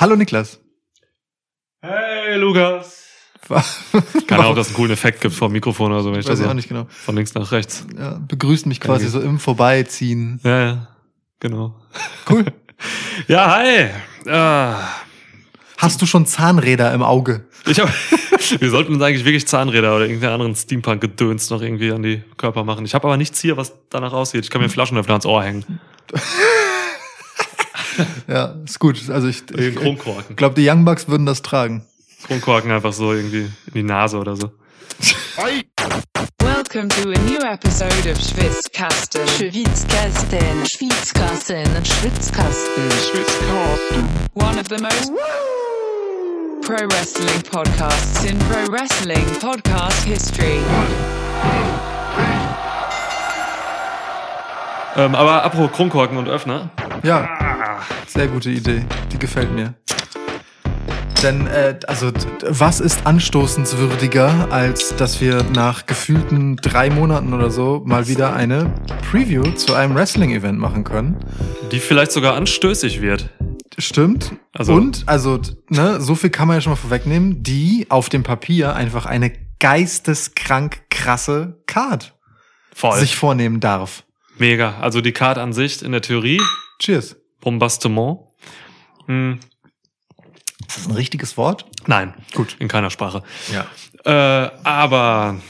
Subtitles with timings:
[0.00, 0.58] Hallo Niklas.
[1.82, 3.04] Hey Lukas.
[4.26, 6.38] Keine Ahnung, ob das einen coolen Effekt gibt vom Mikrofon oder so, wenn ich Weiß
[6.38, 6.86] das ich auch nicht genau.
[6.88, 7.86] von links nach rechts.
[7.98, 9.20] Ja, begrüßt mich quasi Danke.
[9.20, 10.40] so im Vorbeiziehen.
[10.42, 10.88] Ja, ja,
[11.38, 11.76] genau.
[12.28, 12.46] Cool.
[13.28, 13.90] Ja, hi.
[14.26, 14.88] Ah,
[15.76, 17.44] Hast du schon Zahnräder im Auge?
[17.66, 17.90] ich hab,
[18.58, 22.64] wir sollten uns eigentlich wirklich Zahnräder oder irgendeinen anderen Steampunk-Gedöns noch irgendwie an die Körper
[22.64, 22.86] machen.
[22.86, 24.44] Ich habe aber nichts hier, was danach aussieht.
[24.44, 25.78] Ich kann mir einen Flaschenöffner ans Ohr hängen.
[28.30, 29.10] Ja, ist gut.
[29.10, 31.84] Also ich, ich glaube, die Young Bucks würden das tragen.
[32.22, 34.52] Kronkorken einfach so irgendwie in die Nase oder so.
[36.38, 39.26] Welcome to a new episode of Schwitzkasten.
[39.26, 44.08] Schwitzkasten, Schwitzkasten, Schwitzkasten, Schwitzkasten.
[44.34, 45.10] One of the most
[46.62, 50.60] pro wrestling podcasts in pro wrestling podcast history.
[54.96, 56.70] Ähm, aber apropos Kronkorken und Öffner.
[57.02, 57.28] Ja,
[58.06, 58.84] sehr gute Idee.
[59.12, 59.74] Die gefällt mir.
[61.22, 62.10] Denn, äh, also,
[62.48, 68.72] was ist anstoßenswürdiger, als dass wir nach gefühlten drei Monaten oder so mal wieder eine
[69.10, 71.16] Preview zu einem Wrestling-Event machen können?
[71.72, 73.28] Die vielleicht sogar anstößig wird.
[73.76, 74.32] Stimmt.
[74.54, 75.38] Also- Und, also,
[75.68, 79.30] ne, so viel kann man ja schon mal vorwegnehmen, die auf dem Papier einfach eine
[79.58, 82.14] geisteskrank krasse Card
[82.74, 82.98] Voll.
[82.98, 84.04] sich vornehmen darf.
[84.40, 84.78] Mega.
[84.80, 86.40] Also die Card an sich in der Theorie,
[86.78, 87.14] Cheers.
[87.40, 88.20] Bombastement.
[89.06, 89.38] Hm,
[90.66, 91.66] Ist das ein richtiges Wort?
[91.86, 92.56] nein, Gut.
[92.58, 93.22] in keiner Sprache.
[93.52, 93.66] Ja.
[94.04, 95.40] Äh, aber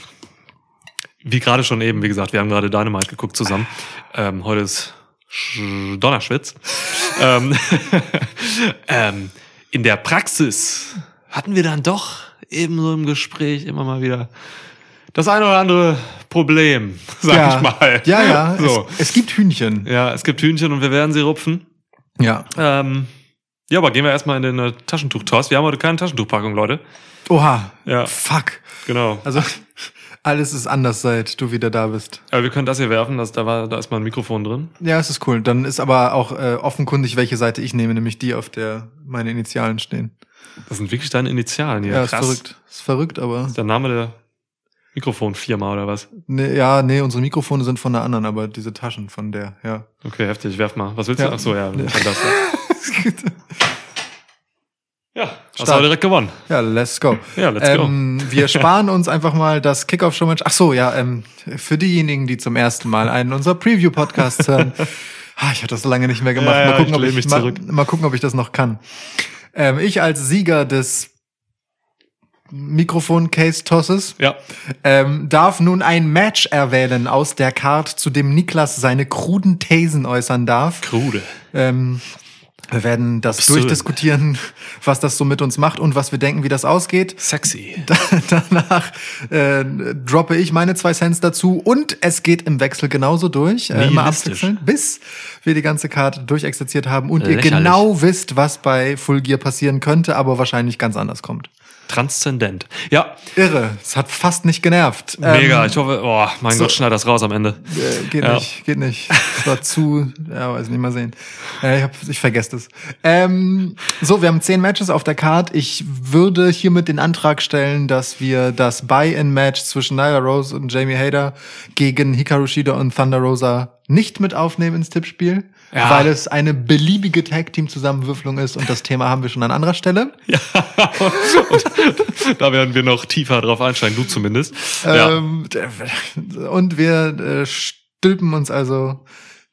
[1.23, 3.67] wie gerade schon eben, wie gesagt, wir haben gerade Dynamite geguckt zusammen.
[4.15, 4.93] Ähm, heute ist
[5.29, 5.61] Sch
[5.99, 6.57] Donnerschwitz.
[7.21, 7.57] ähm,
[8.89, 9.31] ähm,
[9.71, 10.97] in der Praxis
[11.29, 12.17] hatten wir dann doch
[12.49, 14.29] eben so im Gespräch immer mal wieder
[15.13, 15.97] das eine oder andere
[16.29, 17.57] Problem, sag ja.
[17.57, 18.03] ich mal.
[18.05, 18.57] Ja, ja.
[18.59, 18.87] So.
[18.93, 19.87] Es, es gibt Hühnchen.
[19.87, 21.67] Ja, es gibt Hühnchen und wir werden sie rupfen.
[22.21, 22.45] Ja.
[22.57, 23.07] Ähm,
[23.71, 25.51] ja, aber gehen wir erstmal in den äh, Taschentuch-Toss.
[25.51, 26.81] Wir haben heute keine Taschentuchpackung, Leute.
[27.29, 27.71] Oha.
[27.85, 28.07] Ja.
[28.07, 28.61] Fuck.
[28.87, 29.19] Genau.
[29.25, 29.43] Also,
[30.23, 32.21] alles ist anders, seit du wieder da bist.
[32.31, 34.69] Aber wir können das hier werfen, das, da, war, da ist mal ein Mikrofon drin.
[34.81, 35.41] Ja, es ist cool.
[35.41, 39.31] Dann ist aber auch äh, offenkundig, welche Seite ich nehme, nämlich die, auf der meine
[39.31, 40.11] Initialen stehen.
[40.69, 41.85] Das sind wirklich deine Initialen.
[41.85, 42.27] Ja, ist Krass.
[42.27, 42.57] verrückt.
[42.69, 43.49] Ist verrückt, aber.
[43.57, 44.13] Der Name der
[44.95, 46.09] Mikrofon-Firma oder was?
[46.27, 49.85] Nee, ja, nee, unsere Mikrofone sind von der anderen, aber diese Taschen von der, ja.
[50.05, 50.59] Okay, heftig.
[50.59, 50.93] Werf mal.
[50.97, 51.29] Was willst Ja.
[51.29, 51.35] du?
[51.35, 51.67] Ach so, ja.
[51.71, 51.73] Ja.
[51.73, 53.21] Das, ja.
[55.15, 55.79] ja, hast Stark.
[55.79, 56.29] du direkt gewonnen.
[56.49, 57.19] ja, let's go.
[57.37, 60.43] Ja, let's ähm, Wir sparen uns einfach mal das Kickoff-Show-Match.
[60.45, 61.25] Ach so, ja, ähm,
[61.57, 64.73] für diejenigen, die zum ersten Mal einen unserer Preview-Podcasts hören.
[65.43, 66.55] Ah, ich hatte das so lange nicht mehr gemacht.
[66.55, 68.79] Ja, mal, gucken, ich ob ich, mich mal, mal gucken, ob ich das noch kann.
[69.55, 71.10] Ähm, ich als Sieger des
[72.51, 74.35] Mikrofon-Case-Tosses Ja.
[74.85, 80.07] ähm, darf nun ein Match erwählen aus der Card, zu dem Niklas seine kruden Thesen
[80.07, 80.81] äußern darf.
[80.81, 81.23] Krude.
[81.55, 82.01] Ähm,
[82.73, 83.59] wir werden das Absurd.
[83.63, 84.39] durchdiskutieren,
[84.85, 87.19] was das so mit uns macht und was wir denken, wie das ausgeht.
[87.19, 87.75] Sexy.
[88.31, 88.93] Danach
[89.31, 89.65] äh,
[90.07, 94.05] droppe ich meine zwei Cents dazu und es geht im Wechsel genauso durch, äh, immer
[94.05, 95.01] abwechselnd, bis
[95.43, 97.51] wir die ganze Karte durchexerziert haben und ihr Lächerlich.
[97.59, 101.51] genau wisst, was bei Full Gear passieren könnte, aber wahrscheinlich ganz anders kommt.
[101.91, 102.67] Transzendent.
[102.91, 105.19] Ja, Irre, es hat fast nicht genervt.
[105.21, 105.65] mega.
[105.65, 107.57] Ähm, ich hoffe, oh, mein so- Gott, schneid das raus am Ende.
[107.77, 108.35] Äh, geht Ja.
[108.35, 109.11] nicht, geht nicht.
[109.39, 111.13] Es war zu, ja, weiß nicht mal sehen.
[111.63, 112.69] Äh, ich, hab, ich vergesse das.
[113.03, 115.55] Ähm, so, wir haben zehn Matches auf der Card.
[115.55, 120.97] Ich würde hiermit den Antrag stellen, dass wir das Buy-in-Match zwischen Nyla Rose und Jamie
[120.97, 121.35] Hader
[121.75, 125.89] gegen Hikaru Shida und Thunder Rosa nicht mit aufnehmen ins Tippspiel, Ja.
[125.91, 130.13] weil es eine beliebige Tag-Team-Zusammenwürfelung ist und das Thema haben wir schon an anderer Stelle.
[130.27, 130.41] Ja,
[131.51, 134.55] und da werden wir noch tiefer drauf einsteigen, du zumindest.
[134.85, 135.49] Ja, Ähm,
[136.51, 139.01] und wir äh, stülpen uns also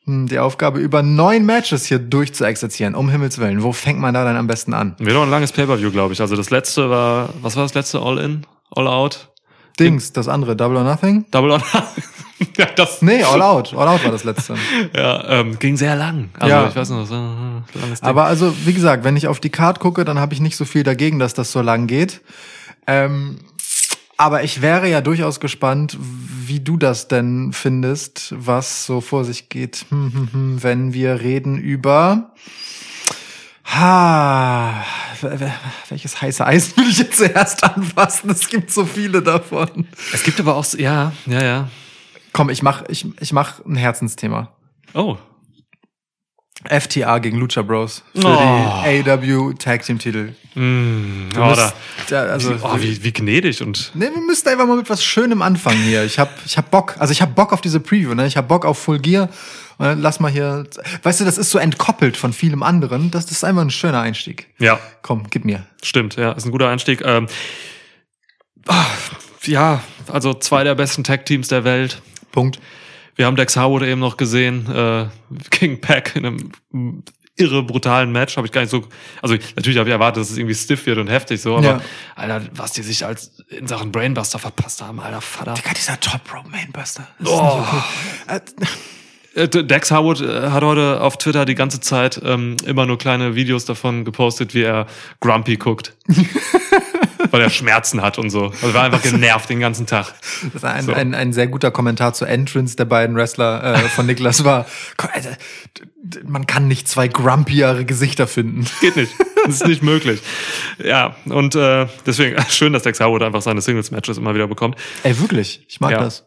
[0.05, 2.95] hm, die Aufgabe, über neun Matches hier durchzuexerzieren.
[2.95, 3.61] Um Himmels Willen.
[3.63, 4.95] Wo fängt man da dann am besten an?
[4.99, 6.21] wir haben noch ein langes Pay-Per-View, glaube ich.
[6.21, 7.99] Also das letzte war, was war das letzte?
[7.99, 8.45] All-In?
[8.71, 9.29] All-Out?
[9.79, 11.25] Dings, das andere, Double or Nothing?
[11.31, 11.61] Double on
[12.57, 13.73] Ja, das, Nee, All Out.
[13.75, 14.55] All Out war das letzte.
[14.95, 16.29] ja, ähm, ging sehr lang.
[16.39, 16.67] Also Ja.
[16.67, 18.09] ich weiß noch, so, langes Ding.
[18.09, 20.65] Aber also, wie gesagt, wenn ich auf die Card gucke, dann habe ich nicht so
[20.65, 22.21] viel dagegen, dass das so lang geht.
[22.85, 23.37] Ähm,
[24.17, 29.49] aber ich wäre ja durchaus gespannt, wie du das denn findest, was so vor sich
[29.49, 32.31] geht, hm, hm, hm, wenn wir reden über
[33.75, 34.83] Ha,
[35.89, 38.29] welches heiße Eis will ich jetzt zuerst anfassen?
[38.29, 39.87] Es gibt so viele davon.
[40.13, 41.69] es gibt aber auch, so- ja, ja, ja.
[42.33, 44.51] Komm, ich mach, ich, ich mach ein Herzensthema.
[44.93, 45.17] Oh,
[46.69, 48.83] FTA gegen Lucha Bros für Oh.
[48.85, 50.33] die AW Tag Team Titel.
[50.55, 51.73] Mm, oh, musst-
[52.09, 55.03] da, also, wie, oh, wie, wie gnädig und Nee, wir müssen einfach mal mit was
[55.03, 56.03] Schönem anfangen hier.
[56.03, 56.95] Ich hab, ich hab Bock.
[56.99, 58.13] Also ich hab Bock auf diese Preview.
[58.15, 58.25] Ne?
[58.25, 59.29] Ich hab Bock auf Full Gear.
[59.77, 60.65] Und dann lass mal hier.
[61.03, 63.11] Weißt du, das ist so entkoppelt von vielem anderen.
[63.11, 64.53] Das ist einfach ein schöner Einstieg.
[64.59, 65.65] ja, Komm, gib mir.
[65.83, 67.01] stimmt, ja, ist ein guter Einstieg.
[67.05, 67.27] Ähm,
[68.67, 68.85] ah,
[69.43, 69.81] ja,
[70.11, 72.01] also zwei der besten Tag-Teams der Welt.
[72.31, 72.59] Punkt.
[73.15, 75.07] Wir haben Dex Harwood eben noch gesehen äh,
[75.49, 77.03] gegen Pack in einem
[77.35, 78.35] irre brutalen Match.
[78.37, 78.83] Habe ich gar nicht so.
[79.21, 81.81] Also natürlich habe ich erwartet, dass es irgendwie stiff wird und heftig so, aber Ja.
[82.15, 85.53] Alter, was die sich als in Sachen Brainbuster verpasst haben, alter Vater.
[85.53, 87.07] Digga, dieser Top Rope Mainbuster.
[87.19, 87.65] Das Oh.
[89.37, 93.35] Äh, Dex Harwood äh, hat heute auf Twitter die ganze Zeit ähm, immer nur kleine
[93.35, 94.87] Videos davon gepostet, wie er
[95.19, 95.93] Grumpy guckt.
[97.31, 98.45] Weil er Schmerzen hat und so.
[98.61, 100.13] Also war einfach genervt den ganzen Tag.
[100.53, 100.93] Das ist ein, So.
[100.93, 104.65] ein, ein sehr guter Kommentar zur Entrance der beiden Wrestler äh, von Niklas war.
[106.25, 108.65] Man kann nicht zwei grumpiere Gesichter finden.
[108.79, 109.11] Geht nicht.
[109.45, 110.21] Das ist nicht möglich.
[110.81, 114.77] Ja, und äh, deswegen schön, dass Dex Harwood einfach seine Singles-Matches immer wieder bekommt.
[115.03, 115.65] Ey, wirklich.
[115.67, 115.99] Ich mag Ja.
[115.99, 116.26] das.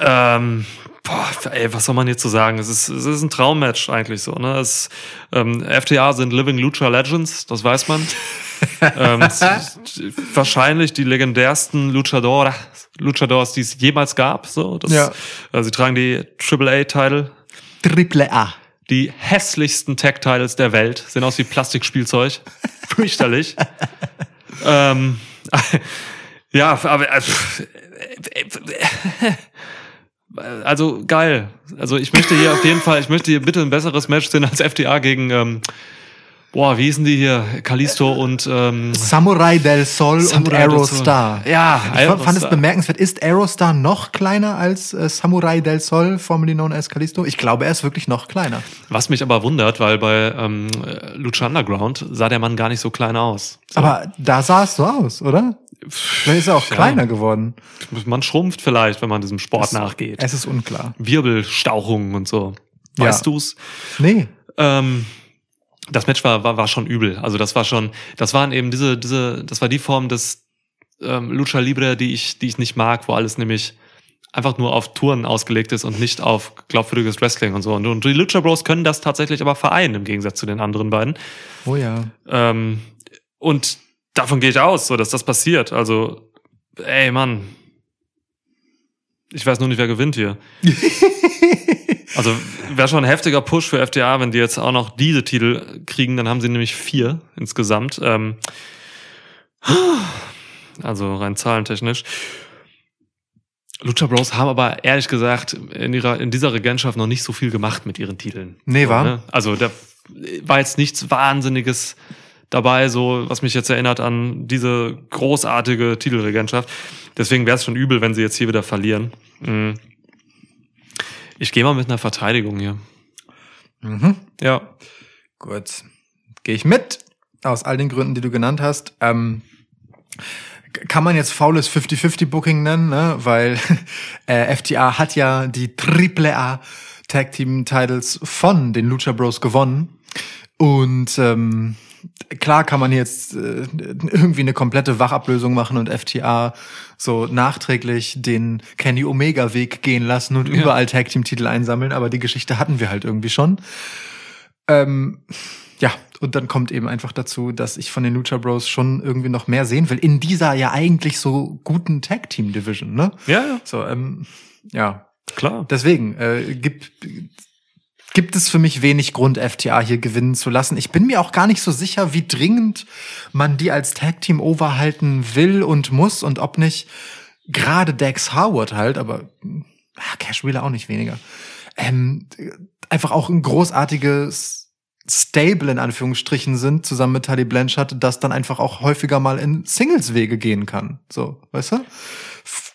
[0.00, 0.66] Ähm,
[1.02, 2.58] boah, ey, was soll man jetzt so sagen?
[2.58, 4.32] Es ist, es ist ein Traummatch eigentlich so.
[4.32, 4.58] Ne?
[4.58, 4.88] Es,
[5.32, 8.06] ähm, FTA sind Living Lucha Legends, das weiß man.
[8.80, 9.20] ähm,
[10.34, 12.54] wahrscheinlich die legendärsten Luchador,
[12.98, 14.46] Luchadors, die es jemals gab.
[14.46, 15.12] So, das, Ja.
[15.52, 17.30] äh, sie tragen die AAA-Title.
[17.82, 18.54] Triple A.
[18.90, 22.40] Die hässlichsten Tag-Titles der Welt sehen aus wie Plastikspielzeug.
[22.94, 23.54] Fürchterlich.
[24.64, 25.20] ähm,
[26.52, 27.20] ja, aber äh,
[30.64, 31.48] also geil.
[31.78, 34.44] Also ich möchte hier auf jeden Fall, ich möchte hier bitte ein besseres Match sehen
[34.44, 35.60] als FTA gegen ähm,
[36.52, 37.44] boah, wie hießen die hier?
[37.62, 41.46] Kalisto und ähm, Samurai del Sol Samurai und Aerostar.
[41.46, 42.50] Ja, ich fand, fand es Aerostar.
[42.50, 42.96] bemerkenswert.
[42.98, 47.24] Ist Aerostar noch kleiner als äh, Samurai del Sol, formerly known as Kalisto?
[47.24, 48.62] Ich glaube, er ist wirklich noch kleiner.
[48.88, 50.68] was mich aber wundert, weil bei ähm,
[51.14, 53.58] Lucha Underground sah der Mann gar nicht so klein aus.
[53.70, 53.78] So.
[53.80, 55.56] Aber da sah es so aus, oder?
[55.88, 56.74] Vielleicht ist er auch Ja.
[56.74, 57.54] kleiner geworden.
[58.04, 60.20] Man schrumpft vielleicht, wenn man diesem Sport nachgeht.
[60.22, 60.92] Es ist unklar.
[60.98, 62.54] Wirbelstauchungen und so.
[62.96, 63.30] Weißt Ja.
[63.32, 63.54] du's?
[64.00, 64.26] Nee.
[64.56, 65.06] Ähm,
[65.90, 67.16] das Match war, war, war schon übel.
[67.16, 70.46] Also das war schon, das waren eben diese, diese, das war die Form des
[71.00, 73.74] ähm, Lucha Libre, die ich, die ich nicht mag, wo alles nämlich
[74.32, 77.74] einfach nur auf Touren ausgelegt ist und nicht auf glaubwürdiges Wrestling und so.
[77.74, 80.90] Und, und die Lucha Bros können das tatsächlich aber vereinen, im Gegensatz zu den anderen
[80.90, 81.14] beiden.
[81.64, 82.04] Oh ja.
[82.28, 82.80] Ähm,
[83.38, 83.78] und
[84.14, 85.72] davon gehe ich aus, so dass das passiert.
[85.72, 86.30] Also,
[86.84, 87.48] ey Mann.
[89.32, 90.38] Ich weiß nur nicht, wer gewinnt hier.
[92.14, 92.34] also
[92.70, 96.16] wäre schon ein heftiger Push für FDA, wenn die jetzt auch noch diese Titel kriegen,
[96.16, 98.00] dann haben sie nämlich vier insgesamt.
[98.02, 98.36] Ähm,
[100.82, 102.04] also rein zahlentechnisch.
[103.80, 107.50] Lucha Bros haben aber ehrlich gesagt in ihrer in dieser Regentschaft noch nicht so viel
[107.50, 108.56] gemacht mit ihren Titeln.
[108.64, 109.04] Nee, war?
[109.04, 109.22] ne?
[109.30, 109.70] Also da
[110.42, 111.94] war jetzt nichts Wahnsinniges
[112.50, 116.68] dabei, so was mich jetzt erinnert an diese großartige Titelregentschaft.
[117.16, 119.12] Deswegen wäre es schon übel, wenn sie jetzt hier wieder verlieren.
[119.40, 119.74] Mhm.
[121.38, 122.76] Ich gehe mal mit einer Verteidigung hier.
[123.80, 124.16] Mhm.
[124.40, 124.60] Ja.
[125.38, 125.84] Gut.
[126.42, 126.98] Gehe ich mit.
[127.44, 128.94] Aus all den Gründen, die du genannt hast.
[129.00, 129.42] Ähm,
[130.88, 133.16] kann man jetzt faules 50-50-Booking nennen, ne?
[133.18, 133.58] weil
[134.26, 136.60] äh, FTA hat ja die AAA
[137.06, 140.00] Tag Team Titles von den Lucha Bros gewonnen.
[140.56, 141.76] Und ähm,
[142.40, 143.64] klar kann man jetzt äh,
[144.10, 146.54] irgendwie eine komplette Wachablösung machen und FTA
[146.96, 150.54] so nachträglich den Kenny Omega Weg gehen lassen und Ja.
[150.62, 153.60] überall Tag Team Titel einsammeln, aber die Geschichte hatten wir halt irgendwie schon.
[154.68, 155.20] Ähm,
[155.80, 155.90] ja,
[156.20, 159.46] und dann kommt eben einfach dazu, dass ich von den Lucha Bros schon irgendwie noch
[159.46, 163.12] mehr sehen will in dieser ja eigentlich so guten Tag Team Division, ne?
[163.26, 164.26] Ja, ja, So, ähm,
[164.72, 165.66] ja, klar.
[165.70, 166.90] deswegen äh, gibt
[168.14, 170.76] gibt es für mich wenig Grund, FTA hier gewinnen zu lassen.
[170.76, 172.86] Ich bin mir auch gar nicht so sicher, wie dringend
[173.32, 176.88] man die als Tag Team overhalten will und muss und ob nicht
[177.48, 179.28] gerade Dex Howard halt, aber
[179.96, 181.18] ah, Cash Wheeler auch nicht weniger.
[181.76, 182.26] Ähm,
[182.88, 184.68] einfach auch ein großartiges
[185.10, 189.64] Stable in Anführungsstrichen sind, zusammen mit Tully Blanchard, das dann einfach auch häufiger mal in
[189.64, 190.98] Singles-Wege gehen kann.
[191.10, 191.84] So, weißt du?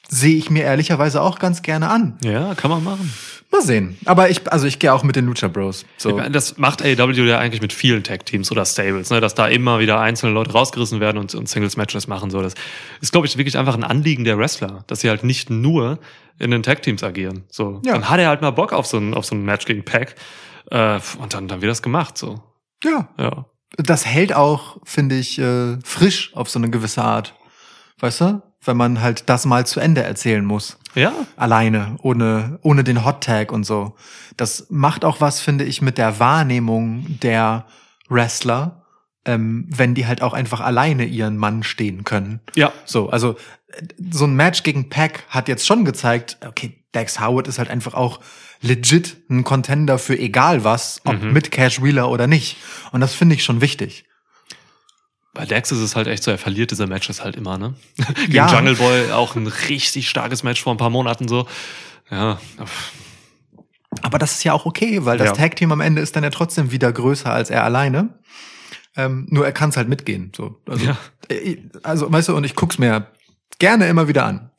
[0.09, 2.17] Sehe ich mir ehrlicherweise auch ganz gerne an.
[2.23, 3.13] Ja, kann man machen.
[3.53, 3.97] Mal sehen.
[4.05, 5.85] Aber ich, also ich gehe auch mit den Lucha Bros.
[5.97, 6.19] So.
[6.19, 9.21] Das macht AEW ja eigentlich mit vielen Tag-Teams oder Stables, ne?
[9.21, 12.31] dass da immer wieder einzelne Leute rausgerissen werden und, und Singles-Matches machen.
[12.31, 12.41] So.
[12.41, 12.55] Das
[12.99, 15.99] ist, glaube ich, wirklich einfach ein Anliegen der Wrestler, dass sie halt nicht nur
[16.39, 17.43] in den Tag-Teams agieren.
[17.47, 17.79] So.
[17.85, 17.93] Ja.
[17.93, 20.15] Dann hat er halt mal Bock auf so ein, auf so ein Match gegen Pack.
[20.71, 22.17] Äh, und dann, dann wird das gemacht.
[22.17, 22.41] So.
[22.83, 23.09] Ja.
[23.19, 23.45] Ja.
[23.77, 27.35] Das hält auch, finde ich, äh, frisch auf so eine gewisse Art.
[27.99, 28.41] Weißt du?
[28.65, 30.77] Wenn man halt das mal zu Ende erzählen muss.
[30.95, 31.11] Ja.
[31.37, 33.95] Alleine, ohne, ohne den Hot Tag und so.
[34.37, 37.65] Das macht auch was, finde ich, mit der Wahrnehmung der
[38.09, 38.83] Wrestler,
[39.25, 42.41] ähm, wenn die halt auch einfach alleine ihren Mann stehen können.
[42.55, 42.71] Ja.
[42.85, 43.35] So, also
[43.69, 47.69] äh, so ein Match gegen Pack hat jetzt schon gezeigt, okay, Dex Howard ist halt
[47.69, 48.19] einfach auch
[48.61, 51.33] legit ein Contender für egal was, ob Mhm.
[51.33, 52.57] mit Cash Wheeler oder nicht.
[52.91, 54.05] Und das finde ich schon wichtig.
[55.33, 57.73] Bei Dex ist es halt echt so, er verliert diese Matches halt immer, ne?
[58.15, 58.53] Gegen Ja.
[58.53, 61.47] Jungle Boy auch ein richtig starkes Match vor ein paar Monaten so.
[62.11, 62.39] Ja.
[64.01, 65.33] Aber das ist ja auch okay, weil das Ja.
[65.33, 68.09] Tag Team am Ende ist dann ja trotzdem wieder größer als er alleine.
[68.95, 70.31] Ähm, nur er kann es halt mitgehen.
[70.35, 70.97] So, also, Ja.
[71.29, 73.07] äh, also weißt du, und ich guck's mir
[73.59, 74.51] gerne immer wieder an.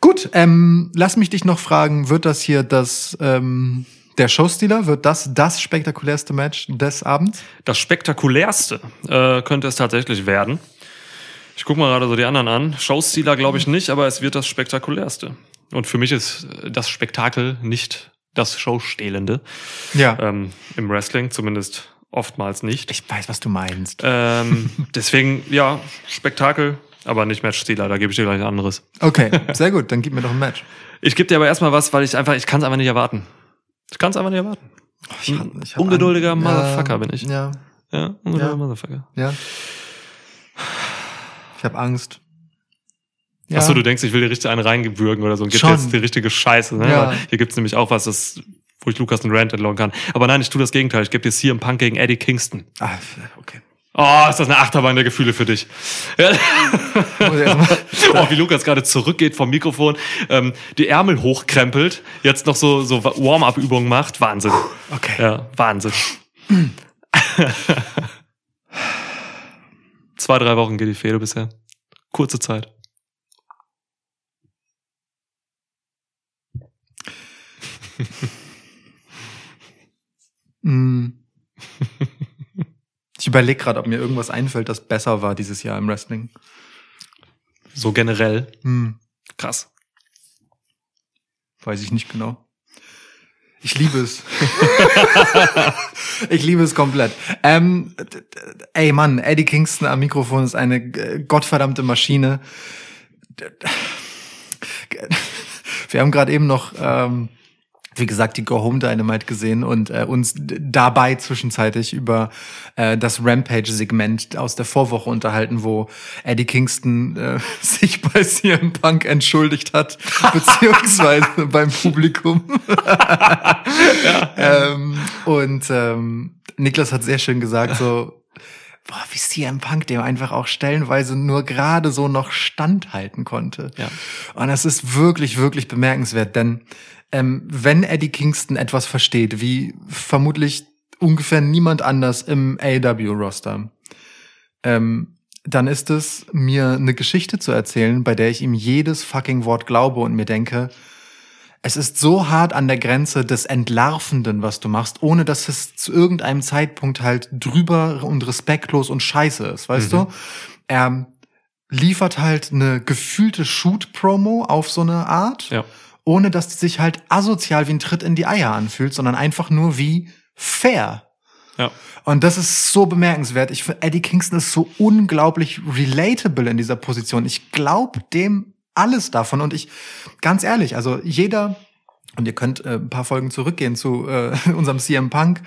[0.00, 3.86] Gut, ähm, lass mich dich noch fragen: Wird das hier das ähm,
[4.18, 4.86] der Showstealer?
[4.86, 7.42] Wird das das spektakulärste Match des Abends?
[7.64, 10.58] Das spektakulärste äh, könnte es tatsächlich werden.
[11.56, 12.76] Ich gucke mal gerade so die anderen an.
[12.78, 15.36] Showstealer glaube ich nicht, aber es wird das spektakulärste.
[15.72, 19.40] Und für mich ist äh, das Spektakel nicht das Showstehlende
[19.92, 22.90] Ja, ähm, im Wrestling, zumindest oftmals nicht.
[22.90, 24.02] ich weiß, was du meinst.
[24.04, 28.82] Ähm, deswegen, ja, Spektakel, aber nicht Matchstealer, da gebe ich dir gleich ein anderes.
[29.00, 29.92] Okay, sehr gut.
[29.92, 30.64] Dann gib mir doch ein Match.
[31.00, 33.26] Ich gebe dir aber erstmal was, weil ich einfach, ich kann es einfach nicht erwarten.
[33.90, 34.70] Ich kann es einfach nicht erwarten.
[35.22, 36.44] Ich hab- ich hab Ungeduldiger Angst.
[36.44, 37.22] Motherfucker bin ich.
[37.22, 37.52] Ja,
[37.92, 38.56] Ja, ungeduldiger Ja.
[38.56, 39.08] Motherfucker.
[39.16, 39.32] ja.
[41.58, 42.20] Ich habe Angst.
[43.48, 43.58] Ja.
[43.58, 45.70] Achso, du denkst, ich will dir richtig einen reingewürgen oder so und gib Schon.
[45.70, 46.76] jetzt die richtige Scheiße.
[46.76, 46.88] Ne?
[46.90, 47.12] Ja.
[47.28, 48.40] Hier gibt's nämlich auch was, das,
[48.80, 49.92] wo ich Lukas einen Rant entlocken kann.
[50.14, 51.02] Aber nein, ich tue das Gegenteil.
[51.02, 52.64] Ich gebe dir CM Punk gegen Eddie Kingston.
[52.80, 52.90] Ah,
[53.38, 53.60] okay.
[53.96, 55.66] Oh, ist das eine Achterbahn der Gefühle für dich.
[56.18, 56.30] Ja.
[56.30, 57.83] Muss ich erst
[58.14, 59.96] oh, wie Lukas gerade zurückgeht vom Mikrofon,
[60.28, 64.20] ähm, die Ärmel hochkrempelt, jetzt noch so, so Warm-up-Übungen macht.
[64.20, 64.52] Wahnsinn.
[64.90, 65.20] Okay.
[65.22, 65.92] Ja, Wahnsinn.
[70.16, 71.48] Zwei, drei Wochen geht die Fehde bisher.
[72.12, 72.72] Kurze Zeit.
[80.62, 81.08] Mm.
[83.18, 86.30] Ich überlege gerade, ob mir irgendwas einfällt, das besser war dieses Jahr im Wrestling.
[87.74, 88.46] So generell.
[88.62, 88.98] Hm,
[89.36, 89.70] Krass.
[91.64, 92.44] weiß ich nicht genau.
[93.62, 94.22] Ich liebe es.
[96.30, 97.12] ich liebe es komplett.
[97.42, 97.96] Ähm,
[98.74, 100.90] ey Mann, Eddie Kingston am Mikrofon ist eine
[101.22, 102.40] gottverdammte Maschine.
[105.88, 107.30] Wir haben gerade eben noch, ähm,
[107.96, 112.30] wie gesagt, die Go Home Dynamite gesehen und äh, uns dabei zwischenzeitlich über
[112.76, 115.88] äh, das Rampage-Segment aus der Vorwoche unterhalten, wo
[116.24, 119.98] Eddie Kingston äh, sich bei CM Punk entschuldigt hat,
[120.32, 122.44] beziehungsweise beim Publikum.
[124.36, 128.24] ähm, und ähm, Niklas hat sehr schön gesagt, so,
[128.86, 133.70] boah, wie CM Punk dem einfach auch stellenweise nur gerade so noch standhalten konnte.
[133.76, 133.88] Ja.
[134.34, 136.62] Und das ist wirklich, wirklich bemerkenswert, denn
[137.14, 140.64] ähm, wenn Eddie Kingston etwas versteht, wie vermutlich
[140.98, 143.70] ungefähr niemand anders im AW-Roster,
[144.64, 149.44] ähm, dann ist es, mir eine Geschichte zu erzählen, bei der ich ihm jedes fucking
[149.44, 150.70] Wort glaube und mir denke,
[151.62, 155.76] es ist so hart an der Grenze des Entlarvenden, was du machst, ohne dass es
[155.76, 159.96] zu irgendeinem Zeitpunkt halt drüber und respektlos und scheiße ist, weißt Mhm.
[159.96, 160.06] du?
[160.66, 161.06] Er
[161.70, 165.64] liefert halt eine gefühlte Shoot-Promo auf so eine Art, Ja.
[166.04, 169.50] Ohne dass die sich halt asozial wie ein Tritt in die Eier anfühlt, sondern einfach
[169.50, 171.04] nur wie fair.
[171.56, 171.70] Ja.
[172.04, 173.50] Und das ist so bemerkenswert.
[173.50, 177.24] Ich finde, Eddie Kingston ist so unglaublich relatable in dieser Position.
[177.24, 179.40] Ich glaube dem alles davon.
[179.40, 179.68] Und ich,
[180.20, 181.56] ganz ehrlich, also jeder,
[182.16, 185.40] und ihr könnt äh, ein paar Folgen zurückgehen zu äh, unserem CM Punk,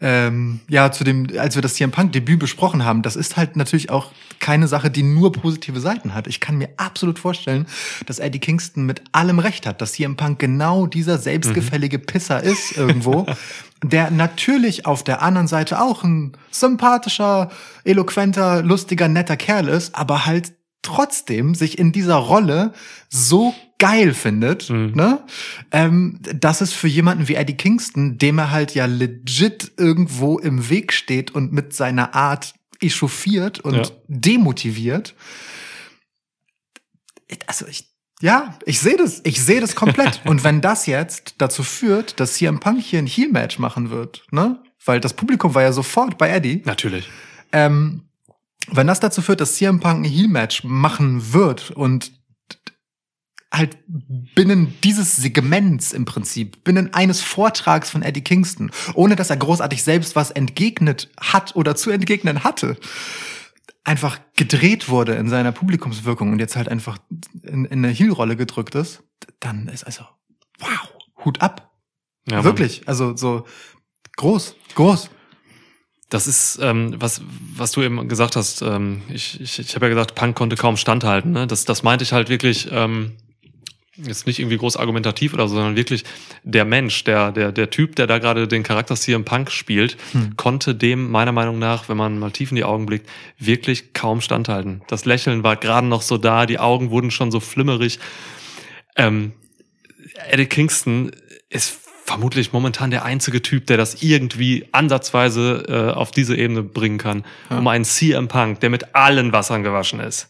[0.00, 3.56] ähm, ja, zu dem, als wir das CM Punk Debüt besprochen haben, das ist halt
[3.56, 4.10] natürlich auch
[4.40, 6.26] keine Sache, die nur positive Seiten hat.
[6.26, 7.66] Ich kann mir absolut vorstellen,
[8.06, 12.76] dass Eddie Kingston mit allem recht hat, dass CM Punk genau dieser selbstgefällige Pisser ist
[12.76, 13.26] irgendwo,
[13.84, 17.50] der natürlich auf der anderen Seite auch ein sympathischer,
[17.84, 22.72] eloquenter, lustiger, netter Kerl ist, aber halt trotzdem sich in dieser Rolle
[23.08, 24.92] so geil findet, Mhm.
[24.94, 25.20] ne?
[25.72, 30.68] Ähm, dass es für jemanden wie Eddie Kingston, dem er halt ja legit irgendwo im
[30.70, 33.84] Weg steht und mit seiner Art echauffiert und Ja.
[34.08, 35.14] demotiviert.
[37.46, 37.88] Also ich,
[38.20, 40.20] ja, ich sehe das, ich sehe das komplett.
[40.26, 44.62] und wenn das jetzt dazu führt, dass CM Punk hier ein Heel-Match machen wird, ne?
[44.84, 46.62] Weil das Publikum war ja sofort bei Eddie.
[46.64, 47.08] Natürlich.
[47.52, 48.02] Ähm,
[48.70, 52.12] wenn das dazu führt, dass CM Punk ein Heel-Match machen wird und
[53.56, 59.36] halt binnen dieses Segments im Prinzip, binnen eines Vortrags von Eddie Kingston, ohne dass er
[59.36, 62.76] großartig selbst was entgegnet hat oder zu entgegnen hatte,
[63.84, 66.98] einfach gedreht wurde in seiner Publikumswirkung und jetzt halt einfach
[67.42, 69.02] in, in eine Heel-Rolle gedrückt ist,
[69.40, 70.04] dann ist also,
[70.58, 70.92] wow,
[71.24, 71.72] Hut ab.
[72.28, 72.44] Ja, Mann.
[72.44, 72.82] Wirklich.
[72.86, 73.44] Also so
[74.16, 75.10] groß, groß.
[76.08, 77.22] Das ist, ähm, was,
[77.56, 78.62] was du eben gesagt hast.
[78.62, 81.32] Ähm, ich ich, ich habe ja gesagt, Punk konnte kaum standhalten.
[81.32, 81.46] Ne?
[81.46, 82.68] Das, das meinte ich halt wirklich.
[82.70, 83.16] Ähm,
[83.96, 86.04] jetzt nicht irgendwie groß argumentativ oder so, sondern wirklich
[86.42, 90.36] der Mensch, der, der, der Typ, der da gerade den Charakter CM Punk spielt, Hm.
[90.36, 93.08] konnte dem meiner Meinung nach, wenn man mal tief in die Augen blickt,
[93.38, 94.82] wirklich kaum standhalten.
[94.88, 97.98] Das Lächeln war gerade noch so da, die Augen wurden schon so flimmerig.
[98.96, 99.32] Ähm,
[100.30, 101.10] Eddie Kingston
[101.50, 106.98] ist vermutlich momentan der einzige Typ, der das irgendwie ansatzweise äh, auf diese Ebene bringen
[106.98, 107.58] kann, Ja.
[107.58, 110.28] um einen CM Punk, der mit allen Wassern gewaschen ist,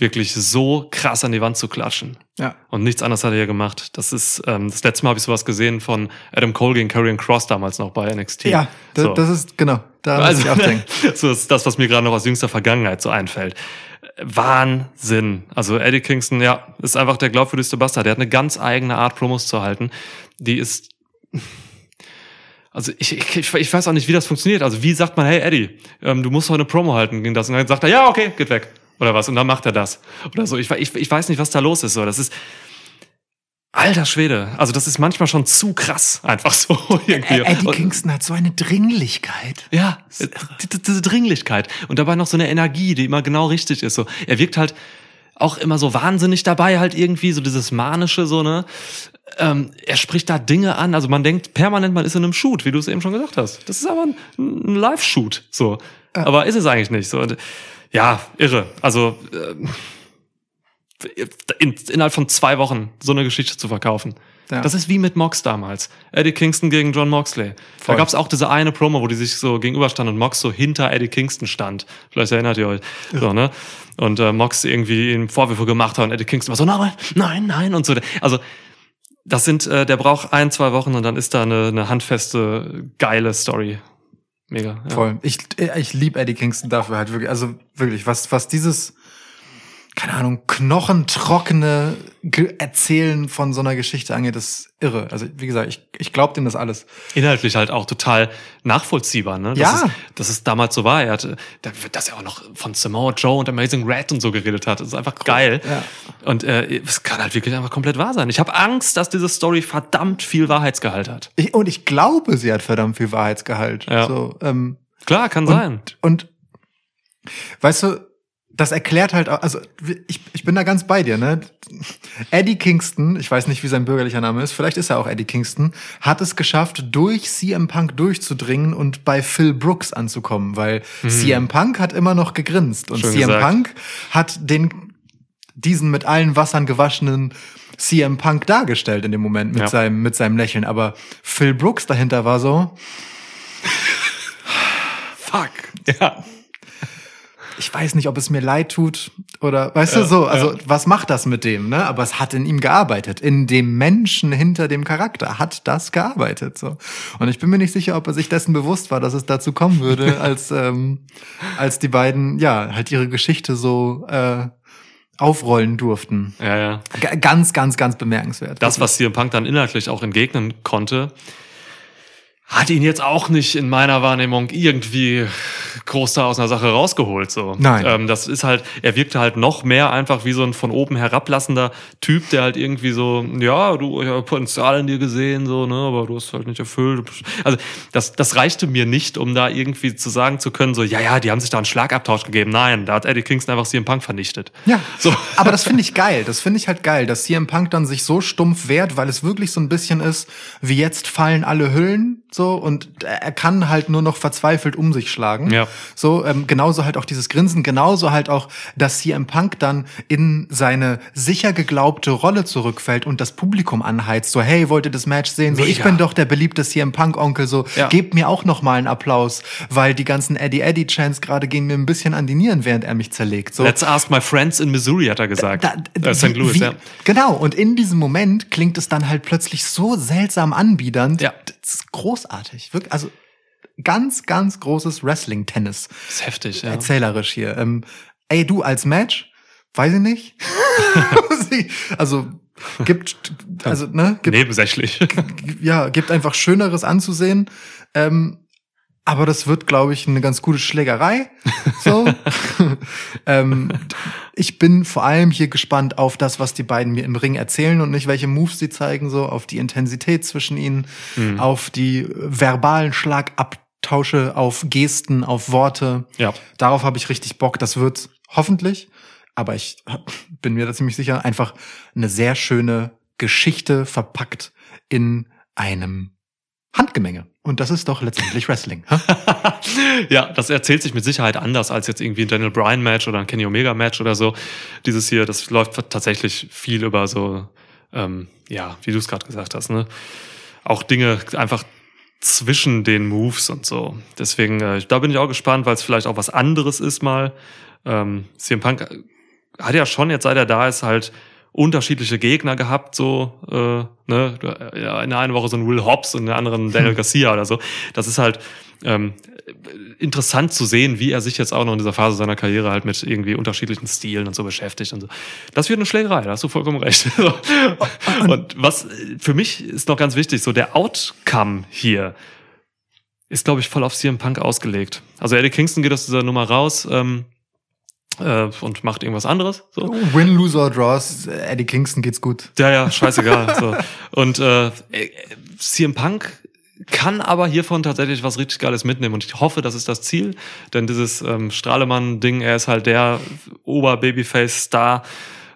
[0.00, 2.16] wirklich so krass an die Wand zu klatschen.
[2.38, 2.54] Ja.
[2.68, 3.96] Und nichts anderes hat er hier gemacht.
[3.98, 7.16] Das ist, ähm, das letzte Mal habe ich sowas gesehen von Adam Cole gegen Karrion
[7.16, 8.44] Cross damals noch bei NXT.
[8.44, 9.14] Ja, da, so.
[9.14, 10.84] das ist, genau, da muss also, ich auch denken.
[11.14, 13.54] so ist das, was mir gerade noch aus jüngster Vergangenheit so einfällt.
[14.22, 15.44] Wahnsinn.
[15.54, 18.06] Also Eddie Kingston, ja, ist einfach der glaubwürdigste Bastard.
[18.06, 19.90] Der hat eine ganz eigene Art, Promos zu halten.
[20.38, 20.90] Die ist,
[22.72, 24.62] also ich, ich, ich weiß auch nicht, wie das funktioniert.
[24.62, 27.48] Also wie sagt man, hey Eddie, ähm, du musst heute eine Promo halten gegen das.
[27.48, 28.68] Und dann sagt er, ja, okay, geht weg.
[29.00, 29.28] Oder was.
[29.28, 30.00] Und dann macht er das.
[30.32, 30.56] Oder so.
[30.58, 31.94] Ich, ich, ich weiß nicht, was da los ist.
[31.94, 32.32] So, das ist,
[33.72, 34.48] alter Schwede.
[34.58, 36.20] Also das ist manchmal schon zu krass.
[36.22, 36.76] Einfach so
[37.06, 37.40] irgendwie.
[37.40, 39.64] Eddie Und- Kingston hat so eine Dringlichkeit.
[39.70, 43.94] ja, die- diese Dringlichkeit und dabei noch so eine Energie, die immer genau richtig ist.
[43.94, 44.74] So, er wirkt halt
[45.34, 48.66] auch immer so wahnsinnig dabei, halt irgendwie so dieses manische, so ne.
[49.38, 52.64] Ähm, er spricht da Dinge an, also man denkt permanent, man ist in einem Shoot,
[52.64, 53.66] wie du es eben schon gesagt hast.
[53.68, 55.78] Das ist aber ein, ein Live-Shoot, so.
[56.12, 57.20] Aber ist es eigentlich nicht so.
[57.20, 57.36] Und,
[57.92, 58.66] ja, irre.
[58.82, 59.68] Also ähm,
[61.58, 64.14] in, innerhalb von zwei Wochen so eine Geschichte zu verkaufen.
[64.50, 64.62] Ja.
[64.62, 65.90] Das ist wie mit Mox damals.
[66.10, 67.54] Eddie Kingston gegen John Moxley.
[67.78, 67.94] Voll.
[67.94, 70.52] Da gab es auch diese eine Promo, wo die sich so gegenüberstanden und Mox so
[70.52, 71.86] hinter Eddie Kingston stand.
[72.10, 72.80] Vielleicht erinnert ihr euch.
[73.12, 73.50] So, ne?
[73.96, 77.46] Und äh, Mox irgendwie ihm Vorwürfe gemacht hat und Eddie Kingston war so, nein, nein,
[77.46, 77.94] nein und so.
[78.20, 78.38] Also
[79.24, 82.90] das sind, äh, der braucht ein, zwei Wochen und dann ist da eine, eine handfeste,
[82.98, 83.78] geile Story.
[84.50, 84.82] Mega.
[84.88, 84.94] Ja.
[84.94, 85.18] Voll.
[85.22, 85.38] Ich,
[85.76, 87.30] ich liebe Eddie Kingston dafür halt wirklich.
[87.30, 88.94] Also wirklich, was, was dieses,
[90.00, 95.08] keine Ahnung, knochentrockene Ge Erzählen von so einer Geschichte angeht, ist irre.
[95.10, 96.86] Also wie gesagt, ich, ich glaube dem das alles.
[97.14, 98.30] Inhaltlich halt auch total
[98.62, 99.50] nachvollziehbar, ne?
[99.50, 99.84] Dass Ja.
[99.86, 101.02] Es, dass es damals so war.
[101.02, 104.32] Er hatte, da- dass er auch noch von Samoa Joe und Amazing Red und so
[104.32, 104.80] geredet hat.
[104.80, 105.60] Das ist einfach geil.
[105.68, 105.82] Ja.
[106.24, 108.28] Und äh, es kann halt wirklich einfach komplett wahr sein.
[108.30, 111.30] Ich habe Angst, dass diese Story verdammt viel Wahrheitsgehalt hat.
[111.36, 113.86] Ich, und ich glaube, sie hat verdammt viel Wahrheitsgehalt.
[113.90, 114.06] Ja.
[114.06, 115.80] So, ähm, Klar, kann sein.
[116.02, 116.28] Und, und
[117.60, 118.09] weißt du,
[118.60, 119.58] das erklärt halt, auch- also
[120.06, 121.40] ich, ich bin da ganz bei dir, ne?
[122.30, 125.24] Eddie Kingston, ich weiß nicht, wie sein bürgerlicher Name ist, vielleicht ist er auch Eddie
[125.24, 131.48] Kingston, hat es geschafft, durch CM Punk durchzudringen und bei Phil Brooks anzukommen, weil CM
[131.48, 133.42] Punk hat immer noch gegrinst und Schön CM gesagt.
[133.42, 133.74] Punk
[134.10, 134.92] hat den
[135.54, 137.32] diesen mit allen Wassern gewaschenen
[137.76, 139.68] CM Punk dargestellt in dem Moment mit Ja.
[139.68, 142.74] seinem mit seinem Lächeln, aber Phil Brooks dahinter war so,
[145.16, 145.50] Fuck.
[146.00, 146.22] Ja.
[147.60, 150.58] Ich weiß nicht, ob es mir leid tut oder weißt du Ja, so, also ja.
[150.64, 151.84] was macht das mit dem, ne?
[151.84, 156.58] Aber es hat in ihm gearbeitet, in dem Menschen hinter dem Charakter hat das gearbeitet
[156.58, 156.78] so.
[157.18, 159.52] Und ich bin mir nicht sicher, ob er sich dessen bewusst war, dass es dazu
[159.52, 161.00] kommen würde, als ähm,
[161.58, 164.48] als die beiden ja halt ihre Geschichte so äh,
[165.18, 166.34] aufrollen durften.
[166.40, 166.80] Ja, ja.
[166.98, 168.62] G ganz, ganz, ganz bemerkenswert.
[168.62, 171.12] Das, was CM Punk dann inhaltlich auch entgegnen konnte,
[172.50, 175.24] hat ihn jetzt auch nicht in meiner Wahrnehmung irgendwie
[175.86, 177.30] groß da aus einer Sache rausgeholt.
[177.30, 177.54] So.
[177.56, 177.84] Nein.
[177.86, 180.96] Ähm, das ist halt, er wirkte halt noch mehr einfach wie so ein von oben
[180.96, 185.66] herablassender Typ, der halt irgendwie so, ja, du, ich habe Potenzial in dir gesehen, so,
[185.66, 187.06] ne, aber du hast halt nicht erfüllt.
[187.44, 187.56] Also
[187.92, 191.20] das, das reichte mir nicht, um da irgendwie zu sagen zu können, so, ja, ja,
[191.20, 192.50] die haben sich da einen Schlagabtausch gegeben.
[192.50, 194.50] Nein, da hat Eddie Kingston einfach CM Punk vernichtet.
[194.66, 195.14] Ja, So.
[195.36, 196.24] aber das finde ich geil.
[196.26, 199.22] Das finde ich halt geil, dass CM Punk dann sich so stumpf wehrt, weil es
[199.22, 200.28] wirklich so ein bisschen ist,
[200.60, 205.10] wie jetzt fallen alle Hüllen, so, und er kann halt nur noch verzweifelt um sich
[205.10, 205.50] schlagen.
[205.52, 205.66] Ja.
[205.94, 210.46] So, ähm, genauso halt auch dieses Grinsen, genauso halt auch, dass CM Punk dann in
[210.50, 215.30] seine sicher geglaubte Rolle zurückfällt und das Publikum anheizt, so, hey, wollt ihr das Match
[215.30, 215.56] sehen?
[215.56, 215.88] So, ich Mega.
[215.90, 217.88] bin doch der beliebte CM Punk Onkel, so, Ja.
[217.88, 221.66] gebt mir auch noch mal einen Applaus, weil die ganzen Eddie Eddie Chants gerade gehen
[221.66, 223.62] mir ein bisschen an die Nieren, während er mich zerlegt, so.
[223.64, 225.64] Let's ask my friends in Missouri, hat er gesagt.
[225.64, 225.74] Da,
[226.08, 226.28] äh, St.
[226.28, 226.72] wie- Louis, wie, ja.
[227.04, 231.20] Genau, und in diesem Moment klingt es dann halt plötzlich so seltsam anbiedernd.
[231.20, 231.32] Ja.
[231.62, 232.29] Das ist großartig.
[232.72, 233.10] Wirklich, also
[233.82, 235.88] ganz, ganz großes Wrestling-Tennis.
[236.08, 236.70] Ist heftig, ja.
[236.70, 237.56] Erzählerisch hier.
[237.56, 237.84] Ähm,
[238.28, 239.30] ey, du als Match?
[239.74, 240.34] Weiß ich nicht.
[241.98, 242.28] also
[242.84, 243.16] gibt,
[243.64, 245.00] also, ne, gibt, Nebensächlich.
[245.60, 247.48] ja, gibt einfach Schöneres anzusehen.
[247.94, 248.39] Ähm,
[249.10, 251.28] aber das wird, glaube ich, eine ganz gute Schlägerei.
[251.82, 252.06] So.
[253.26, 253.72] ähm,
[254.34, 257.80] ich bin vor allem hier gespannt auf das, was die beiden mir im Ring erzählen
[257.80, 261.40] und nicht welche Moves sie zeigen, so auf die Intensität zwischen ihnen, Mhm.
[261.40, 266.04] auf die verbalen Schlagabtausche, auf Gesten, auf Worte.
[266.16, 266.32] Ja.
[266.56, 267.58] Darauf habe ich richtig Bock.
[267.58, 268.90] Das wird hoffentlich,
[269.34, 269.82] aber ich
[270.40, 271.52] bin mir da ziemlich sicher, einfach
[271.96, 274.52] eine sehr schöne Geschichte verpackt
[274.88, 276.12] in einem
[276.72, 277.26] Handgemenge.
[277.42, 278.84] Und das ist doch letztendlich Wrestling.
[280.08, 283.18] ja, das erzählt sich mit Sicherheit anders als jetzt irgendwie ein Daniel Bryan Match oder
[283.18, 284.34] ein Kenny Omega Match oder so.
[284.86, 287.48] Dieses hier, das läuft tatsächlich viel über so,
[287.92, 289.86] ähm, ja, wie du es gerade gesagt hast, ne?
[290.62, 291.64] Auch Dinge einfach
[292.20, 293.96] zwischen den Moves und so.
[294.18, 297.32] Deswegen, äh, da bin ich auch gespannt, weil es vielleicht auch was anderes ist mal.
[297.84, 298.86] Ähm, CM Punk
[299.58, 301.12] hat ja schon jetzt, seit er da ist, halt
[301.52, 304.38] unterschiedliche Gegner gehabt, so, äh, ne,
[305.02, 307.44] in der einen Woche so ein Will Hobbs und in der anderen Daniel Garcia oder
[307.44, 307.58] so.
[307.92, 308.38] Das ist halt
[308.84, 309.14] ähm,
[309.98, 312.84] interessant zu sehen, wie er sich jetzt auch noch in dieser Phase seiner Karriere halt
[312.84, 315.08] mit irgendwie unterschiedlichen Stilen und so beschäftigt und so.
[315.54, 317.06] Das wird eine Schlägerei, da hast du vollkommen recht.
[318.28, 322.14] und was äh, für mich ist noch ganz wichtig, so der Outcome hier
[323.28, 325.02] ist, glaube ich, voll auf CM Punk ausgelegt.
[325.18, 327.24] Also Eddie Kingston geht aus dieser Nummer raus, ähm,
[328.20, 329.62] äh, und macht irgendwas anderes.
[329.72, 329.94] So.
[330.12, 332.50] Win, Loser, Draws, Eddie Kingston geht's gut.
[332.58, 333.56] Ja, ja, scheißegal.
[333.58, 333.76] so.
[334.12, 334.70] Und äh, äh,
[335.58, 336.32] CM Punk
[336.90, 339.14] kann aber hiervon tatsächlich was richtig Geiles mitnehmen.
[339.14, 340.34] Und ich hoffe, das ist das Ziel.
[340.72, 343.20] Denn dieses ähm, Strahlemann-Ding, er ist halt der
[343.64, 345.02] Ober-Babyface-Star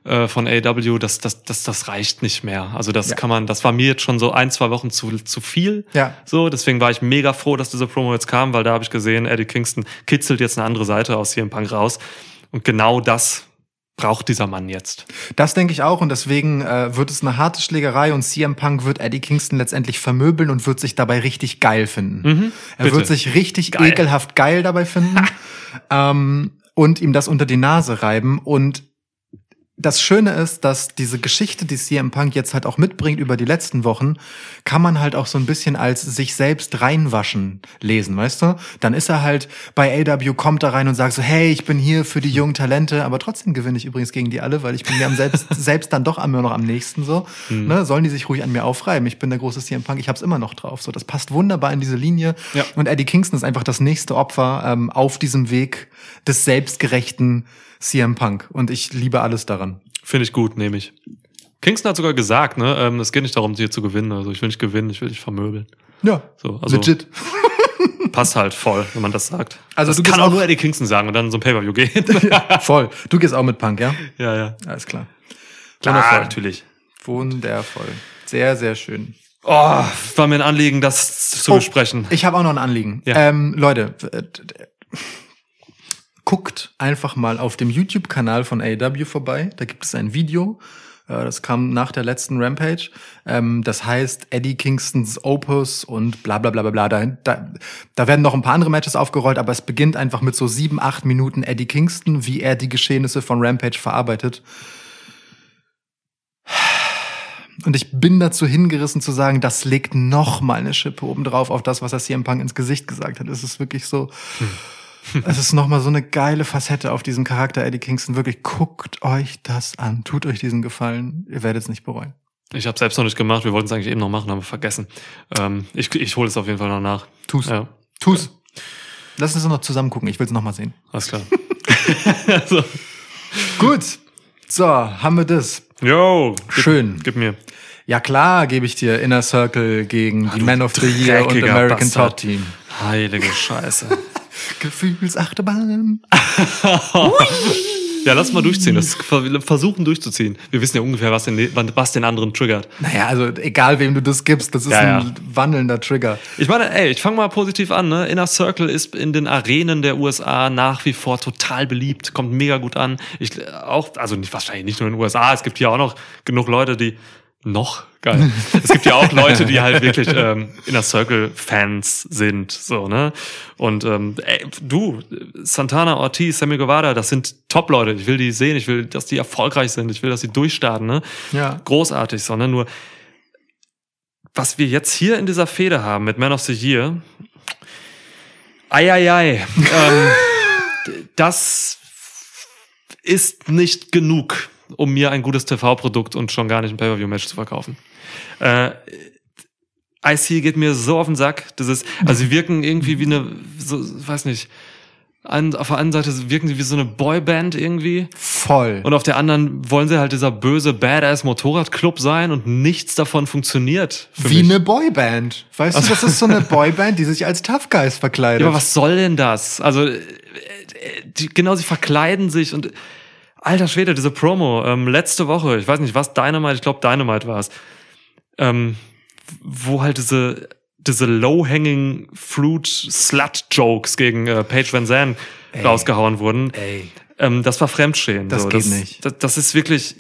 [0.05, 2.73] äh, von AW, das, das, das, das reicht nicht mehr.
[2.75, 3.17] Also das Ja.
[3.17, 5.87] kann man, das war mir jetzt schon so ein, zwei Wochen zu, zu viel.
[5.95, 6.13] Ja.
[6.27, 8.91] So, deswegen war ich mega froh, dass diese Promo jetzt kam, weil da habe ich
[8.91, 11.99] gesehen, Eddie Kingston kitzelt jetzt eine andere Seite aus CM Punk raus.
[12.55, 13.47] Und genau das
[13.97, 15.07] braucht dieser Mann jetzt.
[15.35, 18.85] Das denke ich auch und deswegen äh, wird es eine harte Schlägerei und CM Punk
[18.85, 22.25] wird Eddie Kingston letztendlich vermöbeln und wird sich dabei richtig geil finden.
[22.25, 22.53] er Mhm.
[22.79, 22.95] bitte.
[22.97, 23.89] wird sich richtig Geil.
[23.91, 25.17] ekelhaft geil dabei finden
[25.91, 28.85] ähm, und ihm das unter die Nase reiben und
[29.77, 33.45] das Schöne ist, dass diese Geschichte, die CM Punk jetzt halt auch mitbringt über die
[33.45, 34.15] letzten Wochen,
[34.65, 38.57] kann man halt auch so ein bisschen als sich selbst reinwaschen lesen, weißt du?
[38.79, 41.81] Dann ist er halt bei AW, kommt da rein und sagt so, hey, ich bin
[41.81, 44.85] hier für die jungen Talente, aber trotzdem gewinne ich übrigens gegen die alle, weil ich
[44.85, 47.27] bin mir am selbst, selbst dann doch immer noch am nächsten so.
[47.51, 47.85] Ne?
[47.85, 49.09] Sollen die sich ruhig an mir aufreiben?
[49.09, 50.83] Ich bin der große CM Punk, ich hab's immer noch drauf.
[50.83, 52.37] So, das passt wunderbar in diese Linie.
[52.55, 52.65] Ja.
[52.77, 55.89] Und Eddie Kingston ist einfach das nächste Opfer ähm, auf diesem Weg
[56.29, 57.45] des selbstgerechten
[57.85, 58.49] CM Punk.
[58.53, 59.81] Und ich liebe alles daran.
[60.03, 60.93] Finde ich gut, nehme ich.
[61.61, 64.13] Kingston hat sogar gesagt, ne, ähm, es geht nicht darum, hier zu gewinnen.
[64.13, 65.67] Also ich will nicht gewinnen, ich will dich vermöbeln.
[66.03, 67.07] Ja, So, also legit.
[68.13, 69.59] passt halt voll, wenn man das sagt.
[69.75, 71.73] Also das du kann auch auch- nur Eddie Kingston sagen und dann so ein Pay-Per-View
[71.73, 71.91] gehen.
[72.61, 72.91] Voll.
[73.09, 73.95] Du gehst auch mit Punk, ja?
[74.19, 74.57] ja, ja.
[74.67, 75.07] Alles klar.
[75.81, 76.21] Klar, Wundervoll.
[76.21, 76.65] natürlich.
[77.05, 77.89] Wundervoll.
[78.27, 79.15] Sehr, sehr schön.
[79.43, 79.51] Oh,
[80.17, 82.07] war mir ein Anliegen, das zu Oh, besprechen.
[82.11, 83.03] Ich habe auch noch ein Anliegen.
[83.05, 83.17] Ja.
[83.29, 84.23] Ähm, Leute, äh,
[86.25, 89.51] guckt einfach mal auf dem YouTube-Kanal von AEW vorbei.
[89.57, 90.59] Da gibt es ein Video.
[91.09, 92.91] Äh, Das kam nach der letzten Rampage.
[93.27, 96.89] Ähm, Das heißt Eddie Kingstons Opus und bla bla bla bla.
[96.89, 97.53] Da, da,
[97.95, 100.81] da werden noch ein paar andere Matches aufgerollt, aber es beginnt einfach mit so sieben,
[100.81, 104.43] acht Minuten Eddie Kingston, wie er die Geschehnisse von Rampage verarbeitet.
[107.65, 111.63] Und ich bin dazu hingerissen zu sagen, das legt noch mal eine Schippe obendrauf auf
[111.63, 113.29] das, was er CM Punk ins Gesicht gesagt hat.
[113.29, 114.11] Es ist wirklich so,
[115.25, 118.17] es ist noch mal so eine geile Facette auf diesem Charakter Eddie Kingston.
[118.17, 120.05] Wirklich, guckt euch das an.
[120.05, 121.27] Tut euch diesen Gefallen.
[121.31, 122.15] Ihr werdet es nicht bereuen.
[122.53, 123.45] Ich habe selbst noch nicht gemacht.
[123.45, 124.87] Wir wollten es eigentlich eben noch machen, haben wir vergessen.
[125.39, 127.07] Ähm, ich ich hole es auf jeden Fall noch nach.
[127.27, 127.47] Tu's.
[127.47, 127.69] Ja,
[128.01, 128.31] Tu's.
[129.17, 130.09] Lass uns noch zusammen gucken.
[130.09, 130.75] Ich will es noch mal sehen.
[130.93, 131.23] alles klar.
[132.47, 132.65] so.
[133.59, 133.99] Gut.
[134.49, 135.63] So, haben wir das.
[135.81, 137.01] Gib, Schön.
[137.03, 137.35] Gib mir.
[137.87, 141.37] Ja klar, gebe ich dir Inner Circle gegen die du Man of the Year und
[141.43, 142.11] American Bastard.
[142.11, 142.47] Top Team.
[142.83, 143.87] Heilige Scheiße.
[144.61, 146.01] Gefühlsachterbahn.
[148.05, 148.75] ja, lass mal durchziehen.
[148.75, 150.37] Das ver- versuchen durchzuziehen.
[150.51, 152.69] Wir wissen ja ungefähr, was den, was den anderen triggert.
[152.81, 154.99] Naja, also egal wem du das gibst, das ist Ja, ja.
[154.99, 156.19] ein wandelnder Trigger.
[156.39, 157.89] Ich meine, ey, ich fange mal positiv an.
[157.89, 158.07] Ne?
[158.09, 162.59] Inner Circle ist in den Arenen der USA nach wie vor total beliebt, kommt mega
[162.59, 162.99] gut an.
[163.19, 165.33] Ich auch, also nicht wahrscheinlich nicht nur in den USA.
[165.33, 165.95] Es gibt hier auch noch
[166.25, 166.97] genug Leute, die
[167.45, 168.31] noch geil.
[168.63, 173.13] es gibt ja auch Leute, die halt wirklich ähm, Inner Circle Fans sind, so ne.
[173.57, 175.01] Und ähm, ey, du,
[175.43, 177.93] Santana, Ortiz, Sammy Guevara, das sind Top-Leute.
[177.93, 178.57] Ich will die sehen.
[178.57, 179.91] Ich will, dass die erfolgreich sind.
[179.91, 180.87] Ich will, dass sie durchstarten.
[180.87, 181.03] Ne?
[181.33, 181.61] Ja.
[181.65, 182.67] großartig, sondern nur,
[184.35, 187.01] was wir jetzt hier in dieser Fehde haben mit Man of the Year,
[188.69, 190.09] eieiei, ähm,
[191.17, 191.79] das
[193.03, 197.35] ist nicht genug, um mir ein gutes TV-Produkt und schon gar nicht ein Pay-Per-View-Match zu
[197.35, 197.77] verkaufen.
[198.41, 198.71] Äh,
[200.07, 201.57] IC geht mir so auf den Sack.
[201.57, 204.49] Das ist, also sie wirken irgendwie wie eine, so, weiß nicht,
[205.27, 208.09] an, auf der einen Seite wirken sie wie so eine Boyband irgendwie.
[208.15, 208.83] Voll.
[208.85, 213.27] Und auf der anderen wollen sie halt dieser böse Badass Motorradclub sein und nichts davon
[213.27, 214.11] funktioniert.
[214.13, 214.51] für Wie mich.
[214.51, 215.47] eine Boyband.
[215.57, 218.43] Weißt du, das ist so eine Boyband, die sich als Tough Guys verkleidet.
[218.43, 219.63] Ja, aber was soll denn das?
[219.63, 220.01] Also, äh, äh,
[221.17, 222.71] die, genau, sie verkleiden sich und
[223.45, 227.27] alter Schwede, diese Promo, ähm, letzte Woche, ich weiß nicht, was Dynamite, ich glaube Dynamite
[227.27, 227.51] war es,
[228.39, 228.77] ähm,
[229.43, 235.19] wo halt diese, diese low-hanging fruit slut Jokes gegen äh, Paige Van Zandt
[235.63, 236.53] rausgehauen wurden.
[236.55, 236.91] Ey.
[237.19, 238.29] Ähm, das war Fremdschämen.
[238.29, 238.49] Das so.
[238.49, 239.05] geht das, nicht.
[239.05, 239.95] Das, das ist wirklich,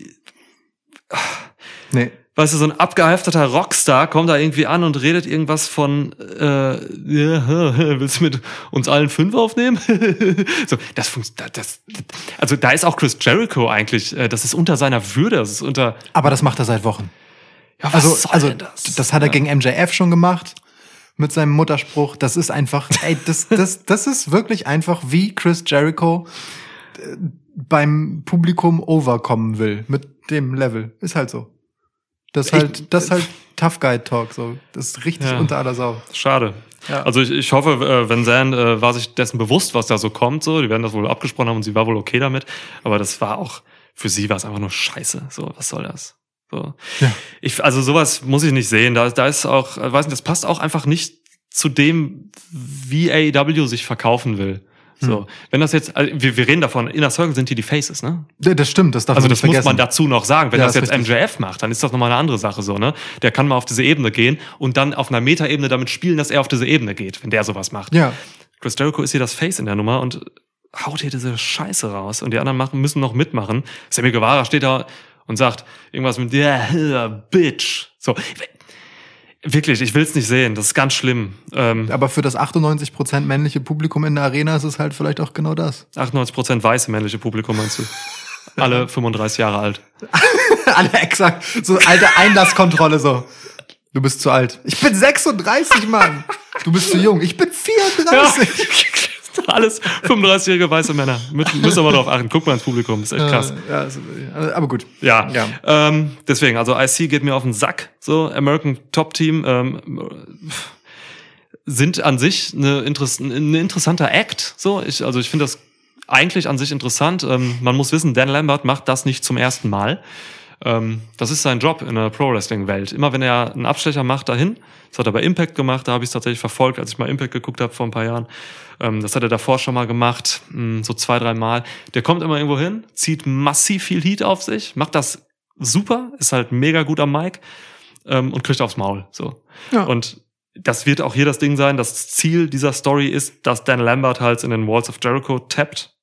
[1.92, 2.10] Nee.
[2.36, 6.78] Weißt du, so ein abgehalfterter Rockstar kommt da irgendwie an und redet irgendwas von, äh,
[8.00, 8.40] willst du mit
[8.72, 9.78] uns allen fünf aufnehmen?
[10.66, 11.80] so, das funktioniert, das,
[12.38, 15.62] also da ist auch Chris Jericho eigentlich, äh, das ist unter seiner Würde, das ist
[15.62, 17.08] unter, Aber das macht er seit Wochen.
[17.82, 18.82] ja, was Also, soll also denn das?
[18.96, 19.12] das?
[19.12, 19.32] hat er Ja.
[19.32, 20.54] gegen MJF schon gemacht.
[21.16, 22.16] Mit seinem Mutterspruch.
[22.16, 26.26] Das ist einfach, ey, das, das, das ist wirklich einfach, wie Chris Jericho
[26.98, 27.16] äh,
[27.54, 29.84] beim Publikum overkommen will.
[29.86, 30.92] Mit dem Level.
[31.00, 31.53] Ist halt so.
[32.34, 34.58] Das ist halt, das ist halt Tough Guy Talk, so.
[34.72, 35.38] Das ist richtig Ja.
[35.38, 36.00] unter aller Sau.
[36.12, 36.52] Schade.
[36.88, 37.02] Ja.
[37.04, 40.10] Also ich, ich hoffe, äh, Van Zandt äh, war sich dessen bewusst, was da so
[40.10, 40.44] kommt.
[40.44, 42.44] So, die werden das wohl abgesprochen haben und sie war wohl okay damit.
[42.82, 43.62] Aber das war auch
[43.94, 45.28] für sie war es einfach nur Scheiße.
[45.30, 46.16] So, was soll das?
[46.50, 46.74] So.
[47.00, 47.12] Ja.
[47.40, 48.94] Ich, also sowas muss ich nicht sehen.
[48.94, 51.14] Da, da ist auch, äh, weiß nicht, das passt auch einfach nicht
[51.50, 54.66] zu dem, wie AEW sich verkaufen will.
[55.00, 55.26] So, Hm.
[55.50, 58.24] wenn das jetzt, also wir, wir reden davon, Inner Circle sind hier die Faces, ne?
[58.42, 59.66] Ja, Das stimmt, das darf Also man das nicht muss vergessen.
[59.68, 60.52] man dazu noch sagen.
[60.52, 61.08] Wenn Ja, das ist jetzt richtig.
[61.16, 62.94] MJF macht, dann ist das nochmal eine andere Sache so, ne?
[63.22, 66.30] Der kann mal auf diese Ebene gehen und dann auf einer Metaebene damit spielen, dass
[66.30, 67.94] er auf diese Ebene geht, wenn der sowas macht.
[67.94, 68.12] Ja.
[68.60, 70.20] Chris Jericho ist hier das Face in der Nummer und
[70.86, 73.62] haut hier diese Scheiße raus und die anderen machen, müssen noch mitmachen.
[73.90, 74.86] Sammy Guevara steht da
[75.26, 77.86] und sagt irgendwas mit yeah, Bitch.
[77.98, 78.14] So.
[79.44, 80.54] Wirklich, ich will's nicht sehen.
[80.54, 81.34] Das ist ganz schlimm.
[81.52, 85.34] Ähm, Aber für das 98% männliche Publikum in der Arena ist es halt vielleicht auch
[85.34, 85.86] genau das.
[85.96, 87.82] 98% weiße männliche Publikum meinst du?
[88.56, 89.80] Alle 35 Jahre alt.
[90.74, 91.44] Alle exakt.
[91.62, 93.24] So alte Einlasskontrolle so.
[93.92, 94.58] Du bist zu alt.
[94.64, 96.24] Ich bin 36, Mann.
[96.64, 97.20] Du bist zu jung.
[97.20, 98.48] Ich bin 34.
[99.46, 101.20] Alles 35-jährige weiße Männer.
[101.32, 102.28] Mü- Müssen wir mal drauf achten.
[102.28, 103.00] Guck mal ins Publikum.
[103.00, 103.52] Das ist echt krass.
[103.68, 104.00] Ja, also,
[104.54, 104.86] aber gut.
[105.00, 105.46] Ja, Ja.
[105.64, 109.80] Ähm, deswegen, also IC geht mir auf den Sack, so American Top Team ähm,
[111.66, 115.58] sind an sich eine, Interess ein interessanter Act, so ich, also ich finde das
[116.06, 117.22] eigentlich an sich interessant.
[117.24, 120.02] Ähm, man muss wissen, Dan Lambert macht das nicht zum ersten Mal.
[120.64, 122.92] Ähm, das ist sein Job in der Pro Wrestling Welt.
[122.92, 124.58] Immer wenn er einen Abstecher macht dahin,
[124.90, 127.08] das hat er bei Impact gemacht, da habe ich es tatsächlich verfolgt, als ich mal
[127.08, 128.26] Impact geguckt habe vor ein paar Jahren.
[128.80, 131.64] Ähm, das hat er davor schon mal gemacht, mh, so zwei, drei Mal.
[131.94, 135.26] Der kommt immer irgendwo hin, zieht massiv viel Heat auf sich, macht das
[135.58, 137.40] super, ist halt mega gut am Mic
[138.06, 139.06] ähm, und kriegt aufs Maul.
[139.10, 139.42] So.
[139.72, 139.84] Ja.
[139.84, 140.22] Und
[140.54, 141.76] das wird auch hier das Ding sein.
[141.76, 145.93] Das Ziel dieser Story ist, dass Dan Lambert halt in den Walls of Jericho tappt.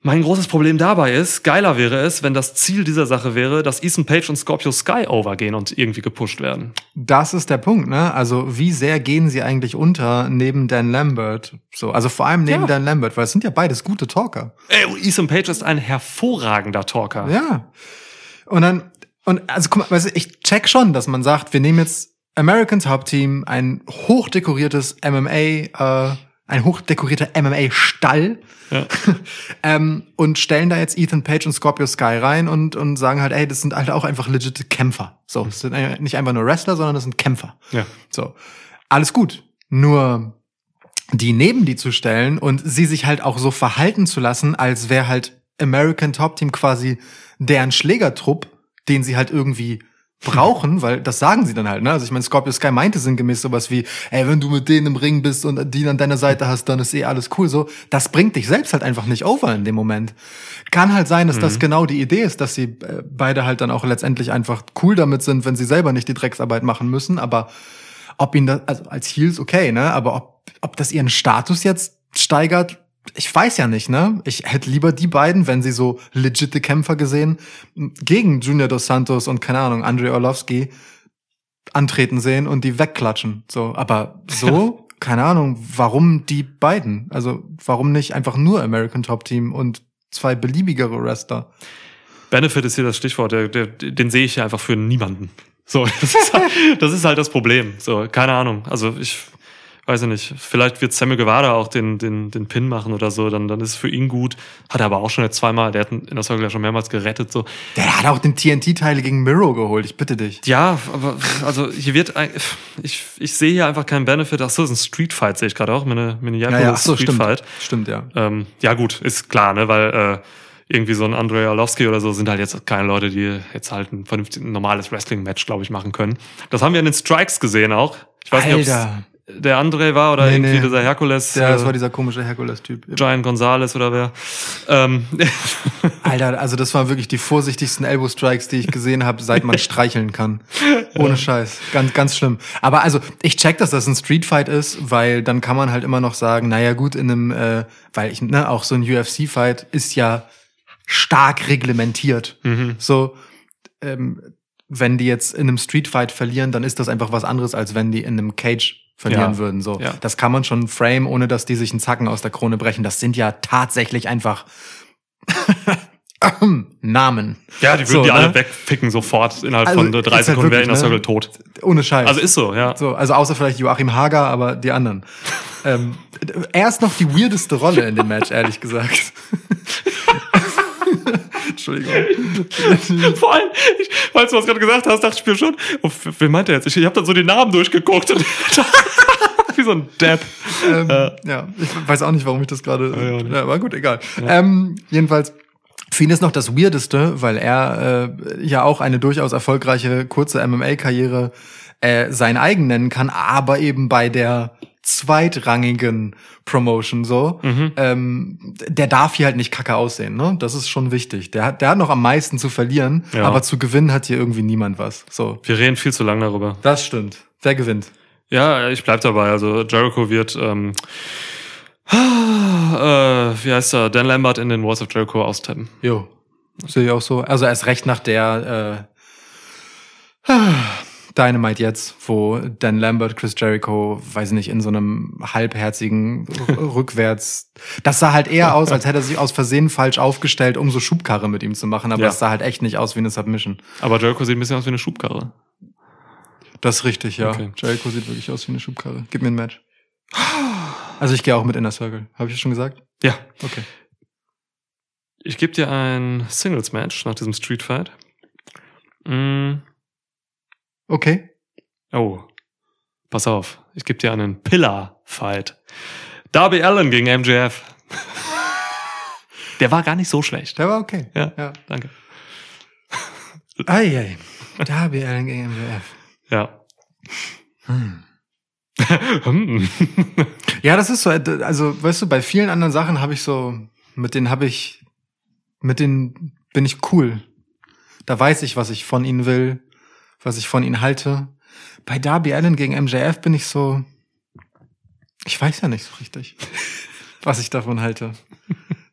[0.00, 3.82] Mein großes Problem dabei ist, geiler wäre es, wenn das Ziel dieser Sache wäre, dass
[3.82, 6.72] Ethan Page und Scorpio Sky overgehen und irgendwie gepusht werden.
[6.94, 8.14] Das ist der Punkt, ne?
[8.14, 11.56] Also, wie sehr gehen sie eigentlich unter neben Dan Lambert?
[11.74, 12.66] So, also vor allem neben Ja.
[12.68, 14.54] Dan Lambert, weil es sind ja beides gute Talker.
[14.68, 17.28] Ey, Ethan Page ist ein hervorragender Talker.
[17.28, 17.72] Ja.
[18.46, 18.92] Und dann,
[19.24, 22.10] und also guck mal, weißt du, ich check schon, dass man sagt, wir nehmen jetzt
[22.36, 26.16] Americans Hauptteam, ein hochdekoriertes MMA, äh,
[26.48, 28.38] ein hochdekorierter MMA-Stall
[28.70, 28.86] Ja.
[29.62, 33.32] ähm, und stellen da jetzt Ethan Page und Scorpio Sky rein und, und sagen halt,
[33.32, 35.20] ey, das sind halt auch einfach legit Kämpfer.
[35.26, 37.56] So, das sind nicht einfach nur Wrestler, sondern das sind Kämpfer.
[37.70, 37.86] Ja.
[38.10, 38.34] So,
[38.88, 39.44] alles gut.
[39.68, 40.34] Nur
[41.12, 44.88] die neben die zu stellen und sie sich halt auch so verhalten zu lassen, als
[44.88, 46.98] wäre halt American Top Team quasi
[47.38, 48.46] deren Schlägertrupp,
[48.88, 49.80] den sie halt irgendwie
[50.24, 51.92] brauchen, weil das sagen sie dann halt, ne?
[51.92, 54.96] Also ich meine, Scorpio Sky meinte sinngemäß sowas wie, ey, wenn du mit denen im
[54.96, 57.48] Ring bist und die an deiner Seite hast, dann ist eh alles cool.
[57.48, 60.14] So, das bringt dich selbst halt einfach nicht over in dem Moment.
[60.72, 63.70] Kann halt sein, dass das genau die Idee ist, dass sie äh, beide halt dann
[63.70, 67.48] auch letztendlich einfach cool damit sind, wenn sie selber nicht die Drecksarbeit machen müssen, aber
[68.18, 69.92] ob ihn das, also als Heels okay, ne?
[69.92, 72.78] Aber ob, ob das ihren Status jetzt steigert,
[73.16, 74.20] ich weiß ja nicht, ne?
[74.24, 77.38] Ich hätte lieber die beiden, wenn sie so legitime Kämpfer gesehen,
[77.74, 80.70] gegen Junior Dos Santos und keine Ahnung, Andrei Orlovsky
[81.72, 83.44] antreten sehen und die wegklatschen.
[83.50, 87.06] So, aber so, keine Ahnung, warum die beiden?
[87.10, 91.52] Also, warum nicht einfach nur American Top Team und zwei beliebigere Wrestler?
[92.30, 95.30] Benefit ist hier das Stichwort, der, der, den sehe ich hier einfach für niemanden.
[95.64, 97.74] So, das ist, halt, das ist halt das Problem.
[97.78, 98.62] So, keine Ahnung.
[98.68, 99.18] Also ich
[99.88, 103.30] weiß ich nicht, vielleicht wird Samuel Guevara auch den, den, den Pin machen oder so,
[103.30, 104.36] dann, dann ist es für ihn gut.
[104.68, 106.90] Hat er aber auch schon jetzt zweimal, der hat in der Circle ja schon mehrmals
[106.90, 107.46] gerettet, so.
[107.74, 110.42] Der hat auch den TNT-Teil gegen Miro geholt, ich bitte dich.
[110.44, 112.28] Ja, aber also hier wird ein,
[112.82, 114.42] ich, ich sehe hier einfach keinen Benefit.
[114.42, 115.86] Ach so, ist ein Street Fight, sehe ich gerade auch.
[115.86, 117.22] Meine, meine Ja, ja, ach so, Street stimmt.
[117.22, 117.42] Fight.
[117.58, 118.04] Stimmt, ja.
[118.14, 120.18] Ähm, ja, gut, ist klar, ne, weil äh,
[120.68, 123.90] irgendwie so ein Andrei Arlovski oder so sind halt jetzt keine Leute, die jetzt halt
[123.90, 126.18] ein vernünftig ein normales Wrestling-Match, glaube ich, machen können.
[126.50, 127.96] Das haben wir in den Strikes gesehen auch.
[128.22, 129.04] Ich weiß nicht, ob Alter.
[129.28, 130.60] Der André war oder Nee, irgendwie nee.
[130.60, 131.34] dieser Herkules.
[131.34, 132.86] Ja, das äh, war dieser komische Herkules-Typ.
[132.96, 134.12] Giant Gonzalez oder wer.
[134.68, 135.06] Ähm,
[136.02, 140.12] Alter, also das waren wirklich die vorsichtigsten Elbow-Strikes, die ich gesehen habe, seit man streicheln
[140.12, 140.40] kann.
[140.96, 141.58] Ohne Scheiß.
[141.72, 142.38] Ganz, ganz schlimm.
[142.62, 146.00] Aber also, ich check, dass das ein Street-Fight ist, weil dann kann man halt immer
[146.00, 149.94] noch sagen, naja gut, in einem, äh, weil ich, ne, auch so ein UFC-Fight ist
[149.94, 150.24] ja
[150.86, 152.38] stark reglementiert.
[152.78, 153.14] So,
[153.82, 154.22] ähm,
[154.68, 157.92] wenn die jetzt in einem Street-Fight verlieren, dann ist das einfach was anderes, als wenn
[157.92, 159.38] die in einem Cage verlieren Ja.
[159.38, 159.62] würden.
[159.62, 159.94] So, Ja.
[160.00, 162.82] das kann man schon frame, ohne dass die sich einen Zacken aus der Krone brechen.
[162.84, 164.44] Das sind ja tatsächlich einfach
[166.80, 167.36] Namen.
[167.60, 168.14] ja, die würden So, die ne?
[168.14, 169.44] alle wegpicken sofort.
[169.44, 171.02] Innerhalb Also, von drei ist halt Sekunden wäre in der wirklich, Circle ne?
[171.02, 171.30] tot.
[171.62, 172.08] Ohne Scheiß.
[172.08, 172.76] Also ist so, ja.
[172.76, 175.04] so, also außer vielleicht Joachim Hager, aber die anderen.
[175.64, 175.94] ähm,
[176.52, 179.12] er ist noch die weirdeste Rolle in dem Match, ehrlich gesagt.
[181.76, 183.14] Entschuldigung.
[183.16, 186.28] Vor allem, ich, falls du was gerade gesagt hast, dachte ich mir schon, oh, wer
[186.28, 186.66] meint er jetzt?
[186.66, 188.20] Ich, ich habe dann so den Namen durchgeguckt und
[189.56, 190.20] wie so ein Depp.
[190.66, 191.10] ähm, Äh.
[191.28, 192.92] ja, ich weiß auch nicht, warum ich das gerade.
[192.96, 193.34] Ja, ja.
[193.34, 194.00] Ja, aber gut, egal.
[194.26, 195.32] Ähm, jedenfalls.
[195.90, 200.46] Für ihn ist noch das Weirdeste, weil er äh, ja auch eine durchaus erfolgreiche kurze
[200.46, 201.32] MMA-Karriere
[201.80, 204.52] äh, sein eigen nennen kann, aber eben bei der
[204.82, 206.14] zweitrangigen
[206.44, 207.40] Promotion so.
[207.42, 207.72] Mhm.
[207.76, 210.36] Ähm, der darf hier halt nicht kacke aussehen, ne?
[210.38, 211.30] Das ist schon wichtig.
[211.30, 213.24] Der hat, der hat noch am meisten zu verlieren, Ja.
[213.24, 215.04] aber zu gewinnen hat hier irgendwie niemand was.
[215.10, 215.38] So.
[215.42, 216.56] Wir reden viel zu lang darüber.
[216.62, 217.18] Das stimmt.
[217.42, 217.90] Wer gewinnt?
[218.30, 219.30] Ja, ich bleib dabei.
[219.30, 220.72] Also Jericho wird, ähm,
[221.90, 225.68] äh, wie heißt er, Dan Lambert in den Walls of Jericho austappen.
[225.82, 226.06] Jo,
[226.66, 227.20] sehe ich auch so.
[227.22, 228.86] Also erst recht nach der
[230.28, 230.32] äh,
[231.18, 237.52] Dynamite jetzt, wo Dan Lambert, Chris Jericho, weiß nicht, in so einem halbherzigen rückwärts.
[237.82, 240.80] Das sah halt eher aus, als hätte er sich aus Versehen falsch aufgestellt, um so
[240.80, 242.08] Schubkarre mit ihm zu machen, aber Ja.
[242.08, 243.58] es sah halt echt nicht aus wie eine Submission.
[243.80, 245.32] Aber Jericho sieht ein bisschen aus wie eine Schubkarre.
[246.60, 247.30] Das ist richtig, ja.
[247.30, 247.50] Okay.
[247.56, 249.04] Jericho sieht wirklich aus wie eine Schubkarre.
[249.10, 249.60] Gib mir ein Match.
[251.00, 252.06] Also ich gehe auch mit Inner Circle.
[252.14, 252.82] Habe ich das schon gesagt?
[253.02, 253.14] Ja.
[253.44, 253.62] Okay.
[255.22, 257.92] Ich gebe dir ein Singles-Match nach diesem Street Fight.
[259.06, 259.54] Mm,
[260.88, 261.30] Okay.
[261.92, 262.20] oh,
[263.10, 263.60] pass auf.
[263.74, 265.56] Ich gebe dir einen Pillar-Fight.
[266.32, 267.62] Darby Allen gegen MJF.
[269.60, 270.58] Der war gar nicht so schlecht.
[270.58, 271.06] Der war okay.
[271.14, 271.52] Ja, Ja.
[271.66, 271.90] danke.
[273.66, 274.16] Eieiei.
[274.64, 275.82] Darby Allen gegen MJF.
[276.30, 276.60] Ja.
[277.66, 278.04] Hm.
[279.24, 279.68] Hm.
[280.62, 283.56] Ja, das ist so, also weißt du, bei vielen anderen Sachen habe ich so,
[283.94, 284.84] mit denen habe ich,
[285.60, 287.22] mit denen bin ich cool.
[288.06, 289.62] Da weiß ich, was ich von ihnen will,
[290.22, 291.28] was ich von ihnen halte.
[291.86, 293.82] Bei Darby Allen gegen MJF bin ich so,
[295.24, 296.36] ich weiß ja nicht so richtig,
[297.22, 298.12] was ich davon halte.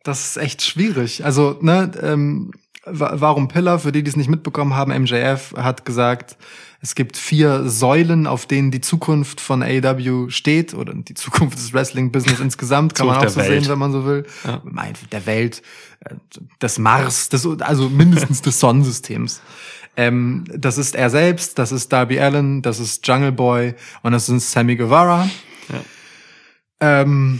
[0.03, 1.25] Das ist echt schwierig.
[1.25, 2.51] Also, ne, ähm,
[2.85, 3.79] wa- warum Pillar?
[3.79, 6.37] Für die, die es nicht mitbekommen haben, MJF hat gesagt,
[6.81, 11.73] es gibt vier Säulen, auf denen die Zukunft von AEW steht oder die Zukunft des
[11.73, 13.63] Wrestling-Business insgesamt, kann man auch so Welt.
[13.63, 14.25] sehen, wenn man so will.
[14.43, 14.61] Ja.
[15.11, 15.63] Der Welt,
[16.01, 16.13] äh,
[16.61, 19.41] des Mars, des, also mindestens des Sonnensystems.
[19.97, 24.29] Ähm, das ist er selbst, das ist Darby Allen, das ist Jungle Boy und das
[24.29, 25.29] ist Sammy Guevara.
[26.79, 27.39] Ähm,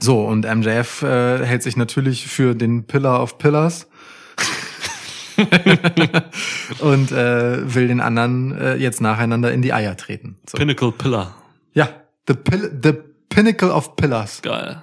[0.00, 3.88] so, und MJF äh, hält sich natürlich für den Pillar of Pillars.
[6.80, 10.36] und äh, will den anderen äh, jetzt nacheinander in die Eier treten.
[10.48, 10.58] So.
[10.58, 11.34] Pinnacle Pillar.
[11.72, 11.88] Ja,
[12.28, 12.92] the, Pill the
[13.28, 14.42] Pinnacle of Pillars.
[14.42, 14.82] Geil.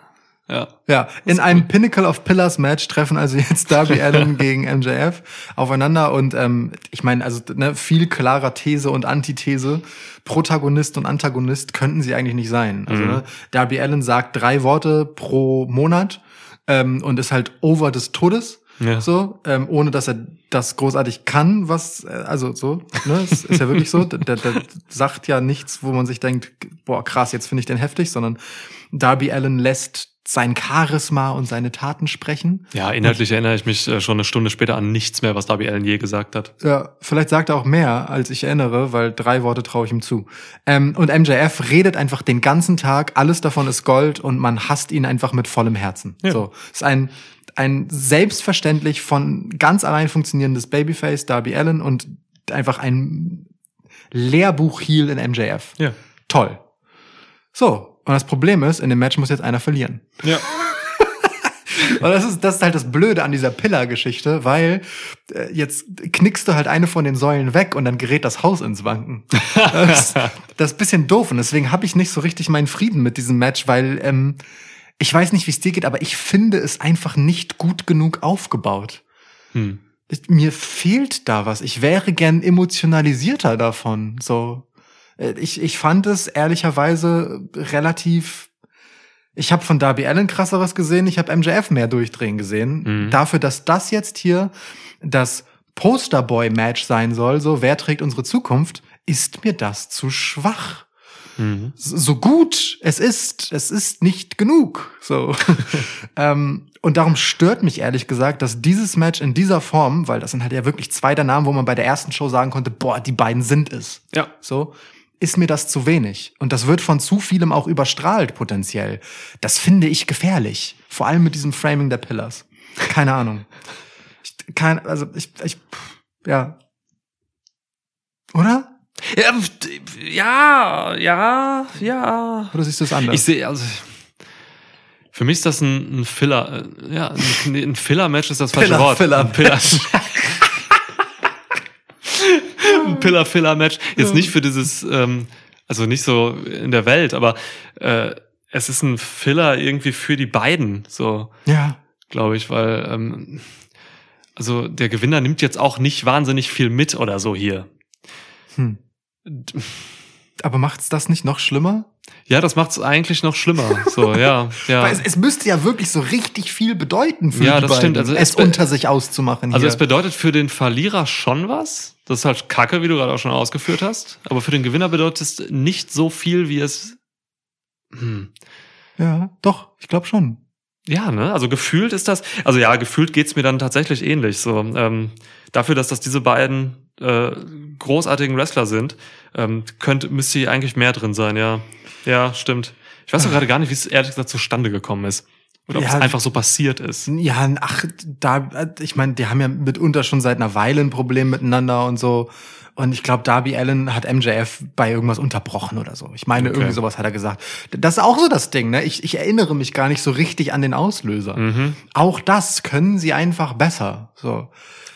[0.50, 0.68] Ja.
[0.88, 5.22] Ja, in einem Pinnacle of Pillars Match treffen also jetzt Darby Allen gegen MJF
[5.56, 9.82] aufeinander und ähm, ich meine, also ne, viel klarer These und Antithese,
[10.26, 12.88] Protagonist und Antagonist könnten sie eigentlich nicht sein.
[12.88, 13.10] Also Mhm.
[13.10, 16.22] ne, Darby Allen sagt drei Worte pro Monat
[16.68, 18.62] ähm, und ist halt over des Todes.
[18.80, 19.02] Ja.
[19.02, 23.60] So, ähm, ohne dass er das großartig kann, was, äh, also so, ne, es ist
[23.60, 24.54] ja wirklich so, der, der, der
[24.88, 26.54] sagt ja nichts, wo man sich denkt,
[26.86, 28.38] boah, krass, jetzt finde ich den heftig, sondern
[28.94, 32.68] Darby Allen lässt sein Charisma und seine Taten sprechen.
[32.74, 35.68] Ja, inhaltlich erinnere ich mich äh, schon eine Stunde später an nichts mehr, was Darby
[35.68, 36.54] Allen je gesagt hat.
[36.62, 40.04] Ja, vielleicht sagt er auch mehr, als ich erinnere, weil drei Worte traue ich ihm
[40.04, 40.28] zu.
[40.68, 44.92] Ähm, und MJF redet einfach den ganzen Tag, alles davon ist Gold und man hasst
[44.92, 46.16] ihn einfach mit vollem Herzen.
[46.22, 46.32] Ja.
[46.32, 47.10] So, ist ein
[47.56, 52.08] ein selbstverständlich von ganz allein funktionierendes Babyface Darby Allen und
[52.52, 53.48] einfach ein
[54.12, 55.74] Lehrbuch Heel in MJF.
[55.80, 55.94] Ja.
[56.28, 56.60] Toll.
[57.52, 60.02] So, und das Problem ist, in dem Match muss jetzt einer verlieren.
[60.24, 60.40] Ja.
[62.02, 64.82] Und das ist, das ist halt das Blöde an dieser Pillar-Geschichte, weil
[65.32, 68.62] äh, jetzt knickst du halt eine von den Säulen weg und dann gerät das Haus
[68.62, 69.26] ins Wanken.
[69.54, 70.14] Das,
[70.58, 73.18] das ist ein bisschen doof und deswegen habe ich nicht so richtig meinen Frieden mit
[73.18, 74.38] diesem Match, weil ähm,
[74.98, 78.24] ich weiß nicht, wie es dir geht, aber ich finde es einfach nicht gut genug
[78.24, 79.04] aufgebaut.
[79.52, 79.78] Hm.
[80.28, 81.62] Mir fehlt da was.
[81.62, 84.16] Ich wäre gern emotionalisierter davon.
[84.20, 84.64] So,
[85.20, 88.50] ich, ich fand es ehrlicherweise relativ.
[89.36, 91.08] Ich habe von Darby Allen krasseres gesehen.
[91.08, 93.06] Ich habe MJF mehr durchdrehen gesehen.
[93.06, 93.10] Mhm.
[93.12, 94.52] Dafür, dass das jetzt hier
[95.02, 95.46] das
[95.76, 100.86] Posterboy-Match sein soll, so wer trägt unsere Zukunft, ist mir das zu schwach
[101.40, 101.72] Mhm.
[101.76, 104.92] so gut es ist, es ist nicht genug.
[105.02, 105.34] So.
[106.18, 110.32] ähm, und darum stört mich ehrlich gesagt, dass dieses Match in dieser Form, weil das
[110.32, 112.72] sind halt ja wirklich zwei der Namen, wo man bei der ersten Show sagen konnte,
[112.72, 114.02] boah, die beiden sind es.
[114.14, 114.28] Ja.
[114.42, 114.74] So,
[115.20, 116.34] ist mir das zu wenig.
[116.40, 119.00] Und das wird von zu vielem auch überstrahlt potenziell.
[119.42, 120.76] Das finde ich gefährlich.
[120.88, 122.46] Vor allem mit diesem Framing der Pillars.
[122.90, 123.46] Keine Ahnung.
[124.24, 125.58] Ich, kein, also ich, ich,
[126.26, 126.58] ja.
[128.34, 128.76] Oder?
[130.02, 132.50] Ja, ja, ja.
[132.54, 133.16] Oder siehst du es anders?
[133.16, 133.64] Ich sehe, also.
[135.12, 137.14] Für mich ist das ein, ein Filler, äh, ja,
[137.46, 138.98] ein, ein Filler-Match ist das falsche Filler, Wort.
[138.98, 139.20] Filler.
[139.20, 139.60] Ein Filler.
[143.00, 143.80] Pillar-Filler-Match.
[143.98, 145.28] Jetzt nicht für dieses, ähm,
[145.68, 147.36] also nicht so in der Welt, aber
[147.80, 148.16] äh,
[148.52, 151.78] es ist ein Filler irgendwie für die beiden, so ja.
[152.10, 153.42] glaube ich, weil ähm,
[154.36, 157.68] also der Gewinner nimmt jetzt auch nicht wahnsinnig viel mit oder so hier.
[158.56, 158.78] Hm.
[160.44, 161.86] Aber macht's das nicht noch schlimmer?
[162.26, 163.70] Ja, das macht's eigentlich noch schlimmer.
[163.88, 164.84] So, ja, ja.
[164.84, 167.82] Weil es, es müsste ja wirklich so richtig viel bedeuten für Ja, die das beiden,
[167.82, 167.98] stimmt.
[167.98, 169.54] Also es es unter sich auszumachen.
[169.54, 169.70] Also hier.
[169.70, 171.96] es bedeutet für den Verlierer schon was.
[172.06, 174.20] Das ist halt Kacke, wie du gerade auch schon ausgeführt hast.
[174.30, 176.98] Aber für den Gewinner bedeutet es nicht so viel, wie es.
[177.92, 178.34] Hm.
[178.98, 180.38] ja, doch, ich glaube schon.
[180.88, 181.34] Ja, ne?
[181.34, 182.24] Also gefühlt ist das.
[182.44, 184.40] Also ja, gefühlt geht's mir dann tatsächlich ähnlich.
[184.40, 185.12] So ähm,
[185.52, 187.32] dafür, dass das diese beiden äh,
[187.80, 188.96] großartigen Wrestler sind,
[189.36, 191.38] ähm, könnte müsste hier eigentlich mehr drin sein.
[191.38, 191.60] Ja,
[192.06, 192.74] ja, stimmt.
[193.08, 195.26] Ich weiß doch gerade gar nicht, wie es ehrlich gesagt zustande gekommen ist.
[195.68, 195.90] Oder ob Ja.
[195.96, 197.08] es einfach so passiert ist.
[197.08, 197.86] Ja, ach,
[198.20, 201.98] da, ich meine, die haben ja mitunter schon seit einer Weile ein Problem miteinander und
[202.00, 202.30] so.
[202.76, 206.12] Und ich glaube, Darby Allen hat MJF bei irgendwas unterbrochen oder so.
[206.16, 206.58] Ich meine, Okay.
[206.60, 207.44] irgendwie sowas hat er gesagt.
[207.72, 208.84] Das ist auch so das Ding, ne?
[208.84, 211.36] Ich, ich erinnere mich gar nicht so richtig an den Auslöser.
[211.38, 211.76] Mhm.
[211.94, 214.12] Auch das können sie einfach besser.
[214.16, 214.48] So.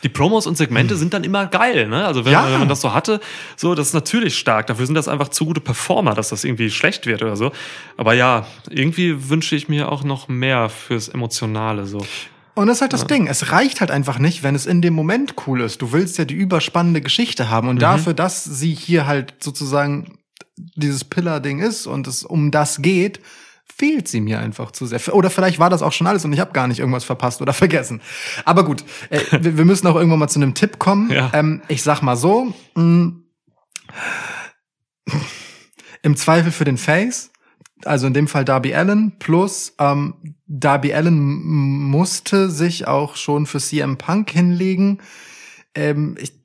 [0.04, 2.06] Die Promos und Segmente sind dann immer geil, ne?
[2.06, 2.46] Also wenn, Ja.
[2.52, 3.22] wenn man das so hatte,
[3.56, 4.68] so, das ist natürlich stark.
[4.68, 7.52] Dafür sind das einfach zu gute Performer, dass das irgendwie schlecht wird oder so.
[7.98, 12.06] Aber ja, irgendwie wünsche ich mir auch noch mehr fürs Emotionale, so.
[12.56, 13.26] Und das ist halt das Ding.
[13.28, 15.82] Es reicht halt einfach nicht, wenn es in dem Moment cool ist.
[15.82, 17.68] Du willst ja die überspannende Geschichte haben.
[17.68, 20.20] Und dafür, dass sie hier halt sozusagen
[20.76, 23.20] dieses Pillar-Ding ist und es um das geht,
[23.66, 25.14] fehlt sie mir einfach zu sehr.
[25.14, 27.54] Oder vielleicht war das auch schon alles und ich habe gar nicht irgendwas verpasst oder
[27.54, 28.02] vergessen.
[28.46, 31.12] Aber gut, äh, wir, wir müssen auch irgendwann mal zu einem Tipp kommen.
[31.12, 31.32] Ja.
[31.34, 33.14] Ähm, ich sag mal so, mh,
[36.02, 37.32] im Zweifel für den Face,
[37.86, 43.60] also in dem Fall Darby Allen, plus ähm, Darby Allen musste sich auch schon für
[43.60, 45.00] CM Punk hinlegen.
[45.76, 46.43] Ähm, ich,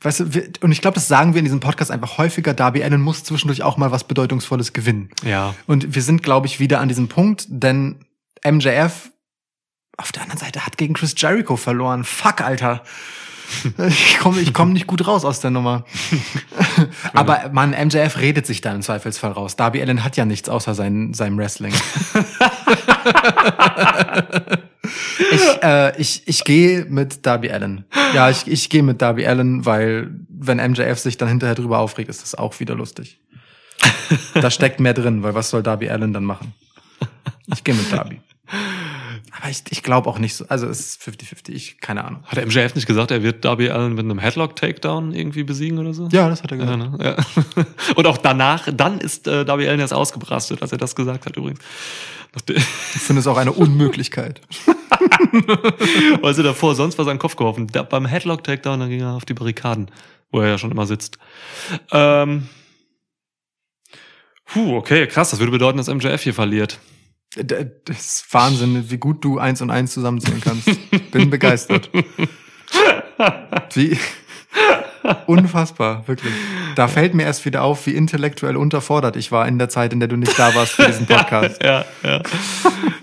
[0.00, 2.54] weißt du, wir, und ich glaube, das sagen wir in diesem Podcast einfach häufiger.
[2.54, 5.10] Darby Allen muss zwischendurch auch mal was Bedeutungsvolles gewinnen.
[5.24, 5.54] Ja.
[5.66, 7.96] Und wir sind, glaube ich, wieder an diesem Punkt, denn
[8.48, 9.10] MJF
[9.96, 12.04] auf der anderen Seite hat gegen Chris Jericho verloren.
[12.04, 12.82] Fuck, Alter.
[13.88, 15.86] Ich komme ich komm nicht gut raus aus der Nummer.
[17.14, 19.56] Aber man, MJF redet sich da im Zweifelsfall raus.
[19.56, 21.72] Darby Allen hat ja nichts außer sein, seinem Wrestling.
[25.32, 27.84] ich äh, ich, ich gehe mit Darby Allen.
[28.14, 32.08] Ja, ich, ich gehe mit Darby Allen, weil wenn MJF sich dann hinterher drüber aufregt,
[32.08, 33.20] ist das auch wieder lustig.
[34.34, 36.54] Da steckt mehr drin, weil was soll Darby Allen dann machen?
[37.46, 38.20] Ich gehe mit Darby.
[39.40, 40.46] Aber ich, ich glaube auch nicht so.
[40.48, 42.24] Also es ist 50-50, ich, keine Ahnung.
[42.24, 45.94] Hat der MJF nicht gesagt, er wird Darby Allen mit einem Headlock-Takedown irgendwie besiegen oder
[45.94, 46.08] so?
[46.10, 46.78] Ja, das hat er gesagt.
[46.80, 47.16] Ja, ne?
[47.56, 47.64] ja.
[47.94, 51.36] Und auch danach, dann ist äh, Darby Allen erst ausgebrastet, als er das gesagt hat
[51.36, 51.60] übrigens.
[52.54, 52.62] Ich
[53.02, 54.40] finde es auch eine Unmöglichkeit.
[56.32, 57.66] Sie davor sonst an den Kopf geworfen.
[57.68, 59.90] Da, beim Headlock-Takedown, dann ging er auf die Barrikaden,
[60.30, 61.18] wo er ja schon immer sitzt.
[61.90, 62.48] Ähm,
[64.44, 65.30] puh, okay, krass.
[65.30, 66.78] Das würde bedeuten, dass MJF hier verliert.
[67.36, 70.68] Das ist Wahnsinn, wie gut du eins und eins zusammenzählen kannst.
[71.10, 71.90] Bin begeistert.
[73.74, 73.98] Wie
[75.26, 76.32] unfassbar, wirklich.
[76.74, 80.00] Da fällt mir erst wieder auf, wie intellektuell unterfordert ich war in der Zeit, in
[80.00, 81.62] der du nicht da warst für diesen Podcast.
[81.62, 82.22] Ja, ja.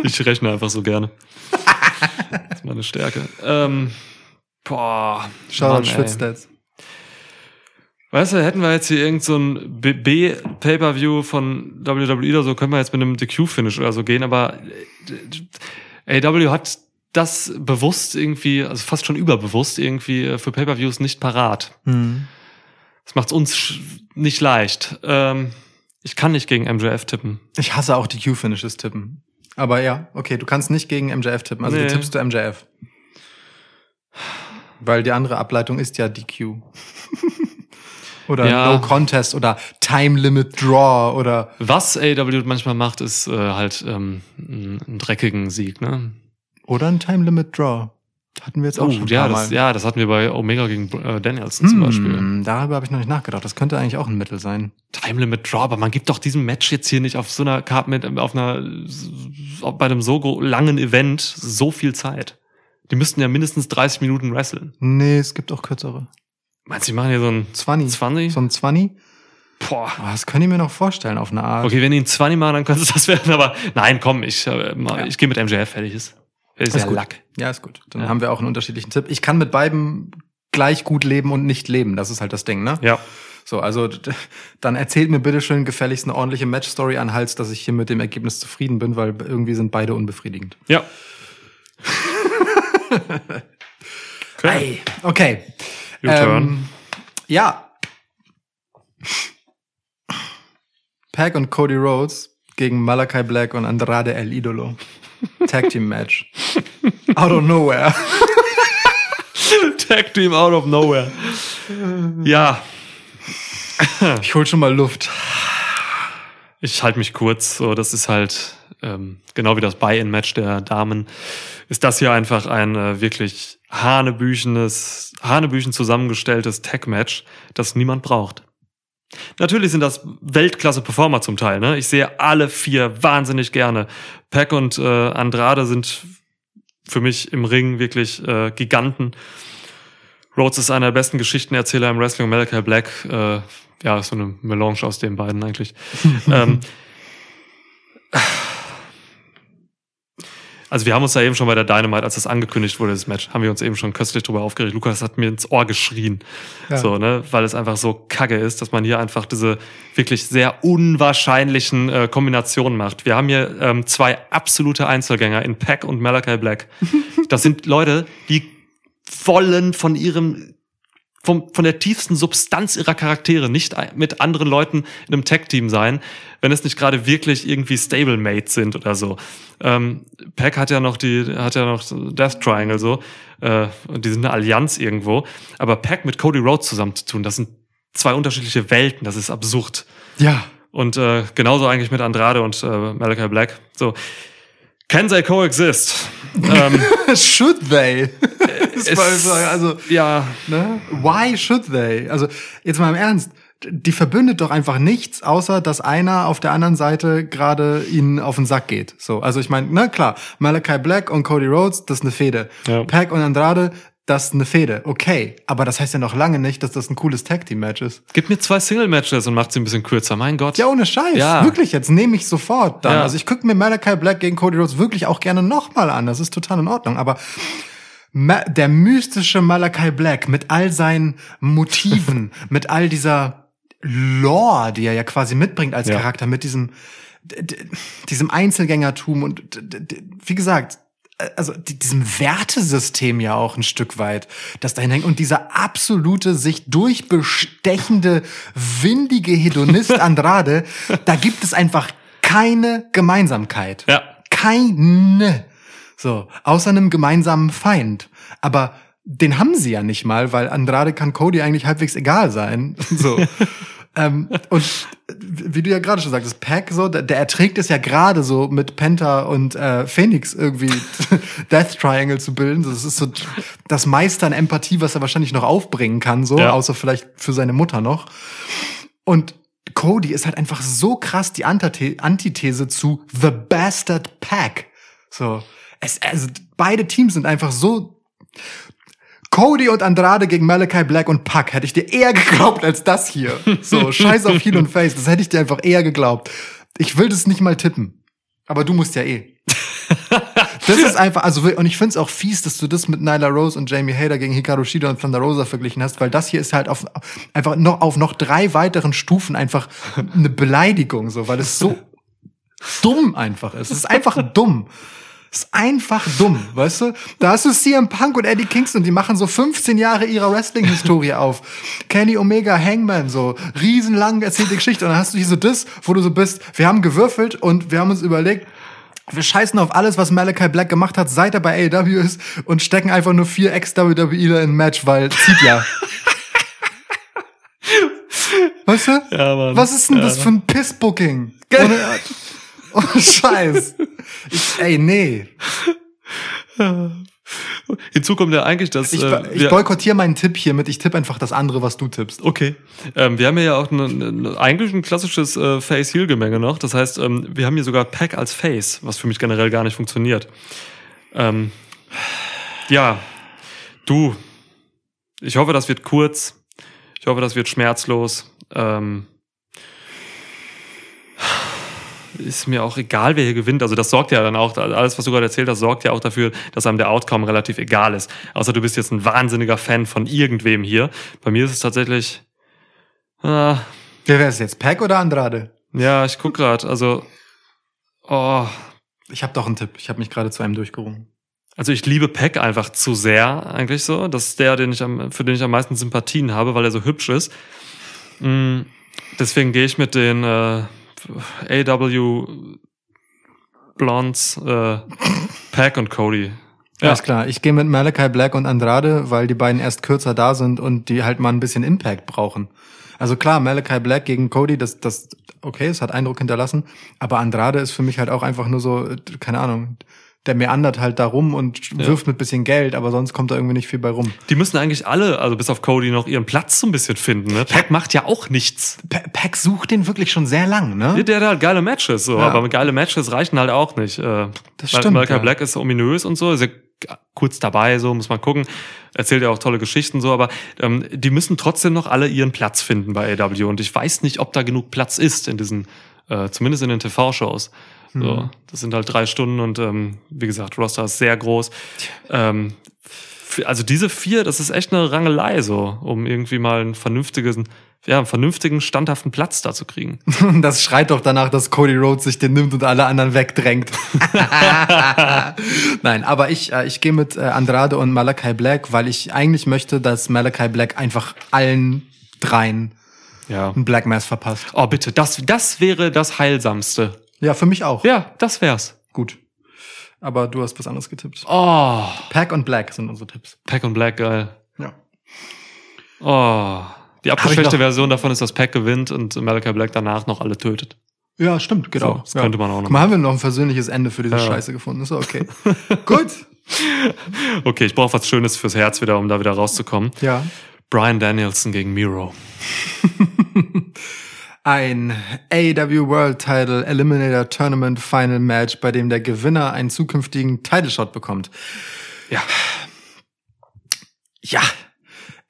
[0.03, 1.09] Ich rechne einfach so gerne.
[1.51, 3.21] Das ist meine Stärke.
[3.43, 3.91] Ähm,
[4.63, 5.29] boah.
[5.49, 5.85] Shoutout.
[5.85, 6.47] Schwitzstats.
[8.11, 12.71] Weißt du, hätten wir jetzt hier irgend so ein B-Pay-Per-View von WWE oder so, können
[12.71, 14.57] wir jetzt mit einem DQ-Finish oder so gehen, aber
[16.05, 16.77] äh, AW hat
[17.15, 21.77] das bewusst irgendwie, also fast schon überbewusst irgendwie äh, für Pay-Per-Views nicht parat.
[21.85, 22.27] Hm.
[23.05, 23.79] Das macht uns sch-
[24.15, 24.99] nicht leicht.
[25.03, 25.51] Ähm,
[26.03, 27.39] ich kann nicht gegen MJF tippen.
[27.57, 29.23] Ich hasse auch die Q-Finishes tippen.
[29.55, 31.63] Aber ja, okay, du kannst nicht gegen MJF tippen.
[31.65, 31.83] Also Nee.
[31.87, 32.65] du tippst du MJF.
[34.79, 36.55] Weil die andere Ableitung ist ja DQ.
[38.27, 38.73] oder Ja.
[38.73, 44.21] No Contest oder Time Limit Draw oder Was AW manchmal macht, ist äh, halt ähm,
[44.37, 46.11] einen dreckigen Sieg, ne?
[46.65, 47.89] Oder ein Time Limit Draw.
[48.41, 50.89] Hatten wir jetzt auch Oh, schon ja, das, ja, das hatten wir bei Omega gegen
[50.91, 52.17] äh, Danielson zum Beispiel.
[52.17, 53.45] Hm, darüber habe ich noch nicht nachgedacht.
[53.45, 54.73] Das könnte eigentlich auch ein Mittel sein.
[54.91, 57.61] Time Limit Draw, aber man gibt doch diesem Match jetzt hier nicht auf so einer
[57.61, 58.61] Karte mit, auf einer,
[59.77, 62.37] bei einem so langen Event so viel Zeit.
[62.91, 64.73] Die müssten ja mindestens 30 Minuten wresteln.
[64.79, 66.07] Nee, es gibt auch kürzere.
[66.65, 67.89] Meinst du, die machen hier so ein 20.
[67.89, 68.33] 20?
[68.33, 68.91] So ein 20?
[69.69, 69.91] Boah.
[69.97, 71.65] Oh, das kann ich mir noch vorstellen auf eine Art.
[71.65, 74.45] Okay, wenn die ein 20 machen, dann könnte es das werden, aber nein, komm, ich,
[74.45, 74.75] äh,
[75.07, 76.15] ich gehe mit MJF, fertig ist.
[76.57, 76.95] Ist Ist ja gut.
[76.95, 77.21] Lack.
[77.37, 77.81] Ja, ist gut.
[77.89, 78.07] Dann Ja.
[78.09, 79.05] haben wir auch einen unterschiedlichen Tipp.
[79.09, 80.11] Ich kann mit beiden
[80.51, 81.95] gleich gut leben und nicht leben.
[81.97, 82.77] Das ist halt das Ding, ne?
[82.81, 82.97] Ja.
[83.43, 83.89] So, also
[84.61, 87.89] dann erzählt mir bitte schön gefälligst eine ordentliche Matchstory an Hals, dass ich hier mit
[87.89, 90.57] dem Ergebnis zufrieden bin, weil irgendwie sind beide unbefriedigend.
[90.67, 90.83] Ja.
[94.37, 94.41] okay.
[94.43, 95.43] Ei, Okay.
[96.03, 96.43] Your turn.
[96.43, 96.69] Ähm,
[97.27, 97.69] ja.
[101.11, 104.75] Pack und Cody Rhodes gegen Malachi Black und Andrade El Idolo.
[105.47, 106.31] Tag Team Match.
[107.15, 107.93] Out of nowhere.
[109.87, 111.11] Tag Team out of nowhere.
[112.23, 112.61] Ja,
[114.21, 115.09] Ich hol schon mal Luft.
[116.61, 117.57] ich halte mich kurz.
[117.57, 121.07] So, das ist halt ähm, genau wie das Buy-in-Match der Damen.
[121.69, 127.23] Ist das hier einfach ein äh, wirklich hanebüchenes, hanebüchen zusammengestelltes Tag-Match,
[127.53, 128.43] das niemand braucht.
[129.39, 131.59] Natürlich sind das Weltklasse-Performer zum Teil.
[131.59, 131.77] Ne?
[131.77, 133.87] Ich sehe alle vier wahnsinnig gerne.
[134.29, 136.03] Pack und äh, Andrade sind
[136.87, 139.11] für mich im Ring wirklich äh, Giganten.
[140.37, 142.29] Rhodes ist einer der besten Geschichtenerzähler im Wrestling.
[142.29, 143.39] Malachi Black, äh,
[143.83, 145.73] ja, ist so eine Melange aus den beiden eigentlich.
[146.31, 146.59] ähm,
[150.75, 153.07] also wir haben uns ja eben schon bei der Dynamite, als das angekündigt wurde, das
[153.07, 154.73] Match, haben wir uns eben schon köstlich drüber aufgeregt.
[154.73, 156.19] Lukas hat mir ins Ohr geschrien.
[156.67, 156.75] Ja.
[156.75, 159.57] So, ne, weil es einfach so kacke ist, dass man hier einfach diese
[159.95, 163.05] wirklich sehr unwahrscheinlichen äh, Kombinationen macht.
[163.05, 166.67] Wir haben hier ähm, zwei absolute Einzelgänger in Pack und Malachi Black.
[167.29, 168.43] Das sind Leute, die
[169.23, 170.54] wollen von ihrem
[171.25, 175.99] vom, von der tiefsten Substanz ihrer Charaktere nicht mit anderen Leuten in einem Tag-Team sein,
[176.41, 179.17] wenn es nicht gerade wirklich irgendwie Stablemates sind oder so.
[179.61, 180.05] Ähm,
[180.35, 183.01] Pack hat ja noch die, hat ja noch Death Triangle so,
[183.41, 185.25] äh, und die sind eine Allianz irgendwo.
[185.57, 187.49] Aber Pack mit Cody Rhodes zusammenzutun, das sind
[187.93, 189.85] zwei unterschiedliche Welten, das ist absurd.
[190.17, 190.45] Ja.
[190.71, 193.59] Und äh, genauso eigentlich mit Andrade und äh, Malachi Black.
[193.75, 193.93] So,
[194.89, 195.95] can they coexist?
[196.43, 196.79] ähm,
[197.15, 198.09] should they?
[198.75, 200.81] War- also, ja, ne?
[200.91, 202.09] Why should they?
[202.09, 202.27] Also,
[202.63, 203.31] jetzt mal im Ernst.
[203.67, 208.35] Die verbündet doch einfach nichts, außer dass einer auf der anderen Seite gerade ihnen auf
[208.35, 208.93] den Sack geht.
[208.99, 212.49] So, also ich meine, na klar, Malachi Black und Cody Rhodes, das ist eine Fehde.
[212.67, 212.83] Ja.
[212.83, 213.71] Pack und Andrade,
[214.05, 214.81] das ist eine Fehde.
[214.83, 217.81] Okay, aber das heißt ja noch lange nicht, dass das ein cooles Tag Team Match
[217.81, 218.03] ist.
[218.13, 220.15] Gib mir zwei Single-Matches und macht sie ein bisschen kürzer.
[220.15, 220.57] Mein Gott.
[220.59, 221.15] Ja, ohne Scheiß.
[221.15, 221.43] Ja.
[221.43, 222.93] Wirklich, jetzt nehme ich sofort dann.
[222.93, 223.01] Ja.
[223.03, 226.05] Also ich gucke mir Malachi Black gegen Cody Rhodes wirklich auch gerne nochmal an.
[226.05, 226.97] Das ist total in Ordnung.
[226.97, 227.17] Aber
[228.17, 233.49] Ma der mystische Malachi Black mit all seinen Motiven, mit all dieser
[233.81, 235.97] Lore, die er ja quasi mitbringt als Ja.
[235.97, 236.69] Charakter, mit diesem,
[238.07, 239.43] diesem Einzelgängertum und
[240.25, 240.77] wie gesagt,
[241.17, 244.29] äh, also die- diesem Wertesystem ja auch ein Stück weit,
[244.61, 248.23] das dahin hängt und dieser absolute, sich durchbestechende,
[248.81, 250.63] windige Hedonist Andrade,
[251.03, 251.89] da gibt es einfach
[252.21, 253.83] keine Gemeinsamkeit.
[253.89, 254.01] Ja.
[254.29, 255.45] Keine.
[255.97, 258.09] So, außer einem gemeinsamen Feind.
[258.41, 258.73] Aber
[259.03, 262.75] den haben sie ja nicht mal, weil Andrade kann Cody eigentlich halbwegs egal sein.
[262.97, 263.17] So.
[263.95, 264.87] ähm, und
[265.19, 268.47] wie du ja gerade schon sagtest, Pack so, der, der erträgt es ja gerade so
[268.49, 270.73] mit Penta und äh, Phoenix irgendwie
[271.51, 272.63] Death Triangle zu bilden.
[272.63, 273.07] Das ist so
[273.69, 276.49] das meiste an Empathie, was er wahrscheinlich noch aufbringen kann, so, Ja.
[276.51, 278.07] außer vielleicht für seine Mutter noch.
[279.05, 279.35] Und
[279.75, 284.65] Cody ist halt einfach so krass die Antithe- Antithese zu The Bastard Pack.
[285.09, 285.41] So,
[285.85, 286.27] es, also
[286.57, 288.01] beide Teams sind einfach so.
[289.31, 293.07] Cody und Andrade gegen Malachi Black und Pack hätte ich dir eher geglaubt als das
[293.07, 293.37] hier.
[293.61, 296.31] So, scheiß auf Heel und Face, das hätte ich dir einfach eher geglaubt.
[296.77, 298.03] Ich will das nicht mal tippen.
[298.47, 299.35] Aber du musst ja eh.
[300.67, 303.57] Das ist einfach, also und ich find's auch fies, dass du das mit Nyla Rose
[303.57, 306.53] und Jamie Hader gegen Hikaru Shida und Thunder Rosa verglichen hast, weil das hier ist
[306.53, 306.85] halt auf
[307.33, 309.67] einfach noch auf noch drei weiteren Stufen einfach
[310.15, 311.77] eine Beleidigung, so, weil es so
[312.81, 313.69] dumm einfach ist.
[313.69, 314.67] Es ist einfach dumm.
[315.35, 316.93] Ist einfach dumm, weißt du?
[317.19, 321.11] Da hast du CM Punk und Eddie Kingston, die machen so 15 Jahre ihrer Wrestling-Historie
[321.13, 321.41] auf.
[321.89, 324.85] Kenny Omega, Hangman, so riesenlang erzählte Geschichte.
[324.85, 327.69] Und dann hast du hier so das, wo du so bist, wir haben gewürfelt und
[327.69, 328.47] wir haben uns überlegt,
[329.11, 332.63] wir scheißen auf alles, was Malachi Black gemacht hat, seit er bei AEW ist und
[332.63, 335.65] stecken einfach nur vier Ex-WWEler in ein Match, weil zieht ja.
[338.67, 339.01] weißt du?
[339.11, 339.57] Ja, Mann.
[339.57, 340.03] Was ist denn ja.
[340.03, 341.33] das für ein Pissbooking?
[342.75, 343.75] Ohne, ohne Scheiß.
[344.31, 345.27] Ich, ey, nee.
[347.91, 350.69] Hinzu kommt ja eigentlich, dass Ich, äh, ich boykottiere meinen Tipp hiermit.
[350.69, 352.21] Ich tippe einfach das andere, was du tippst.
[352.21, 352.55] Okay.
[352.95, 356.59] Ähm, wir haben hier ja auch ne, ne, eigentlich ein klassisches äh, Face-Heel-Gemenge noch.
[356.59, 359.63] Das heißt, ähm, wir haben hier sogar Pack als Face, was für mich generell gar
[359.63, 360.27] nicht funktioniert.
[361.13, 361.51] Ähm,
[362.69, 362.99] ja,
[363.85, 364.15] du.
[365.21, 366.35] Ich hoffe, das wird kurz.
[366.99, 368.31] Ich hoffe, das wird schmerzlos.
[368.53, 369.07] Ähm,
[372.19, 373.61] ist mir auch egal, wer hier gewinnt.
[373.61, 375.99] Also das sorgt ja dann auch, alles, was du gerade erzählt hast, sorgt ja auch
[375.99, 378.09] dafür, dass einem der Outcome relativ egal ist.
[378.33, 380.89] Außer du bist jetzt ein wahnsinniger Fan von irgendwem hier.
[381.23, 382.21] Bei mir ist es tatsächlich,
[383.21, 383.57] ah,
[384.05, 384.59] Wer wäre es jetzt?
[384.59, 385.51] Pack oder Andrade?
[385.73, 386.63] ja, ich guck grad.
[386.63, 387.03] Also,
[388.07, 388.45] oh,
[389.09, 389.71] Ich habe doch einen Tipp.
[389.77, 391.07] Ich habe mich gerade zu einem durchgerungen.
[391.57, 394.07] also ich liebe Peck einfach zu sehr, eigentlich so.
[394.07, 396.71] Das ist der, den ich am, für den ich am meisten Sympathien habe, weil er
[396.71, 397.31] so hübsch ist.
[398.19, 398.61] Mm,
[399.19, 400.63] Deswegen gehe ich mit den äh,
[401.49, 402.35] AW
[403.77, 404.77] Blondes, äh,
[405.51, 406.31] Pack und Cody.
[406.81, 406.89] Ja.
[406.89, 407.27] Alles klar.
[407.27, 410.89] Ich gehe mit Malachi Black und Andrade, weil die beiden erst kürzer da sind und
[410.89, 412.49] die halt mal ein bisschen Impact brauchen.
[412.99, 415.09] Also klar, Malachi Black gegen Cody, das, das,
[415.41, 416.63] okay, es hat Eindruck hinterlassen.
[416.99, 419.77] Aber Andrade ist für mich halt auch einfach nur so, äh, keine Ahnung,
[420.25, 421.87] der meandert halt da rum und Ja.
[421.87, 424.11] wirft mit bisschen Geld, aber sonst kommt da irgendwie nicht viel bei rum.
[424.29, 427.33] Die müssen eigentlich alle, also bis auf Cody, noch ihren Platz so ein bisschen finden.
[427.33, 427.45] Ne?
[427.45, 428.77] Pack macht ja auch nichts.
[428.89, 431.03] Pa Pack sucht den wirklich schon sehr lang, ne?
[431.03, 432.29] Der hat halt geile Matches, so, Ja.
[432.29, 433.99] aber geile Matches reichen halt auch nicht.
[433.99, 435.19] Äh, Das stimmt, Malachi ja.
[435.19, 436.47] Black ist ominös und so, ist ja
[437.13, 438.45] kurz dabei, so muss man gucken.
[438.93, 442.61] Erzählt ja auch tolle Geschichten so, aber ähm, die müssen trotzdem noch alle ihren Platz
[442.61, 445.67] finden bei AW und ich weiß nicht, ob da genug Platz ist in diesen,
[446.09, 447.51] äh, zumindest in den TV-Shows.
[447.93, 448.29] So, Mhm.
[448.51, 451.49] das sind halt drei Stunden und ähm, wie gesagt, Roster ist sehr groß.
[452.09, 452.53] Ähm,
[453.45, 457.47] also diese vier, das ist echt eine Rangelei so, um irgendwie mal einen vernünftigen,
[457.85, 459.99] ja, einen vernünftigen, standhaften Platz da zu kriegen.
[460.41, 463.71] Das schreit doch danach, dass Cody Rhodes sich den nimmt und alle anderen wegdrängt.
[465.81, 469.47] Nein, aber ich, äh, ich gehe mit äh, Andrade und Malachi Black, weil ich eigentlich
[469.47, 471.83] möchte, dass Malachi Black einfach allen
[472.19, 472.71] dreien
[473.27, 473.51] Ja.
[473.55, 474.47] ein Black Mass verpasst.
[474.53, 476.99] Oh, bitte, das, das wäre das Heilsamste.
[477.19, 477.83] Ja, für mich auch.
[477.83, 478.79] Ja, das wär's.
[478.93, 479.17] Gut.
[480.01, 481.23] Aber du hast was anderes getippt.
[481.27, 483.37] Oh, Pack und Black sind unsere Tipps.
[483.47, 484.29] Pack und Black, geil.
[484.59, 484.73] Ja.
[485.99, 486.61] Oh.
[487.03, 490.75] Die abgeschwächte Version davon ist, dass Pack gewinnt und Malachi Black danach noch alle tötet.
[491.17, 491.93] Ja, stimmt, genau.
[491.93, 492.21] So, das ja.
[492.21, 494.21] könnte man auch noch Mal haben wir noch ein versöhnliches Ende für diese Ja.
[494.25, 494.81] Scheiße gefunden.
[494.81, 495.25] Ist okay.
[495.85, 496.07] Gut.
[497.43, 499.91] Okay, ich brauche was Schönes fürs Herz wieder, um da wieder rauszukommen.
[500.01, 500.23] Ja.
[500.69, 502.13] Brian Danielson gegen Miro.
[504.45, 504.95] Ein
[505.31, 510.93] AEW World Title Eliminator Tournament Final Match, bei dem der Gewinner einen zukünftigen Title Shot
[510.93, 511.31] bekommt.
[512.11, 512.21] Ja.
[514.21, 514.43] Ja.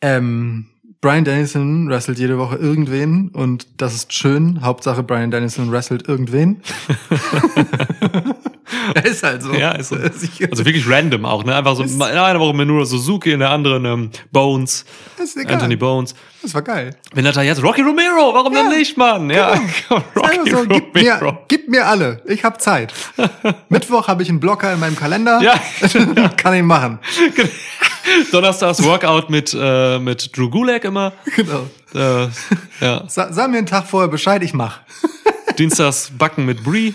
[0.01, 0.69] Ähm,
[1.05, 4.63] Brian Danielson wrestelt jede Woche irgendwen und das ist schön.
[4.63, 6.61] Hauptsache Brian Danielson wrestelt irgendwen.
[8.95, 9.53] er ist halt so.
[9.53, 9.97] Ja, ist so.
[10.49, 11.55] Also wirklich random auch, ne?
[11.55, 14.83] Einfach so, in einer Woche Minoru Suzuki, in der anderen ähm, Bones,
[15.21, 15.53] ist egal.
[15.53, 16.15] Anthony Bones.
[16.41, 16.95] Das war geil.
[17.13, 19.29] Wenn er da jetzt Rocky Romero, warum denn Ja, nicht, Mann?
[19.29, 21.37] Ja, komm, Rocky so, gib, mir, Romero.
[21.47, 22.21] gib mir alle.
[22.25, 22.93] Ich hab Zeit.
[23.69, 25.41] Mittwoch habe ich einen Blocker in meinem Kalender.
[25.41, 25.59] Ja.
[26.37, 26.99] Kann ich machen.
[28.31, 31.13] Donnerstags Workout mit, äh, mit Drew Gulak immer.
[31.35, 31.67] Genau.
[31.93, 32.27] Äh,
[32.81, 33.03] ja.
[33.07, 34.79] Sa sag mir einen Tag vorher Bescheid, ich mach.
[35.57, 36.93] Dienstags Backen mit Brie.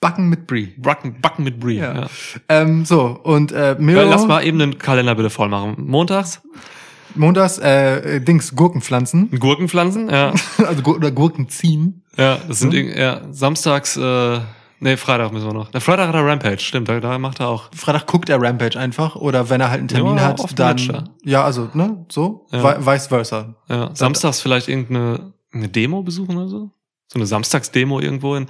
[0.00, 0.74] Backen mit Brie.
[0.76, 1.78] Backen, Backen mit Brie.
[1.78, 1.94] Ja.
[1.94, 2.06] Ja.
[2.48, 5.74] Ähm, so, und äh, Miro, Ja, lass mal eben den Kalender bitte voll machen.
[5.78, 6.40] Montags
[7.16, 9.30] montags, äh, Dings, Gurken pflanzen.
[9.30, 10.32] Gurkenpflanzen, ja.
[10.66, 12.02] also Gur oder Gurken ziehen.
[12.16, 14.40] ja, das sind ja, samstags, äh,
[14.80, 15.70] nee, Freitag müssen wir noch.
[15.70, 17.70] Der Freitag hat er Rampage, stimmt, da, da macht er auch.
[17.74, 19.16] Freitag guckt er Rampage einfach.
[19.16, 20.76] Oder wenn er halt einen Termin Ja, hat, dann.
[20.76, 21.04] Match, ja.
[21.24, 22.46] ja, also, ne, so.
[22.52, 22.60] Ja.
[22.62, 23.54] Vi- Vice versa.
[23.68, 26.70] Ja, samstags vielleicht irgendeine eine Demo besuchen oder so?
[27.08, 28.46] So eine Samstagsdemo irgendwo in.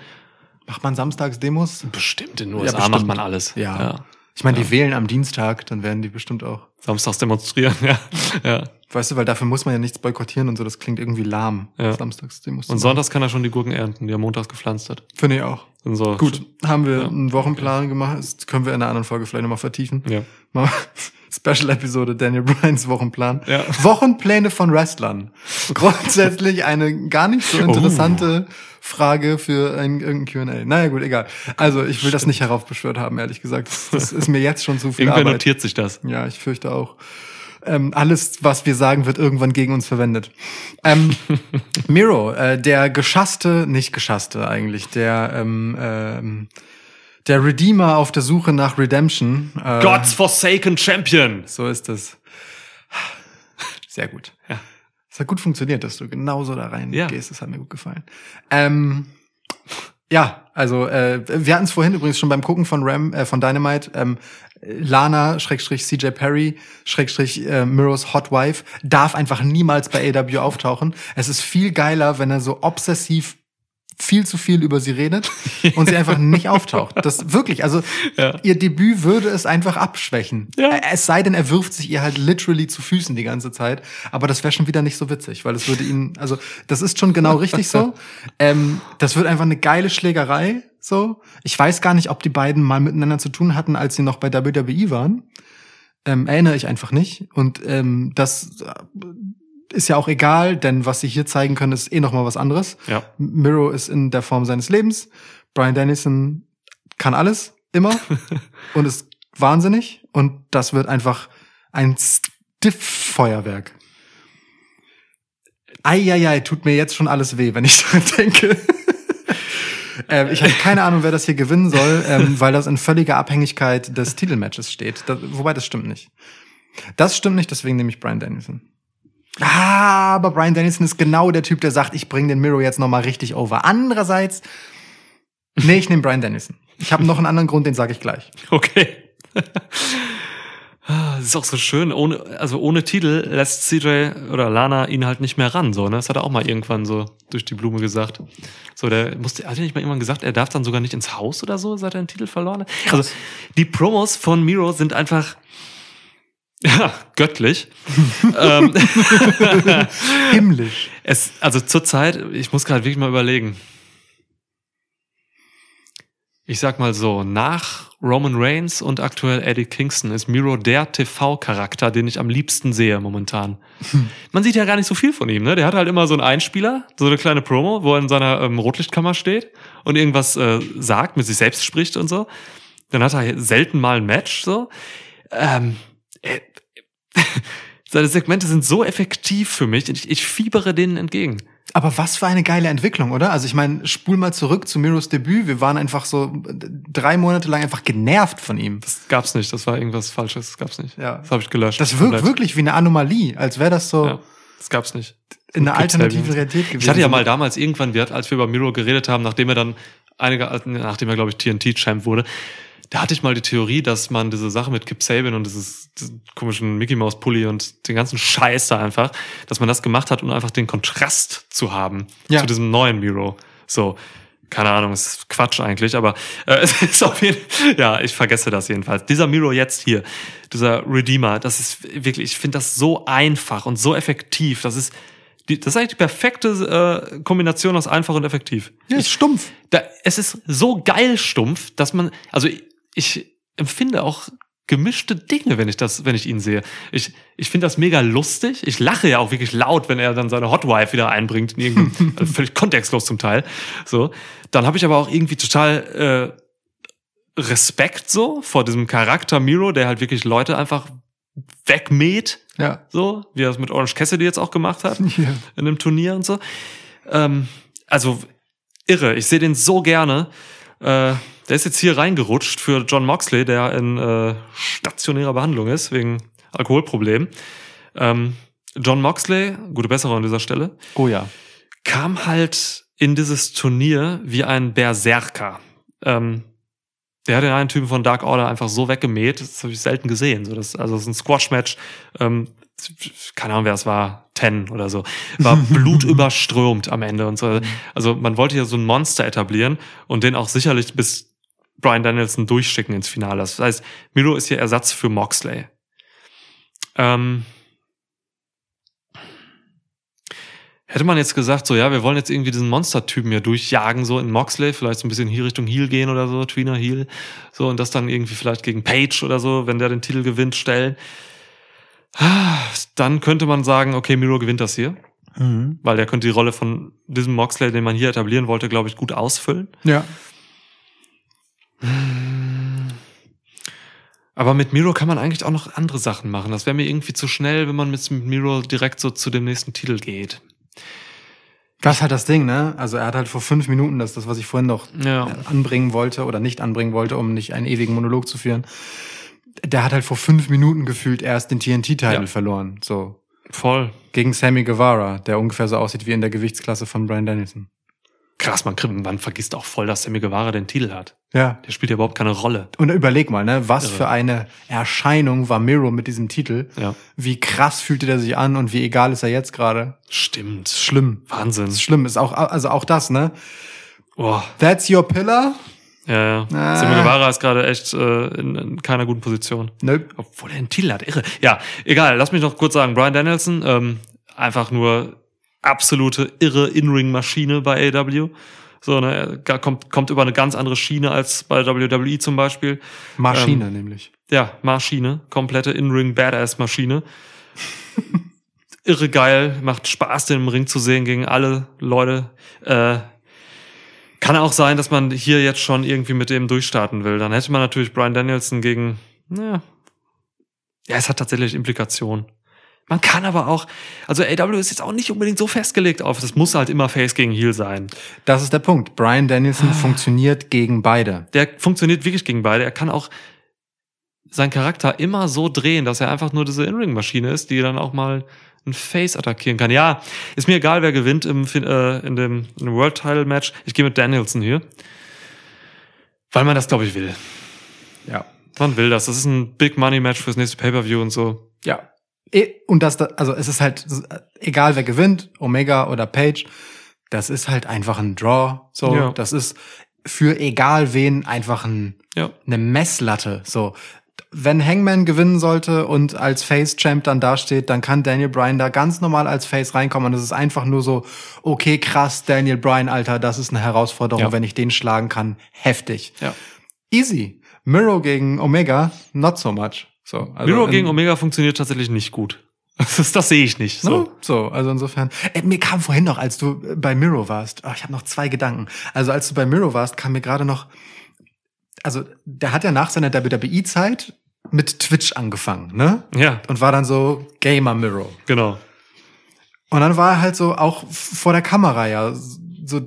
[0.67, 1.85] Macht man samstags Demos?
[1.93, 2.95] Bestimmt in den Ja, USA bestimmt.
[2.97, 3.55] macht man alles.
[3.55, 4.05] Ja.
[4.35, 6.67] Ich meine, die wählen am Dienstag, dann werden die bestimmt auch.
[6.81, 7.99] Samstags demonstrieren, ja.
[8.45, 8.65] ja.
[8.93, 11.69] Weißt du, weil dafür muss man ja nichts boykottieren und so, das klingt irgendwie lahm.
[11.79, 11.93] Ja.
[11.95, 15.03] Samstags, du Und sonntags kann er schon die Gurken ernten, die er montags gepflanzt hat.
[15.15, 15.67] Finde ich auch.
[15.95, 16.17] So.
[16.17, 17.07] Gut, haben wir Ja.
[17.07, 18.19] einen Wochenplan gemacht.
[18.19, 20.03] Das können wir in einer anderen Folge vielleicht nochmal vertiefen.
[20.09, 20.23] Ja.
[20.53, 20.69] Mal
[21.31, 23.43] Special-Episode Daniel Bryans Wochenplan.
[23.47, 23.63] Ja.
[23.83, 25.31] Wochenpläne von Wrestlern.
[25.75, 28.47] Grundsätzlich eine gar nicht so interessante
[28.81, 30.65] Frage für ein irgendein Q&A.
[30.65, 31.27] Naja, gut, egal.
[31.57, 33.69] Also, ich will das nicht heraufbeschwört haben, ehrlich gesagt.
[33.69, 35.33] Das, das ist mir jetzt schon zu viel Irgendwer Arbeit.
[35.35, 36.01] notiert sich das.
[36.05, 36.95] Ja, ich fürchte auch.
[37.67, 40.31] Ähm, alles, was wir sagen, wird irgendwann gegen uns verwendet.
[40.85, 41.11] Ähm,
[41.89, 46.49] Miro, äh, der geschasste, nicht geschasste eigentlich, der ähm, ähm,
[47.27, 49.53] der Redeemer auf der Suche nach Redemption.
[49.63, 51.43] Äh, God's Forsaken Champion!
[51.47, 52.17] So ist es.
[53.89, 54.33] Sehr gut.
[54.49, 54.61] Ja.
[55.11, 57.07] Es hat gut funktioniert, dass du genauso da rein Ja.
[57.07, 57.31] gehst.
[57.31, 58.05] Das hat mir gut gefallen.
[58.51, 59.07] Ähm,
[60.13, 63.41] ja, also äh, wir hatten es vorhin übrigens schon beim Gucken von Ram, äh, von
[63.41, 63.91] Dynamite.
[63.95, 64.19] Ähm,
[64.69, 70.95] Lana, Schrägstrich CJ Perry, Schrägstrich äh, Miros Hot Wife, darf einfach niemals bei AW auftauchen.
[71.15, 73.37] Es ist viel geiler, wenn er so obsessiv
[73.99, 75.31] viel zu viel über sie redet
[75.77, 76.97] und sie einfach nicht auftaucht.
[77.03, 77.83] Das wirklich, also
[78.19, 78.39] Ja.
[78.43, 80.49] ihr Debüt würde es einfach abschwächen.
[80.59, 80.69] Ja.
[80.71, 83.81] Äh, Es sei denn, er wirft sich ihr halt literally zu Füßen die ganze Zeit.
[84.13, 86.37] Aber das wäre schon wieder nicht so witzig, weil es würde ihn, also
[86.67, 87.95] das ist schon genau richtig so.
[88.39, 90.63] Ähm, das wird einfach eine geile Schlägerei.
[90.89, 94.03] So, ich weiß gar nicht, ob die beiden mal miteinander zu tun hatten, als sie
[94.03, 95.25] noch bei WWE waren.
[96.05, 97.27] Ähm, erinnere ich einfach nicht.
[97.35, 98.73] Und ähm, das äh,
[99.75, 102.37] ist ja auch egal, denn was sie hier zeigen können, ist eh noch mal was
[102.37, 102.77] anderes.
[102.87, 103.03] Ja.
[103.19, 105.09] Miro ist in der Form seines Lebens.
[105.55, 106.47] Brian Dennison
[106.99, 107.99] kann alles, immer.
[108.75, 110.07] und ist wahnsinnig.
[110.13, 111.29] Und das wird einfach
[111.73, 113.73] ein Stiff-Feuerwerk.
[115.83, 118.57] Eieiei, tut mir jetzt schon alles weh, wenn ich daran denke.
[120.09, 123.17] Ähm, ich habe keine Ahnung, wer das hier gewinnen soll, ähm, weil das in völliger
[123.17, 125.05] Abhängigkeit des Titelmatches steht.
[125.07, 126.09] Das, wobei, das stimmt nicht.
[126.97, 128.61] Das stimmt nicht, deswegen nehme ich Brian Dennison.
[129.41, 132.79] Ah, aber Brian Dennison ist genau der Typ, der sagt, ich bringe den Miro jetzt
[132.79, 133.65] noch mal richtig over.
[133.65, 134.43] Andererseits,
[135.57, 136.57] nee, ich nehme Brian Dennison.
[136.79, 138.31] Ich habe noch einen anderen Grund, den sage ich gleich.
[138.51, 138.89] Okay.
[140.89, 145.05] Ah, Das ist auch so schön, ohne, also ohne Titel lässt CJ oder Lana ihn
[145.05, 145.97] halt nicht mehr ran, so, ne?
[145.97, 148.21] Das hat er auch mal irgendwann so durch die Blume gesagt.
[148.77, 151.17] So, der musste, hat er nicht mal irgendwann gesagt, er darf dann sogar nicht ins
[151.17, 152.71] Haus oder so, seit er den Titel verloren hat?
[152.93, 153.11] Also,
[153.57, 155.37] die Promos von Miro sind einfach,
[156.63, 157.67] ja, göttlich.
[158.39, 158.73] ähm,
[160.31, 160.91] Himmlisch.
[161.03, 163.57] es, also zurzeit, ich muss gerade wirklich mal überlegen.
[166.49, 171.91] Ich sag mal so, nach Roman Reigns und aktuell Eddie Kingston ist Miro der TV-Charakter,
[171.91, 173.59] den ich am liebsten sehe momentan.
[174.31, 175.57] Man sieht ja gar nicht so viel von ihm, ne?
[175.57, 178.43] Der hat halt immer so einen Einspieler, so eine kleine Promo, wo er in seiner
[178.43, 179.51] ähm, Rotlichtkammer steht
[179.83, 182.29] und irgendwas äh, sagt, mit sich selbst spricht und so.
[182.91, 184.69] Dann hat er selten mal ein Match, so.
[185.33, 185.75] Ähm,
[186.23, 186.39] äh,
[187.91, 189.89] seine Segmente sind so effektiv für mich.
[189.89, 191.43] Ich, ich fiebere denen entgegen.
[191.73, 193.33] Aber was für eine geile Entwicklung, oder?
[193.33, 195.47] Also ich meine, spul mal zurück zu Miros Debüt.
[195.47, 196.33] Wir waren einfach so
[196.91, 198.81] drei Monate lang einfach genervt von ihm.
[198.81, 199.53] Das gab's nicht.
[199.53, 200.47] Das war irgendwas Falsches.
[200.47, 200.97] Das gab's nicht.
[200.97, 201.17] Ja.
[201.19, 201.81] Das habe ich gelöscht.
[201.81, 204.19] Das wirkt wirklich wie eine Anomalie, als wäre das so Ja,
[204.59, 205.17] das gab's nicht.
[205.55, 206.33] in einer alternativen.
[206.33, 206.83] Realität gewesen.
[206.83, 209.75] Ich hatte ja mal damals irgendwann, als wir über Miro geredet haben, nachdem er dann
[210.19, 212.25] einige, nachdem er glaube ich TNT-Champ wurde,
[212.91, 215.93] da hatte ich mal die Theorie, dass man diese Sache mit Kip Sabian und dieses,
[215.95, 219.11] diesen komischen Mickey Mouse Pulli und den ganzen Scheiß da einfach,
[219.49, 222.41] dass man das gemacht hat, um einfach den Kontrast zu haben Ja.
[222.41, 223.37] zu diesem neuen Miro.
[223.67, 223.97] So,
[224.49, 226.15] keine Ahnung, es ist Quatsch eigentlich, aber
[226.47, 227.39] äh, es ist auf jeden
[227.77, 229.05] ja, ich vergesse das jedenfalls.
[229.07, 230.05] Dieser Miro jetzt hier,
[230.53, 234.63] dieser Redeemer, das ist wirklich, ich finde das so einfach und so effektiv.
[234.63, 234.93] Das ist,
[235.49, 238.73] die, das ist eigentlich die perfekte äh, Kombination aus einfach und effektiv.
[238.89, 239.51] ja, ist stumpf.
[239.71, 242.63] Da, es ist so geil stumpf, dass man, also ich,
[242.97, 243.27] ich
[243.57, 244.29] empfinde auch
[244.67, 246.63] gemischte Dinge, wenn ich das, wenn ich ihn sehe.
[246.91, 248.67] Ich, ich finde das mega lustig.
[248.67, 252.15] Ich lache ja auch wirklich laut, wenn er dann seine Hotwife wieder einbringt, in irgendeinem,
[252.19, 253.45] also völlig kontextlos zum Teil.
[253.85, 254.11] So,
[254.51, 256.35] dann habe ich aber auch irgendwie total
[257.39, 260.89] äh, Respekt so vor diesem Charakter Miro, der halt wirklich Leute einfach
[261.67, 262.87] wegmäht, Ja.
[262.89, 265.35] so wie er es mit Orange Cassidy jetzt auch gemacht hat ja.
[265.55, 266.39] in einem Turnier und so.
[267.09, 267.47] Ähm,
[267.87, 268.19] also
[268.87, 270.29] irre, ich sehe den so gerne.
[270.81, 271.13] Äh,
[271.49, 276.23] der ist jetzt hier reingerutscht für John Moxley, der in äh, stationärer Behandlung ist, wegen
[276.53, 277.29] Alkoholproblem.
[277.95, 278.37] Ähm,
[278.77, 281.29] John Moxley, gute Besserung an dieser Stelle, Oh ja.
[281.85, 285.61] kam halt in dieses Turnier wie ein Berserker.
[286.05, 286.45] Ähm,
[287.27, 290.09] der hat den einen Typen von Dark Order einfach so weggemäht, das habe ich selten
[290.09, 290.45] gesehen.
[290.45, 291.77] So, das, also das ist ein Squash-Match,
[292.21, 292.49] ähm,
[293.35, 295.03] keine Ahnung, wer es war, Ten oder so,
[295.39, 297.61] war blutüberströmt am Ende und so.
[297.95, 301.36] Also man wollte hier so ein Monster etablieren und den auch sicherlich bis
[301.79, 303.39] Brian Danielson durchschicken ins Finale.
[303.39, 303.83] Das heißt,
[304.15, 305.67] Miro ist hier Ersatz für Moxley.
[306.97, 307.45] Ähm,
[310.89, 314.21] Hätte man jetzt gesagt, so ja, wir wollen jetzt irgendwie diesen Monster-Typen hier durchjagen, so
[314.21, 317.09] in Moxley, vielleicht so ein bisschen hier Richtung Heel gehen oder so, Tweener Heel,
[317.53, 320.55] so und das dann irgendwie vielleicht gegen Page oder so, wenn der den Titel gewinnt,
[320.55, 320.97] stellen.
[322.95, 324.97] Dann könnte man sagen, okay, Miro gewinnt das hier,
[325.37, 325.81] Mhm.
[325.83, 328.95] weil der könnte die Rolle von diesem Moxley, den man hier etablieren wollte, glaube ich,
[328.97, 329.67] gut ausfüllen.
[329.83, 330.05] Ja.
[334.35, 336.53] Aber mit Miro kann man eigentlich auch noch andere Sachen machen.
[336.53, 339.73] Das wäre mir irgendwie zu schnell, wenn man mit Miro direkt so zu dem nächsten
[339.73, 340.43] Titel geht.
[341.81, 342.75] Das ist halt das Ding, ne?
[342.77, 345.25] Also er hat halt vor fünf Minuten, das das, was ich vorhin noch Ja.
[345.45, 348.67] anbringen wollte oder nicht anbringen wollte, um nicht einen ewigen Monolog zu führen.
[349.65, 352.27] Der hat halt vor fünf Minuten gefühlt erst den TNT-Titel Ja.
[352.27, 352.79] verloren.
[352.85, 353.23] So.
[353.51, 353.91] Voll.
[354.13, 357.69] Gegen Sammy Guevara, der ungefähr so aussieht wie in der Gewichtsklasse von Brian Danielson.
[358.39, 361.17] Krass, man, kriegt- man vergisst auch voll, dass Sammy Guevara den Titel hat.
[361.33, 361.59] Ja.
[361.67, 362.69] Der spielt ja überhaupt keine Rolle.
[362.79, 363.93] Und überleg mal, ne, was Irre.
[363.95, 366.69] für eine Erscheinung war Miro mit diesem Titel.
[366.79, 366.95] Ja.
[367.17, 369.95] Wie krass fühlte der sich an und wie egal ist er jetzt gerade.
[370.11, 370.69] Stimmt.
[370.69, 371.23] Schlimm.
[371.29, 371.69] Wahnsinn.
[371.69, 372.05] Ist schlimm.
[372.07, 373.33] Ist auch, also auch das, ne?
[374.17, 375.55] Oh, That's your pillar?
[376.07, 376.49] ja, ja.
[376.55, 376.77] Ah.
[376.77, 379.71] Sammy Guevara ist gerade echt äh, in, in keiner guten Position.
[379.83, 380.09] Nope.
[380.17, 381.23] Obwohl er einen Titel hat, irre.
[381.43, 384.01] Ja, egal, lass mich noch kurz sagen, Brian Danielson, ähm,
[384.37, 385.17] einfach nur
[385.67, 388.31] absolute irre In-Ring-Maschine bei AW.
[388.81, 392.81] So, ne, er kommt, kommt über eine ganz andere Schiene als bei WWE zum Beispiel.
[393.17, 394.13] Maschine nämlich.
[394.31, 397.03] Ja, Maschine, komplette In-Ring-Badass-Maschine.
[398.85, 402.31] Irre geil, macht Spaß, den im Ring zu sehen gegen alle Leute.
[402.65, 402.99] Äh,
[404.21, 407.19] kann auch sein, dass man hier jetzt schon irgendwie mit dem durchstarten will.
[407.19, 408.99] Dann hätte man natürlich Brian Danielson gegen,
[409.29, 409.63] naja,
[410.87, 412.27] ja, es hat tatsächlich Implikationen.
[412.89, 413.67] Man kann aber auch,
[414.07, 417.15] also AW ist jetzt auch nicht unbedingt so festgelegt auf, das muss halt immer Face
[417.17, 417.89] gegen Heel sein.
[418.25, 418.95] Das ist der Punkt.
[418.95, 419.29] Brian Ah.
[419.29, 421.27] Danielson funktioniert gegen beide.
[421.33, 422.63] der funktioniert wirklich gegen beide.
[422.65, 423.11] Er kann auch
[424.31, 427.93] seinen Charakter immer so drehen, dass er einfach nur diese In-Ring-Maschine ist, die dann auch
[427.93, 428.25] mal
[428.67, 429.71] ein Face attackieren kann.
[429.71, 430.01] Ja,
[430.37, 433.53] ist mir egal, wer gewinnt im, äh, in dem, in dem World Title Match.
[433.65, 434.61] Ich gehe mit Danielson hier.
[436.33, 437.15] Weil man das, glaube ich, will.
[438.07, 438.25] Ja.
[438.59, 439.07] Man will das.
[439.07, 441.51] Das ist ein Big Money Match fürs nächste Pay-Per-View und so.
[441.65, 441.89] Ja.
[442.33, 443.87] Eh, Und das, da- also es ist halt,
[444.41, 446.45] egal wer gewinnt, Omega oder Page,
[447.11, 448.61] das ist halt einfach ein Draw.
[448.73, 449.13] So, Ja.
[449.13, 449.57] das ist
[450.05, 452.31] für egal wen einfach ein, Ja.
[452.47, 453.43] eine Messlatte.
[453.45, 453.75] So,
[454.33, 459.01] wenn Hangman gewinnen sollte und als Face-Champ dann dasteht, dann kann Daniel Bryan da ganz
[459.01, 460.13] normal als Face reinkommen.
[460.13, 461.05] Und es ist einfach nur so,
[461.43, 464.33] okay, krass, Daniel Bryan, Alter, das ist eine Herausforderung, Ja.
[464.33, 465.37] wenn ich den schlagen kann.
[465.53, 466.13] Heftig.
[466.21, 466.35] Ja.
[466.91, 467.41] Easy.
[467.65, 469.87] Miro gegen Omega, not so much.
[470.07, 472.43] So, also Miro gegen Omega funktioniert tatsächlich nicht gut.
[472.79, 473.81] Das, das sehe ich nicht.
[473.81, 474.05] So.
[474.05, 474.13] So.
[474.21, 475.09] so, also insofern.
[475.33, 478.29] Äh, mir kam vorhin noch, als du bei Miro warst, oh, ich habe noch zwei
[478.29, 478.67] Gedanken.
[478.93, 480.67] Also als du bei Miro warst, kam mir gerade noch,
[481.83, 484.13] also der hat ja nach seiner WWE-Zeit
[484.51, 486.03] mit Twitch angefangen, ne?
[486.15, 488.13] Ja, Und war dann so Gamer Miro.
[488.27, 488.59] genau.
[489.71, 492.83] Und dann war er halt so auch vor der Kamera ja so,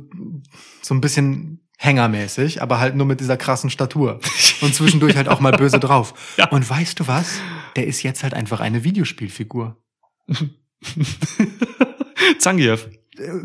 [0.84, 4.20] so ein bisschen hängermäßig, aber halt nur mit dieser krassen Statur.
[4.62, 6.14] Und zwischendurch halt auch mal böse drauf.
[6.38, 6.50] Ja.
[6.50, 7.40] Und weißt du was?
[7.78, 9.78] Der ist jetzt halt einfach eine Videospielfigur.
[12.40, 12.88] Zangief.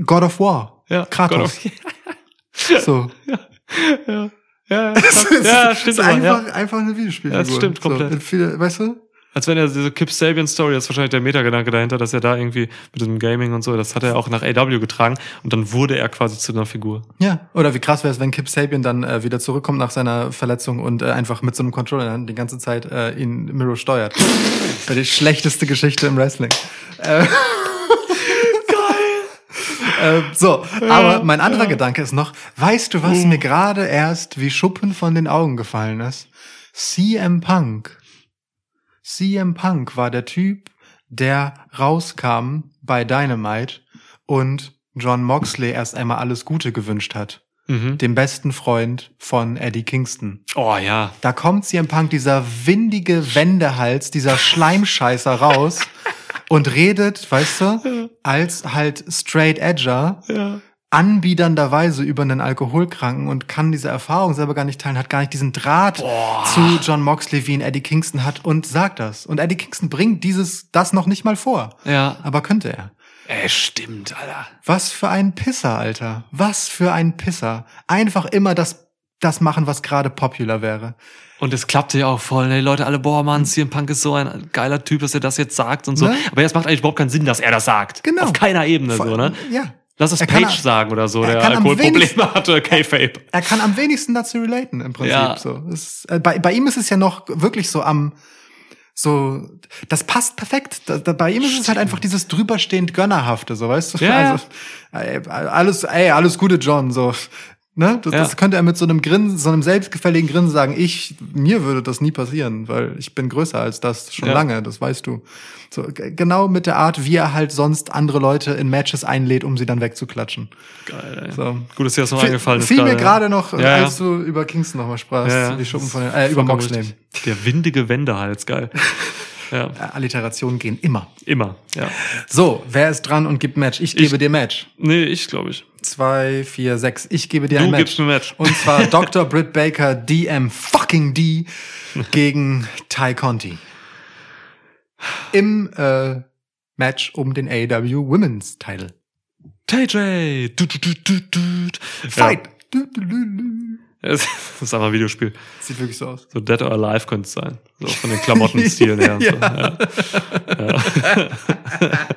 [0.04, 0.84] God of War.
[0.88, 1.58] Ja, Kratos.
[1.64, 3.10] Of- So.
[4.06, 4.30] ja.
[4.68, 6.36] Ja, ja, ist- ja es stimmt ist aber, ja.
[6.38, 7.38] einfach, einfach eine Videospielfigur.
[7.38, 8.12] Ja, das stimmt komplett.
[8.14, 8.96] So, viele, weißt du?
[9.34, 12.20] Als wenn er diese Kip Sabian Story, das ist wahrscheinlich der Metagedanke dahinter, dass er
[12.20, 15.52] da irgendwie mit diesem Gaming und so, das hat er auch nach AW getragen und
[15.52, 17.02] dann wurde er quasi zu einer Figur.
[17.18, 17.40] Ja.
[17.52, 20.78] Oder wie krass wäre es, wenn Kip Sabian dann äh, wieder zurückkommt nach seiner Verletzung
[20.78, 24.14] und äh, einfach mit so einem Controller Hand die ganze Zeit äh, ihn Miro steuert.
[24.16, 26.50] Das wäre die schlechteste Geschichte im Wrestling.
[26.98, 27.26] Äh,
[30.04, 34.50] Äh, so, aber mein anderer Gedanke ist noch, weißt du, was mir gerade erst wie
[34.50, 36.28] Schuppen von den Augen gefallen ist?
[36.74, 37.96] CM Punk.
[39.04, 40.70] CM Punk war der Typ,
[41.08, 43.80] der rauskam bei Dynamite
[44.26, 47.42] und John Moxley erst einmal alles Gute gewünscht hat.
[47.66, 47.98] Mhm.
[47.98, 50.44] Dem besten Freund von Eddie Kingston.
[50.54, 51.12] Oh ja.
[51.20, 55.80] Da kommt CM Punk, dieser windige Wendehals, dieser Schleimscheißer raus
[56.48, 60.60] und redet, weißt du, als halt Straight Edger, Ja.
[60.94, 65.32] Anbiedernderweise über einen Alkoholkranken und kann diese Erfahrung selber gar nicht teilen, hat gar nicht
[65.32, 69.26] diesen Draht zu John Moxley, wie ihn Eddie Kingston hat und sagt das.
[69.26, 71.70] Und Eddie Kingston bringt dieses, das noch nicht mal vor.
[71.84, 72.16] Ja.
[72.22, 72.92] Aber könnte er.
[73.26, 74.46] Ey, stimmt, Alter.
[74.64, 76.24] Was für ein Pisser, Alter.
[76.30, 77.66] Was für ein Pisser.
[77.88, 78.86] Einfach immer das,
[79.18, 80.94] das machen, was gerade popular wäre.
[81.40, 82.46] Und es klappte ja auch voll.
[82.46, 82.56] Ne?
[82.56, 85.38] Die Leute alle, boah, Mann, CM Punk ist so ein geiler Typ, dass er das
[85.38, 86.06] jetzt sagt und so.
[86.06, 86.16] Ne?
[86.30, 88.04] Aber jetzt macht eigentlich überhaupt keinen Sinn, dass er das sagt.
[88.04, 88.24] Genau.
[88.24, 89.32] Auf keiner Ebene so, ne?
[89.50, 89.72] Ja.
[89.98, 93.12] Lass es Er Page am- sagen oder so, er der Alkoholprobleme hatte, K-Fape.
[93.30, 95.12] Er kann am wenigsten dazu relaten im Prinzip.
[95.12, 95.36] Ja.
[95.36, 95.62] So.
[95.72, 98.12] Es, äh, bei, bei ihm ist es ja noch wirklich so am
[98.96, 99.42] so,
[99.88, 100.82] das passt perfekt.
[100.86, 104.04] Da, da, bei ihm ist es halt einfach dieses drüberstehend Gönnerhafte, so weißt du?
[104.04, 104.44] Ja, also,
[104.92, 107.12] ey, alles, ey, alles Gute, John, so.
[107.76, 107.98] Ne?
[108.02, 108.20] Das, Ja.
[108.20, 111.82] das könnte er mit so einem Grinsen, so einem selbstgefälligen Grinsen sagen, ich, mir würde
[111.82, 114.34] das nie passieren, weil ich bin größer als das schon Ja.
[114.34, 115.22] lange, das weißt du.
[115.70, 119.56] So, genau mit der Art, wie er halt sonst andere Leute in Matches einlädt, um
[119.56, 120.50] sie dann wegzuklatschen.
[120.86, 121.32] Geil, ey.
[121.32, 121.56] So.
[121.74, 122.68] Gut, dass dir das noch eingefallen ist.
[122.68, 122.94] Fiel mir ja.
[122.94, 123.84] gerade noch, Ja, ja.
[123.84, 126.84] als du über Kingston nochmal sprachst, die Schuppen von den, äh, über Moxley.
[127.26, 128.70] Der windige Wendehals, geil.
[129.54, 131.10] ja, Äh, Alliterationen gehen immer.
[131.26, 131.88] immer, ja.
[132.28, 133.80] So, wer ist dran und gibt Match?
[133.80, 134.66] Ich gebe dir Match.
[134.78, 135.64] Nee, ich glaube ich.
[135.82, 137.06] Zwei, vier, sechs.
[137.10, 137.78] Ich gebe dir Du ein Match.
[137.80, 138.34] gibst mir Match.
[138.38, 139.24] Und zwar Dr.
[139.26, 141.44] Britt Baker, DM fucking D
[142.10, 143.58] gegen Ty Conti.
[145.32, 146.22] Im äh,
[146.76, 148.88] Match um den AEW Women's Title.
[149.66, 150.48] TJ!
[150.56, 151.40] Du, du, du, du, du.
[152.08, 152.48] Fight!
[152.70, 153.78] Du, du, du, du.
[154.04, 154.26] Ja, das
[154.60, 155.32] ist einfach ein Videospiel.
[155.60, 156.28] Sieht wirklich so aus.
[156.32, 157.58] So Dead or Alive könnte es sein.
[157.80, 159.14] So von den Klamottenstilen her.
[159.14, 159.30] Und so.
[160.58, 160.78] Ja.
[161.80, 162.08] ja.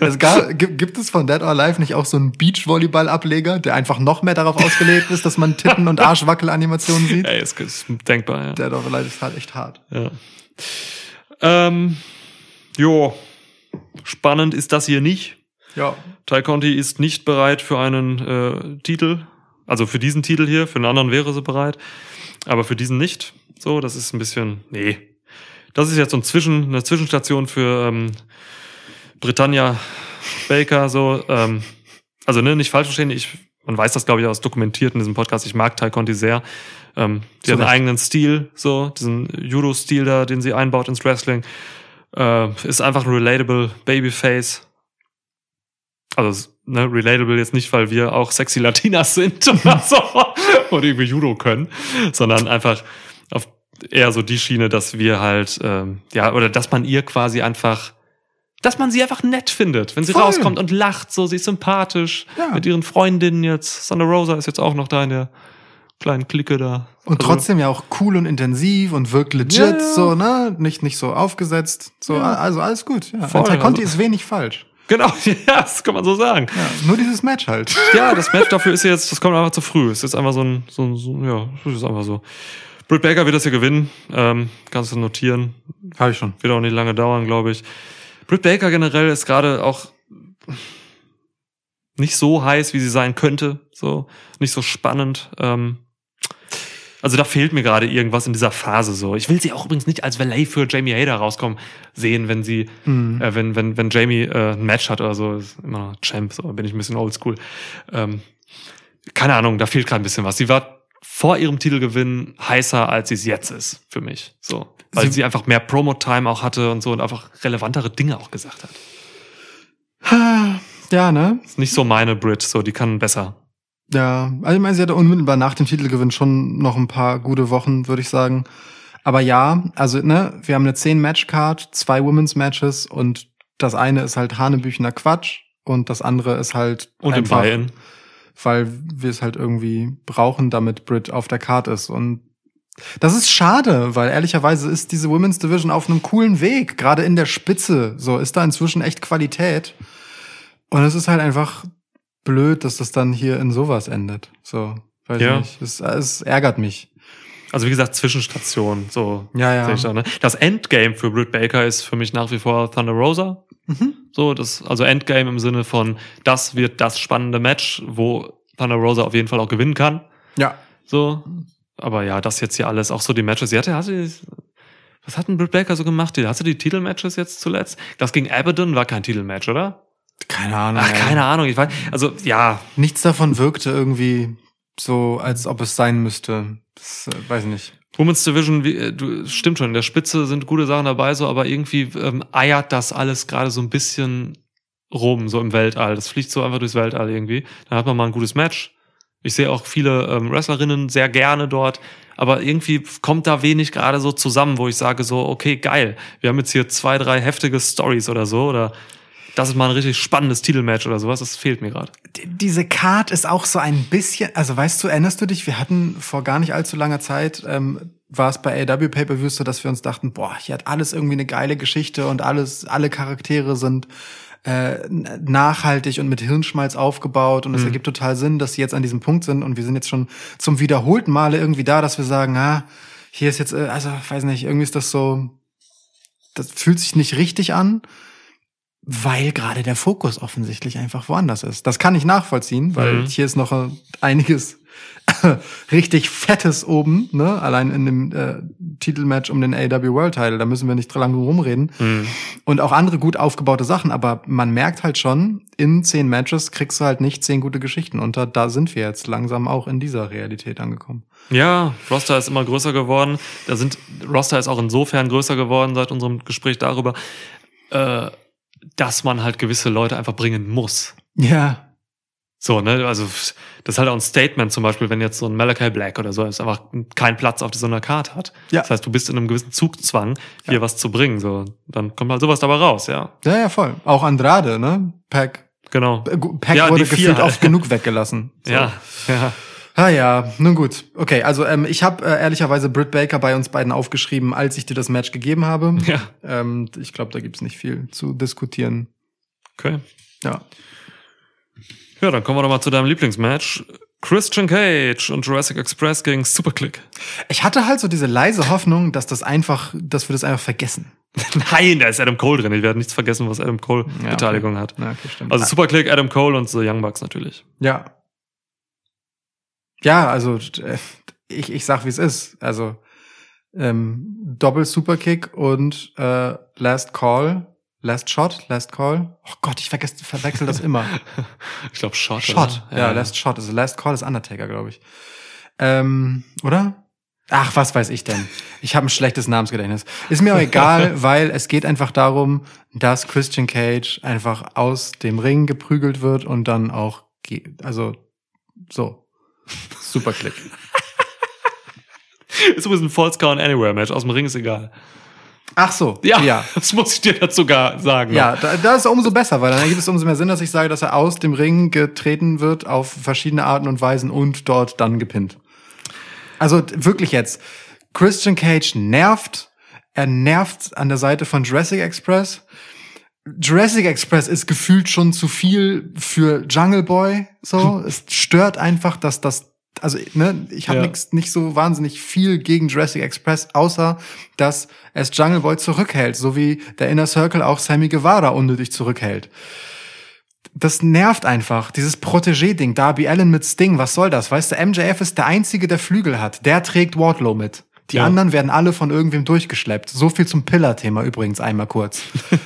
[0.00, 3.74] Es gab, gibt, gibt es von Dead or Alive nicht auch so einen Beachvolleyball-Ableger, der
[3.74, 7.26] einfach noch mehr darauf ausgelegt ist, dass man Titten- und Arschwackel-Animationen sieht?
[7.26, 8.52] Ey, es ist denkbar, ja.
[8.52, 9.80] Dead or Alive ist halt echt hart.
[9.90, 10.10] ja.
[11.40, 11.96] Ähm,
[12.76, 13.14] jo.
[14.04, 15.36] Spannend ist das hier nicht.
[15.74, 15.96] Ja.
[16.26, 19.26] Ty Conti ist nicht bereit für einen äh, Titel.
[19.66, 21.78] Also für diesen Titel hier, für einen anderen wäre sie bereit.
[22.46, 23.32] Aber für diesen nicht.
[23.58, 24.60] So, das ist ein bisschen.
[24.70, 24.98] Nee.
[25.74, 28.12] Das ist jetzt so ein Zwischen, eine Zwischenstation für ähm,
[29.20, 29.78] Britannia
[30.48, 30.88] Baker.
[30.88, 31.62] So, ähm,
[32.26, 33.28] also ne, nicht falsch verstehen, ich,
[33.64, 35.46] man weiß das, glaube ich, aus dokumentiert in diesem Podcast.
[35.46, 36.42] Ich mag Ty Conti sehr.
[36.96, 37.72] Ähm, die Zu hat einen Recht.
[37.72, 41.42] eigenen Stil, so, diesen Judo-Stil da, den sie einbaut ins Wrestling.
[42.14, 44.66] Äh, ist einfach ein relatable Babyface.
[46.16, 49.96] Also, ne, relatable jetzt nicht, weil wir auch sexy Latinas sind oder so
[50.70, 51.68] oder irgendwie Judo können,
[52.12, 52.82] sondern einfach
[53.30, 53.48] auf
[53.90, 57.92] eher so die Schiene, dass wir halt, ähm, ja, oder dass man ihr quasi einfach,
[58.62, 60.22] dass man sie einfach nett findet, wenn sie Voll.
[60.22, 62.54] rauskommt und lacht, so, sie ist sympathisch Ja.
[62.54, 63.88] mit ihren Freundinnen jetzt.
[63.88, 65.30] Thunder Rosa ist jetzt auch noch da in der
[65.98, 66.86] kleinen Clique da.
[67.04, 69.80] Und Also- trotzdem ja auch cool und intensiv und wirkt legit, ja.
[69.80, 70.54] so, ne?
[70.58, 71.92] Nicht, nicht so aufgesetzt.
[72.00, 72.34] So, Ja.
[72.34, 73.12] also alles gut.
[73.12, 73.26] Ja.
[73.28, 74.66] Voll, An Conti also- ist wenig falsch.
[74.88, 76.46] Genau, ja, das kann man so sagen.
[76.54, 77.74] Ja, nur dieses Match halt.
[77.94, 79.90] Ja, das Match dafür ist jetzt, das kommt einfach zu früh.
[79.90, 82.22] Es ist jetzt einfach so ein, so ein, so, ja, das ist einfach so.
[82.88, 85.54] Britt Baker wird das hier gewinnen, ähm, kannst du notieren.
[85.98, 86.34] Habe ich schon.
[86.40, 87.62] Wird auch nicht lange dauern, glaube ich.
[88.26, 89.86] Britt Baker generell ist gerade auch
[91.96, 94.08] nicht so heiß, wie sie sein könnte, so
[94.40, 95.30] nicht so spannend.
[95.38, 95.78] Ähm,
[97.02, 99.14] also da fehlt mir gerade irgendwas in dieser Phase so.
[99.16, 101.58] Ich will sie auch übrigens nicht als Valet für Jamie Hader rauskommen
[101.92, 103.20] sehen, wenn sie Mhm.
[103.20, 106.32] äh, wenn, wenn, wenn Jamie äh, ein Match hat oder so, ist immer noch Champ,
[106.32, 107.34] so bin ich ein bisschen oldschool.
[107.92, 108.22] Ähm,
[109.14, 110.36] keine Ahnung, da fehlt gerade ein bisschen was.
[110.36, 114.34] Sie war vor ihrem Titelgewinn heißer, als sie es jetzt ist, für mich.
[114.40, 114.68] So.
[114.92, 118.30] Weil Sie- sie, einfach mehr Promo-Time auch hatte und so und einfach relevantere Dinge auch
[118.30, 118.70] gesagt hat.
[120.90, 121.40] Ja, ne?
[121.44, 123.34] Ist nicht so meine Brit, so, die kann besser.
[123.92, 127.50] Ja, also ich meine, sie hatte unmittelbar nach dem Titelgewinn schon noch ein paar gute
[127.50, 128.44] Wochen, würde ich sagen.
[129.04, 133.28] Aber ja, also ne, wir haben eine 10-Match-Card, zwei Women's Matches und
[133.58, 137.66] das eine ist halt Hanebüchener Quatsch und das andere ist halt Und im Buy-In.
[138.42, 142.20] weil wir es halt irgendwie brauchen, damit Brit auf der Card ist und
[143.00, 147.16] das ist schade, weil ehrlicherweise ist diese Women's Division auf einem coolen Weg, gerade in
[147.16, 147.94] der Spitze.
[147.98, 149.74] So ist da inzwischen echt Qualität.
[150.70, 151.64] Und es ist halt einfach
[152.24, 154.30] blöd, dass das dann hier in sowas endet.
[154.42, 154.74] So,
[155.06, 155.34] weiß Ja.
[155.40, 155.62] ich nicht.
[155.62, 156.88] Es, es ärgert mich.
[157.52, 159.66] Also wie gesagt, Zwischenstation, so Ja, ja.
[159.66, 160.04] sehe ich da, ne?
[160.20, 163.44] Das Endgame für Britt Baker ist für mich nach wie vor Thunder Rosa.
[163.66, 163.94] Mhm.
[164.12, 169.02] So, das, also Endgame im Sinne von, das wird das spannende Match, wo Thunder Rosa
[169.02, 170.00] auf jeden Fall auch gewinnen kann.
[170.38, 170.54] Ja.
[170.84, 171.22] So.
[171.76, 173.50] Aber ja, das jetzt hier alles, auch so die Matches.
[173.50, 174.10] Sie hatte, hatte,
[175.04, 176.16] was hat denn Britt Baker so gemacht?
[176.18, 177.78] Hast du die Titelmatches jetzt zuletzt?
[177.98, 179.82] Das gegen Abaddon war kein Titelmatch, oder?
[180.28, 180.82] Keine Ahnung.
[180.84, 181.46] Ach, keine Ahnung.
[181.46, 184.36] Ich weiß, also, ja, Nichts davon wirkte irgendwie
[184.78, 186.58] so, als ob es sein müsste.
[186.74, 187.74] Das, äh, weiß nicht.
[187.96, 191.26] Women's Division, wie, äh, du, stimmt schon, in der Spitze sind gute Sachen dabei, so,
[191.28, 194.38] aber irgendwie ähm, eiert das alles gerade so ein bisschen
[194.92, 195.94] rum, so im Weltall.
[195.94, 197.44] Das fliegt so einfach durchs Weltall irgendwie.
[197.68, 198.74] Dann hat man mal ein gutes Match.
[199.22, 201.80] Ich sehe auch viele ähm, Wrestlerinnen sehr gerne dort,
[202.16, 206.30] aber irgendwie kommt da wenig gerade so zusammen, wo ich sage so, okay, geil, wir
[206.30, 208.72] haben jetzt hier zwei, drei heftige Stories oder so, oder
[209.34, 211.92] das ist mal ein richtig spannendes Titelmatch oder sowas, das fehlt mir gerade.
[212.16, 215.58] Die- Diese Card ist auch so ein bisschen, also weißt du, erinnerst du dich, wir
[215.58, 219.64] hatten vor gar nicht allzu langer Zeit, ähm, war es bei AW Pay-Per-Views so, dass
[219.64, 223.56] wir uns dachten, boah, hier hat alles irgendwie eine geile Geschichte und alles, alle Charaktere
[223.56, 223.88] sind
[224.44, 227.68] äh, nachhaltig und mit Hirnschmalz aufgebaut und es Mhm.
[227.68, 230.08] ergibt total Sinn, dass sie jetzt an diesem Punkt sind und wir sind jetzt schon
[230.36, 232.64] zum wiederholten Male irgendwie da, dass wir sagen, ah,
[233.12, 235.30] hier ist jetzt, äh, also weiß nicht, irgendwie ist das so,
[236.34, 237.82] das fühlt sich nicht richtig an,
[238.82, 241.66] weil gerade der Fokus offensichtlich einfach woanders ist.
[241.66, 243.06] Das kann ich nachvollziehen, weil Mhm.
[243.06, 243.70] hier ist noch
[244.00, 244.58] einiges
[245.72, 247.40] richtig Fettes oben, ne?
[247.42, 248.34] Allein in dem äh,
[248.80, 251.70] Titelmatch um den AW World Title, da müssen wir nicht lange rumreden.
[251.78, 252.06] Mhm.
[252.44, 256.80] Und auch andere gut aufgebaute Sachen, aber man merkt halt schon, in zehn Matches kriegst
[256.80, 258.26] du halt nicht zehn gute Geschichten unter.
[258.26, 261.02] Da sind wir jetzt langsam auch in dieser Realität angekommen.
[261.30, 263.18] Ja, Roster ist immer größer geworden.
[263.46, 263.78] Da sind
[264.08, 266.94] Roster ist auch insofern größer geworden seit unserem Gespräch darüber,
[267.70, 268.06] äh,
[268.76, 270.94] dass man halt gewisse Leute einfach bringen muss.
[271.16, 271.68] Ja,
[272.38, 275.36] So, ne, also das ist halt auch ein Statement zum Beispiel, wenn jetzt so ein
[275.36, 276.62] Malachi Black oder so ist einfach
[276.96, 278.32] keinen Platz auf so einer Karte hat.
[278.50, 278.62] Ja.
[278.62, 281.20] Das heißt, du bist in einem gewissen Zugzwang, hier was zu bringen.
[281.20, 283.10] So, dann kommt halt sowas dabei raus, ja.
[283.24, 283.74] ja, ja, voll.
[283.84, 284.92] Auch Andrade, ne?
[285.10, 286.02] Pack, Genau.
[286.10, 287.26] äh, Pack Ja, wurde gefühlt halt.
[287.26, 288.32] oft genug weggelassen.
[288.44, 288.52] So.
[288.52, 288.72] Ja,
[289.08, 289.32] ja.
[289.74, 290.84] Ah ja, nun gut.
[290.94, 294.66] Okay, also ähm, ich habe äh, ehrlicherweise Britt Baker bei uns beiden aufgeschrieben, als ich
[294.66, 295.76] dir das Match gegeben habe.
[295.86, 296.02] Ja.
[296.22, 298.88] Ähm, ich glaube, da gibt's nicht viel zu diskutieren.
[299.58, 299.78] Okay.
[300.22, 300.42] Ja.
[302.00, 303.64] Ja, dann kommen wir doch mal zu deinem Lieblingsmatch.
[304.02, 306.80] Christian Cage und Jurassic Express gegen Superclick.
[307.28, 310.90] Ich hatte halt so diese leise Hoffnung, dass das einfach, dass wir das einfach vergessen.
[311.52, 312.52] Nein, da ist Adam Cole drin.
[312.52, 314.62] Ich werde nichts vergessen, was Adam Cole Ja, Beteiligung okay.
[314.62, 314.74] hat.
[314.78, 315.32] Ja, okay, stimmt.
[315.32, 317.44] Also Superclick, Adam Cole und The Young Bucks natürlich.
[317.60, 317.84] Ja.
[319.82, 320.78] Ja, also äh,
[321.28, 322.42] ich, ich sag, wie es ist.
[322.42, 322.76] Also
[323.54, 327.46] ähm, Doppel Superkick und äh, Last Call,
[327.80, 329.18] Last Shot, Last Call.
[329.24, 330.84] Oh Gott, ich vergesse, verwechsel das immer.
[331.72, 332.22] Ich glaube Shot.
[332.22, 332.78] Shot, oder?
[332.78, 333.36] ja, Last Shot.
[333.36, 334.80] Also Last Call ist Undertaker, glaube ich.
[335.58, 336.82] Ähm, oder?
[337.30, 338.28] Ach, was weiß ich denn?
[338.60, 339.84] Ich habe ein schlechtes Namensgedächtnis.
[340.10, 345.18] Ist mir auch egal, weil es geht einfach darum, dass Christian Cage einfach aus dem
[345.18, 347.04] Ring geprügelt wird und dann auch,
[347.62, 347.94] also
[348.70, 349.01] so,
[349.80, 350.34] Superclick.
[352.56, 353.90] Ist übrigens ein False Count Anywhere Match.
[353.90, 354.70] Aus dem Ring ist egal.
[355.54, 356.44] Ach so, Ja, ja.
[356.54, 358.14] das muss ich dir dazu gar sagen.
[358.14, 360.50] Ja, da, da ist umso besser, weil dann ergibt es umso mehr Sinn, dass ich
[360.50, 364.80] sage, dass er aus dem Ring getreten wird auf verschiedene Arten und Weisen und dort
[364.80, 365.36] dann gepinnt.
[366.38, 367.40] Also wirklich jetzt,
[367.92, 369.50] Christian Cage nervt,
[369.94, 372.42] er nervt an der Seite von Jurassic Express.
[373.40, 377.26] Jurassic Express ist gefühlt schon zu viel für Jungle Boy.
[377.42, 380.86] So, es stört einfach, dass das, also ne, ich habe Ja.
[380.86, 383.98] nix, nicht so wahnsinnig viel gegen Jurassic Express, außer
[384.36, 389.28] dass es Jungle Boy zurückhält, so wie der Inner Circle auch Sammy Guevara unnötig zurückhält.
[390.54, 392.74] Das nervt einfach, dieses Protégé-Ding.
[392.74, 394.30] Darby Allen mit Sting, was soll das?
[394.30, 396.44] Weißt du, MJF ist der Einzige, der Flügel hat.
[396.44, 397.64] Der trägt Wardlow mit.
[397.90, 398.06] Die Ja.
[398.06, 399.90] anderen werden alle von irgendwem durchgeschleppt.
[399.90, 402.02] So viel zum Pillar-Thema übrigens einmal kurz.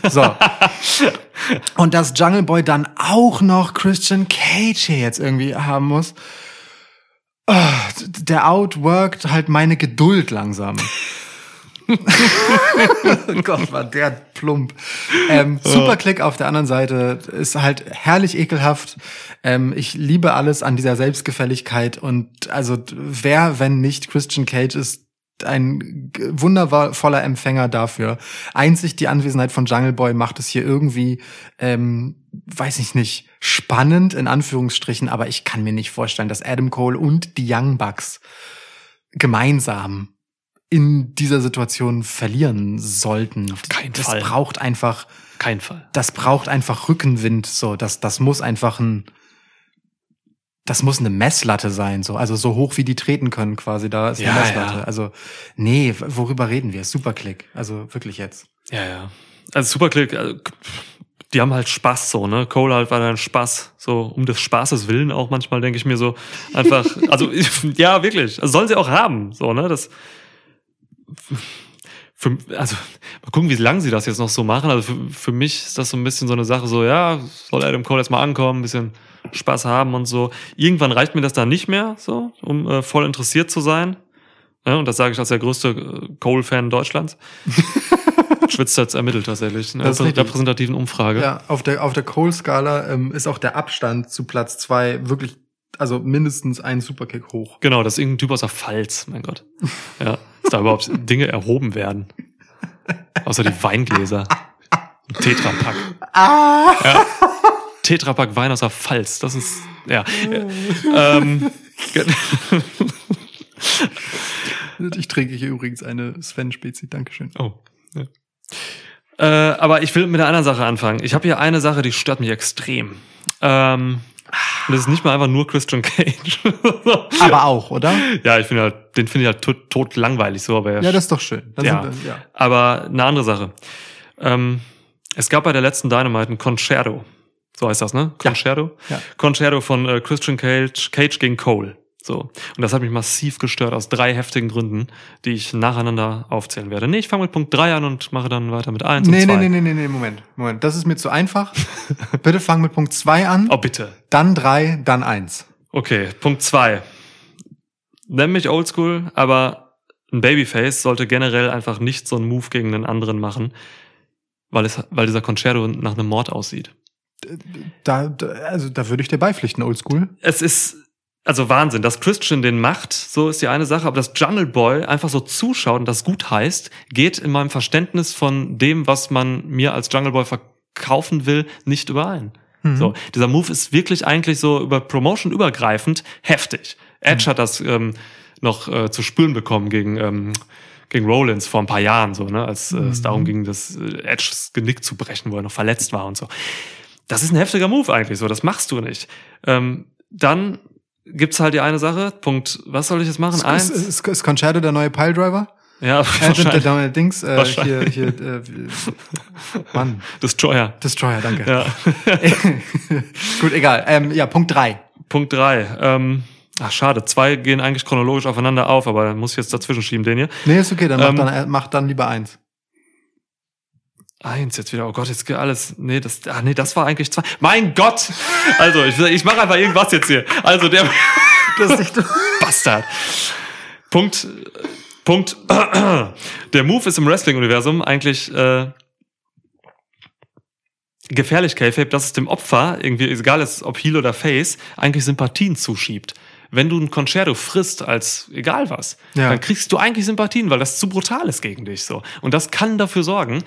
[0.08, 0.22] So.
[1.76, 6.14] Und dass Jungle Boy dann auch noch Christian Cage hier jetzt irgendwie haben muss.
[7.46, 7.70] Ah,
[8.22, 10.76] Der outworked halt meine Geduld langsam.
[13.44, 14.74] Gott, war der plump.
[15.28, 18.96] Ähm, Superclick auf der anderen Seite ist halt herrlich ekelhaft.
[19.44, 25.05] Ähm, ich liebe alles an dieser Selbstgefälligkeit und also wer, wenn nicht Christian Cage ist,
[25.44, 28.18] ein wundervoller Empfänger dafür.
[28.54, 31.20] Einzig die Anwesenheit von Jungle Boy macht es hier irgendwie,
[31.58, 36.70] ähm, weiß ich nicht, spannend in Anführungsstrichen, aber ich kann mir nicht vorstellen, dass Adam
[36.70, 38.20] Cole und die Young Bucks
[39.12, 40.08] gemeinsam
[40.68, 43.52] in dieser Situation verlieren sollten.
[43.52, 44.20] Auf keinen das Fall.
[44.20, 45.06] braucht einfach,
[45.38, 45.88] Kein Fall.
[45.92, 47.46] das braucht einfach Rückenwind.
[47.46, 49.04] So, das, das muss einfach ein,
[50.66, 52.02] das muss eine Messlatte sein.
[52.02, 53.88] So, also so hoch wie die treten können quasi.
[53.88, 54.78] Da ist Ja, eine Messlatte.
[54.78, 54.84] ja.
[54.84, 55.10] Also
[55.56, 56.84] nee, worüber reden wir?
[56.84, 57.48] Superclick.
[57.54, 58.46] Also wirklich jetzt.
[58.70, 59.10] Ja, ja.
[59.54, 60.34] Also Superclick, also,
[61.32, 62.46] die haben halt Spaß so, ne?
[62.46, 65.96] Cole halt war dann Spaß, so um des Spaßes willen auch manchmal, denke ich mir
[65.96, 66.14] so.
[66.52, 67.30] Einfach, also
[67.76, 68.42] ja, wirklich.
[68.42, 69.68] Also sollen sie auch haben, so, ne?
[69.68, 69.88] Das
[72.18, 72.76] für, also
[73.22, 74.70] mal gucken, wie lange sie das jetzt noch so machen.
[74.70, 77.62] Also für, für mich ist das so ein bisschen so eine Sache, so ja, soll
[77.62, 78.92] Adam Cole jetzt mal ankommen, ein bisschen
[79.32, 80.30] Spaß haben und so.
[80.56, 83.96] Irgendwann reicht mir das dann nicht mehr, so, um äh, voll interessiert zu sein.
[84.66, 87.18] Ja, und das sage ich als der größte äh, Cole-Fan Deutschlands.
[88.48, 91.20] Schwitzt jetzt ermittelt tatsächlich, in Das ist der repräsentativen Umfrage.
[91.20, 95.36] Ja, auf der, auf der Cole-Skala ähm, ist auch der Abstand zu Platz zwei wirklich,
[95.78, 97.60] also mindestens ein Superkick hoch.
[97.60, 99.44] Genau, das ist irgendein Typ aus der Pfalz, mein Gott.
[100.00, 102.06] Ja, dass da überhaupt Dinge erhoben werden.
[103.24, 104.28] Außer die Weingläser.
[105.08, 105.74] Ein Tetrapack.
[106.12, 106.72] Ah!
[106.84, 107.06] Ja.
[107.82, 110.04] Tetrapack Wein aus der Pfalz, das ist, ja.
[110.94, 111.50] ähm,
[114.96, 116.88] Ich trinke hier übrigens eine Sven-Spezi.
[116.88, 117.30] Dankeschön.
[117.38, 117.52] oh.
[117.94, 118.04] Ja.
[119.18, 121.02] Äh, aber ich will mit der anderen Sache anfangen.
[121.02, 122.96] Ich habe hier eine Sache, die stört mich extrem.
[123.40, 124.00] Ähm,
[124.68, 126.40] Und das ist nicht mal einfach nur Christian Cage.
[127.20, 127.94] Aber auch, oder?
[128.24, 130.92] ja, ich finde halt, den finde ich halt tot, tot langweilig so, aber er Ja,
[130.92, 131.54] das ist doch schön.
[131.60, 131.82] Ja.
[131.82, 132.18] sind ja.
[132.32, 133.52] Aber eine andere Sache.
[134.18, 134.60] Ähm,
[135.14, 137.04] es gab bei der letzten Dynamite ein Concerto.
[137.58, 138.12] So heißt das, ne?
[138.22, 138.30] Ja.
[138.30, 138.76] Concerto?
[138.88, 139.00] Ja.
[139.16, 141.76] Concerto von äh, Christian Cage, Cage gegen Cole.
[142.06, 142.20] So.
[142.20, 144.86] Und das hat mich massiv gestört aus drei heftigen Gründen,
[145.24, 146.86] die ich nacheinander aufzählen werde.
[146.86, 149.26] Nee, ich fange mit Punkt drei an und mache dann weiter mit eins Nee, und
[149.26, 149.36] nee, zwei.
[149.40, 150.22] nee, nee, nee, nee, Moment.
[150.36, 150.62] Moment.
[150.62, 151.52] Das ist mir zu einfach.
[152.22, 153.92] Bitte fang mit Punkt zwei an, Oh, bitte.
[154.08, 155.46] dann drei, dann eins.
[155.72, 156.82] Okay, Punkt zwei.
[158.08, 159.78] Nenn mich oldschool, aber
[160.12, 163.52] ein Babyface sollte generell einfach nicht so einen Move gegen einen anderen machen,
[164.50, 166.70] weil, es, weil dieser Concerto nach einem Mord aussieht.
[167.82, 170.08] Da, da, also da würde ich dir beipflichten, Oldschool.
[170.20, 170.76] es ist
[171.26, 174.84] also Wahnsinn, dass Christian den macht, so ist die eine Sache, aber dass Jungle Boy
[174.84, 179.46] einfach so zuschaut und das gut heißt, geht in meinem Verständnis von dem, was man
[179.46, 182.32] mir als Jungle Boy verkaufen will, nicht überein.
[182.62, 182.76] Mhm.
[182.76, 186.76] So, dieser Move ist wirklich eigentlich so über Promotion übergreifend heftig.
[187.00, 187.30] Edge Mhm.
[187.30, 187.94] hat das ähm,
[188.40, 190.32] noch äh, zu spüren bekommen gegen ähm,
[190.88, 193.02] gegen Rollins vor ein paar Jahren so, ne, als äh, es Mhm.
[193.02, 196.28] darum ging, das äh, Edges Genick zu brechen, wo er noch verletzt war und so.
[197.08, 199.08] Das ist ein heftiger Move eigentlich so, das machst du nicht.
[199.46, 200.60] Ähm, dann
[201.06, 203.36] gibt's halt die eine Sache, Punkt, was soll ich jetzt machen?
[203.36, 203.70] Ist, Eins?
[203.70, 205.48] ist, ist, ist Concerto der neue Piledriver?
[205.80, 206.62] ja, Äh, der, der, wahrscheinlich.
[206.64, 207.94] der Dings, äh, hier, Wahrscheinlich.
[207.94, 208.40] hier, äh,
[209.74, 210.72] Mann, Destroyer.
[210.82, 211.44] Destroyer, danke.
[211.50, 211.64] Ja.
[213.40, 213.84] Gut, egal.
[213.86, 214.80] Ähm, ja, Punkt drei.
[215.08, 215.66] Punkt drei.
[215.80, 216.22] Ähm,
[216.60, 217.04] ach, schade.
[217.04, 220.28] Zwei gehen eigentlich chronologisch aufeinander auf, aber muss ich jetzt dazwischen schieben, den hier.
[220.46, 222.38] Nee, ist okay, dann mach, Ähm, dann, äh, mach dann lieber eins.
[224.22, 224.88] Eins jetzt wieder.
[224.88, 225.74] Oh Gott, jetzt geht alles.
[225.76, 227.22] Nee, das, ah, nee, das war eigentlich zwei.
[227.40, 228.08] Mein Gott!
[228.58, 230.24] Also, ich, ich mache einfach irgendwas jetzt hier.
[230.42, 230.88] Also, der
[231.58, 232.06] Das ist nicht,
[232.40, 232.84] Bastard.
[233.90, 234.26] Punkt.
[235.04, 235.36] Punkt.
[236.52, 238.66] Der Move ist im Wrestling-Universum eigentlich äh,
[241.08, 245.56] gefährlich, K-Fape, dass es dem Opfer, irgendwie, egal ist, ob Heel oder Face, eigentlich Sympathien
[245.56, 246.14] zuschiebt.
[246.50, 249.30] Wenn du ein Concerto frisst als egal was, Ja.
[249.30, 252.02] dann kriegst du eigentlich Sympathien, weil das zu brutal ist gegen dich so.
[252.20, 253.44] Und das kann dafür sorgen,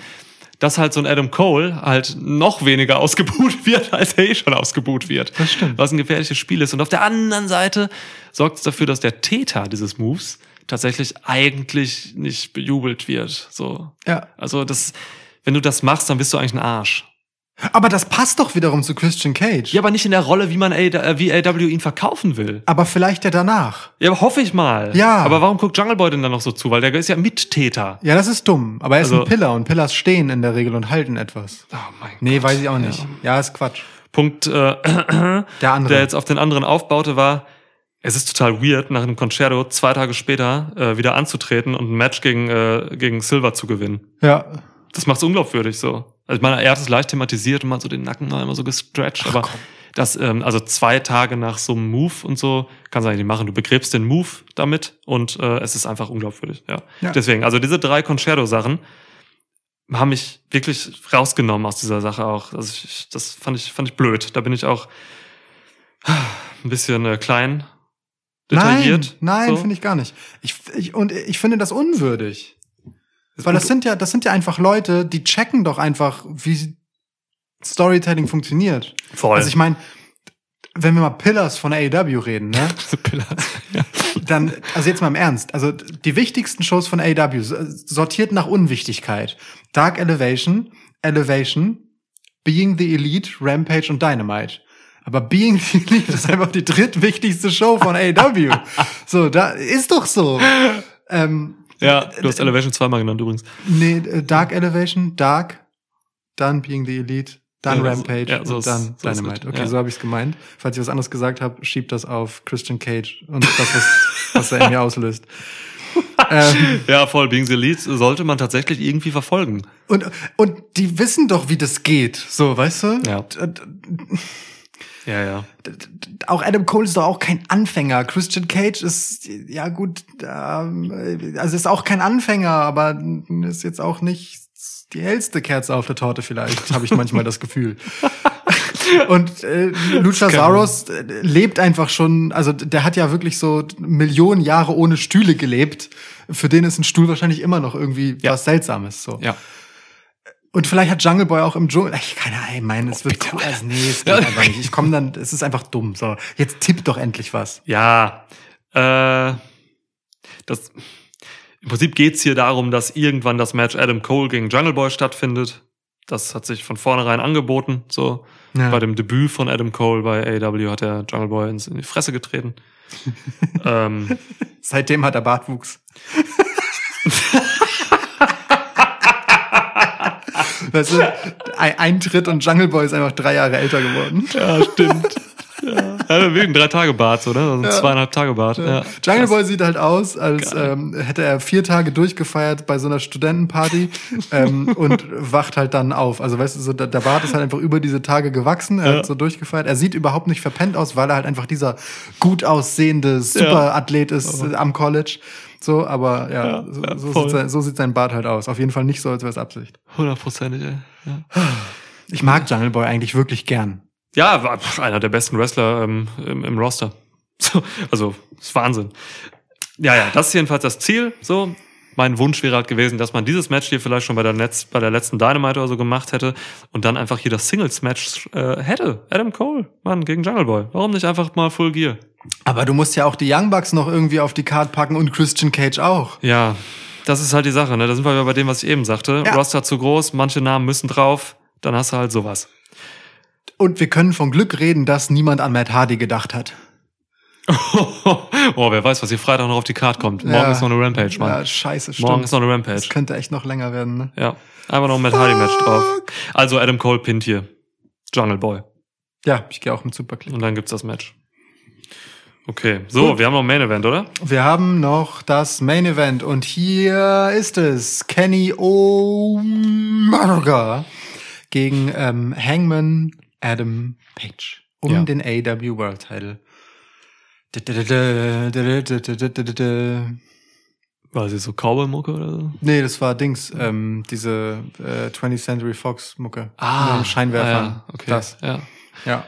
[0.60, 4.54] dass halt so ein Adam Cole halt noch weniger ausgebuht wird, als er eh schon
[4.54, 5.32] ausgebuht wird.
[5.40, 5.78] Das stimmt.
[5.78, 6.74] Was ein gefährliches Spiel ist.
[6.74, 7.90] Und auf der anderen Seite
[8.32, 13.48] sorgt es dafür, dass der Täter dieses Moves tatsächlich eigentlich nicht bejubelt wird.
[13.50, 13.92] So.
[14.06, 14.28] ja.
[14.38, 14.94] Also das,
[15.44, 17.06] wenn du das machst, dann bist du eigentlich ein Arsch.
[17.74, 19.74] Aber das passt doch wiederum zu Christian Cage.
[19.74, 22.62] Ja, aber nicht in der Rolle, wie man A, äh, wie AW ihn verkaufen will.
[22.66, 23.90] Aber vielleicht ja danach.
[24.00, 24.96] Ja, aber hoffe ich mal.
[24.96, 25.18] Ja.
[25.26, 26.72] Aber warum guckt Jungle Boy denn dann noch so zu?
[26.72, 28.00] Weil der ist ja Mittäter.
[28.02, 28.80] Ja, das ist dumm.
[28.82, 31.66] Aber er ist Also- ein Pillar und Pillars stehen in der Regel und halten etwas.
[31.74, 32.44] Oh mein Nee, Gott.
[32.44, 33.06] weiß ich auch nicht.
[33.24, 33.82] Ja, ist Quatsch.
[34.12, 34.52] Punkt, äh,
[35.62, 35.94] Der andere.
[35.94, 37.46] der jetzt auf den anderen aufbaute, war,
[38.02, 41.96] es ist total weird, nach einem Concerto zwei Tage später äh, wieder anzutreten und ein
[41.98, 44.00] Match gegen, äh, gegen Silver zu gewinnen.
[44.22, 44.46] ja.
[44.94, 46.06] Das macht's unglaubwürdig so.
[46.30, 48.54] Also ich meine, er hat es leicht thematisiert und mal so den Nacken mal immer
[48.54, 49.50] so gestretcht, aber
[49.96, 53.28] das, ähm, also zwei Tage nach so einem Move und so, kannst du eigentlich nicht
[53.28, 53.48] machen.
[53.48, 56.84] Du begräbst den Move damit und äh, es ist einfach unglaubwürdig, ja.
[57.02, 57.14] Ja.
[57.14, 58.78] Deswegen, also diese drei Concerto-Sachen
[59.92, 62.54] haben mich wirklich rausgenommen aus dieser Sache auch.
[62.54, 64.36] Also ich, das fand ich, fand ich blöd.
[64.36, 64.88] Da bin ich auch
[66.64, 67.64] ein bisschen äh, klein,
[68.52, 69.18] Nein, detailliert.
[69.20, 69.58] nein, so.
[69.58, 70.14] finde ich gar nicht.
[70.44, 72.59] Ich, ich, und ich finde das unwürdig.
[73.46, 76.78] Weil das sind ja, das sind ja einfach Leute, die checken doch einfach, wie
[77.64, 78.96] Storytelling funktioniert.
[79.14, 79.38] Voll.
[79.38, 79.76] Also ich meine,
[80.76, 82.68] wenn wir mal Pillars von AEW reden, ne?
[84.26, 88.46] dann, also jetzt mal im Ernst, also die wichtigsten Shows von AEW so- sortiert nach
[88.48, 89.38] Unwichtigkeit.
[89.74, 90.72] Dark Elevation,
[91.02, 91.80] Elevation,
[92.44, 94.60] Being the Elite, Rampage und Dynamite.
[95.04, 98.52] Aber Being the Elite ist einfach die drittwichtigste Show von AEW.
[99.06, 100.40] so, da ist doch so.
[101.12, 103.44] Ähm, ja, du hast Elevation zweimal genannt übrigens.
[103.68, 105.60] nee, äh, Dark Elevation, Dark,
[106.36, 109.46] dann Being the Elite, dann Ja, Rampage ja, so und dann so Dynamite.
[109.46, 109.68] mit, Okay, ja.
[109.68, 110.38] so habe ich es gemeint.
[110.58, 113.86] Falls ich was anderes gesagt habe, schiebt das auf Christian Cage und das, was,
[114.34, 115.26] was er in mir auslöst.
[116.30, 117.28] ähm, Ja, voll.
[117.28, 119.64] Being the Elite sollte man tatsächlich irgendwie verfolgen.
[119.88, 120.06] und,
[120.38, 122.16] und die wissen doch, wie das geht.
[122.16, 123.02] So, weißt du?
[123.08, 123.26] Ja.
[125.10, 125.44] Ja, ja.
[126.28, 128.04] Auch Adam Cole ist doch auch kein Anfänger.
[128.04, 133.02] Christian Cage ist, ja gut, ähm, also ist auch kein Anfänger, aber
[133.48, 134.40] ist jetzt auch nicht
[134.94, 137.78] die hellste Kerze auf der Torte vielleicht, habe ich manchmal das Gefühl.
[139.08, 144.76] Und äh, Luchasaurus äh, lebt einfach schon, also der hat ja wirklich so Millionen Jahre
[144.76, 145.90] ohne Stühle gelebt.
[146.30, 148.34] Für den ist ein Stuhl wahrscheinlich immer noch irgendwie Ja.
[148.34, 149.04] was Seltsames.
[149.04, 149.20] So.
[149.22, 149.36] Ja.
[150.52, 151.94] Und vielleicht hat Jungle Boy auch im Dschungel.
[151.96, 153.36] Ich keine Ahnung, ich meine, es wird bitte.
[153.36, 153.42] cool.
[153.44, 154.60] Also, nee, es geht einfach nicht.
[154.60, 155.94] Ich komme dann, es ist einfach dumm.
[155.96, 157.62] So, jetzt tipp doch endlich was.
[157.66, 158.26] Ja.
[158.74, 159.34] Äh,
[160.48, 160.72] das,
[161.62, 165.62] Im Prinzip geht's hier darum, dass irgendwann das Match Adam Cole gegen Jungle Boy stattfindet.
[166.08, 167.84] Das hat sich von vornherein angeboten.
[167.88, 168.72] So Ja.
[168.72, 171.84] bei dem Debüt von Adam Cole bei AEW hat der Jungle Boy ins, in die
[171.84, 172.56] Fresse getreten.
[173.66, 174.18] ähm,
[174.62, 175.80] Seitdem hat er Bartwuchs.
[180.72, 181.14] weißt du,
[181.58, 184.28] ein, ein Tritt und Jungle Boy ist einfach drei Jahre älter geworden.
[184.34, 185.16] ja, stimmt.
[186.10, 187.52] Ja, ja wegen drei Tage Bart, oder?
[187.52, 187.70] Also Ja.
[187.70, 188.58] zweieinhalb Tage Bart.
[188.58, 188.84] Ja.
[189.04, 193.00] Jungle Boy sieht halt aus, als ähm, hätte er vier Tage durchgefeiert bei so einer
[193.00, 193.90] Studentenparty
[194.32, 196.20] ähm, und wacht halt dann auf.
[196.22, 199.06] Also weißt du, so, der, Bart ist halt einfach über diese Tage gewachsen, er hat
[199.06, 199.68] so durchgefeiert.
[199.68, 201.76] Er sieht überhaupt nicht verpennt aus, weil er halt einfach dieser
[202.20, 205.20] gut aussehende Superathlet ist äh, am College.
[205.62, 208.48] So, aber ja, Ja, so, ja, so, sieht sein, so sieht sein Bart halt aus.
[208.48, 209.78] Auf jeden Fall nicht so, als wäre es Absicht.
[209.98, 210.78] Hundertprozentig, ey.
[211.06, 211.42] Ja.
[212.08, 213.82] Ich mag Jungle Boy eigentlich wirklich gern.
[214.16, 216.94] Ja, war einer der besten Wrestler ähm, im, im Roster.
[217.42, 218.90] So, also, ist Wahnsinn.
[219.78, 221.14] Ja, ja, das ist jedenfalls das Ziel.
[221.22, 221.56] So,
[221.96, 224.66] mein Wunsch wäre halt gewesen, dass man dieses Match hier vielleicht schon bei der, Netz,
[224.66, 226.34] bei der letzten Dynamite oder so gemacht hätte
[226.72, 229.06] und dann einfach hier das Singles-Match äh, hätte.
[229.10, 230.66] Adam Cole, Mann, gegen Jungle Boy.
[230.74, 231.98] Warum nicht einfach mal Full Gear?
[232.46, 235.12] Aber du musst ja auch die Young Bucks noch irgendwie auf die Card packen und
[235.14, 236.22] Christian Cage auch.
[236.22, 236.56] Ja,
[237.06, 237.88] das ist halt die Sache, ne?
[237.88, 239.24] Da sind wir bei dem, was ich eben sagte.
[239.26, 239.34] Ja.
[239.34, 242.48] Roster zu groß, manche Namen müssen drauf, dann hast du halt sowas.
[243.58, 246.54] Und wir können von Glück reden, dass niemand an Matt Hardy gedacht hat.
[248.56, 250.24] oh, wer weiß, was hier Freitag noch auf die Card kommt.
[250.24, 250.52] Morgen Ja.
[250.52, 251.30] ist noch eine Rampage, Mann.
[251.30, 252.08] Ja, scheiße, stimmt.
[252.10, 252.76] Morgen ist noch eine Rampage.
[252.76, 254.12] Das könnte echt noch länger werden, ne?
[254.16, 254.36] Ja,
[254.68, 255.84] einfach noch ein Matt Hardy Match drauf.
[256.36, 257.48] Also Adam Cole pinnt hier.
[258.14, 258.62] Jungle Boy.
[259.26, 260.34] Ja, ich gehe auch mit Superclick.
[260.34, 261.16] Und dann gibt's das Match.
[262.48, 263.20] Okay, so, Gut.
[263.20, 264.06] wir haben noch ein Main Event, oder?
[264.24, 268.54] Wir haben noch das Main Event und hier ist es Kenny
[269.60, 270.86] Omega
[271.52, 275.04] gegen ähm, Hangman Adam Page um Ja.
[275.04, 276.40] den AW World Title.
[281.12, 282.52] War sie so Cowboy-Mucke oder so?
[282.62, 286.52] Nee, das war Dings, ähm, diese äh, 20th Century Fox Mucke.
[286.62, 287.66] Mit den Scheinwerfern.
[287.66, 288.06] Ah, ja, okay.
[288.08, 288.38] Das.
[288.42, 288.62] Ja.
[289.06, 289.26] Ja.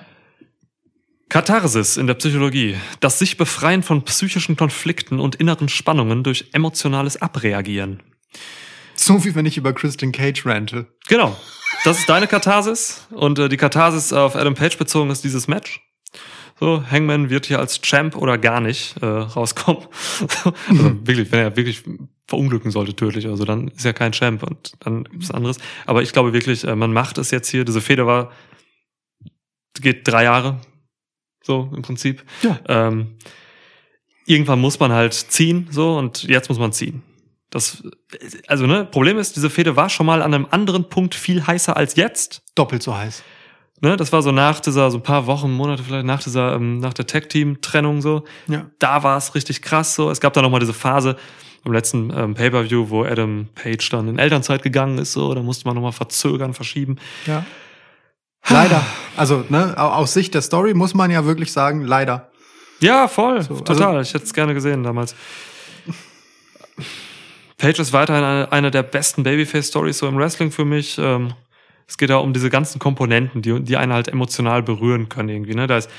[1.29, 2.75] Katharsis in der Psychologie.
[2.99, 8.03] Das sich befreien von psychischen Konflikten und inneren Spannungen durch emotionales Abreagieren.
[8.93, 10.87] So wie wenn ich über Christian Cage rante.
[11.07, 11.35] Genau.
[11.83, 13.07] Das ist deine Katharsis.
[13.11, 15.81] Und äh, die Katharsis auf Adam Page bezogen ist dieses Match.
[16.59, 19.83] So, Hangman wird hier als Champ oder gar nicht äh, rauskommen.
[20.19, 20.53] also
[21.07, 21.83] wirklich, wenn er wirklich
[22.27, 25.57] verunglücken sollte tödlich oder so, dann ist er kein Champ und dann gibt's anderes.
[25.87, 27.65] Aber ich glaube wirklich, äh, man macht es jetzt hier.
[27.65, 28.31] Diese Feder war
[29.81, 30.61] geht drei Jahre,
[31.41, 32.23] so im Prinzip.
[32.43, 32.59] Ja.
[32.67, 33.17] Ähm,
[34.25, 37.01] irgendwann muss man halt ziehen, so und jetzt muss man ziehen.
[37.51, 37.83] Das,
[38.47, 41.77] also ne, Problem ist, diese Fehde war schon mal an einem anderen Punkt viel heißer
[41.77, 42.41] als jetzt.
[42.55, 43.23] Doppelt so heiß.
[43.81, 46.79] Ne, das war so nach dieser, so ein paar Wochen, Monate vielleicht nach dieser, ähm,
[46.79, 48.23] nach der Tag-Team-Trennung so.
[48.47, 48.67] Ja.
[48.79, 50.09] Da war es richtig krass so.
[50.09, 51.17] Es gab da noch mal diese Phase
[51.65, 55.33] im letzten ähm, Pay-Per-View, wo Adam Page dann in Elternzeit gegangen ist so.
[55.33, 56.97] Da musste man noch mal verzögern, verschieben.
[57.25, 57.45] Ja.
[58.49, 58.83] Leider.
[59.17, 62.31] Also, ne, au- aus Sicht der Story muss man ja wirklich sagen, leider.
[62.79, 64.01] Ja, voll, So, also- total.
[64.01, 65.15] ich hätte es gerne gesehen damals.
[67.61, 70.97] Page ist weiterhin eine, eine der besten Babyface-Stories so im Wrestling für mich.
[70.97, 71.33] Ähm,
[71.87, 75.53] es geht da um diese ganzen Komponenten, die, die einen halt emotional berühren können irgendwie.
[75.53, 75.67] Ne?
[75.67, 75.89] Da ist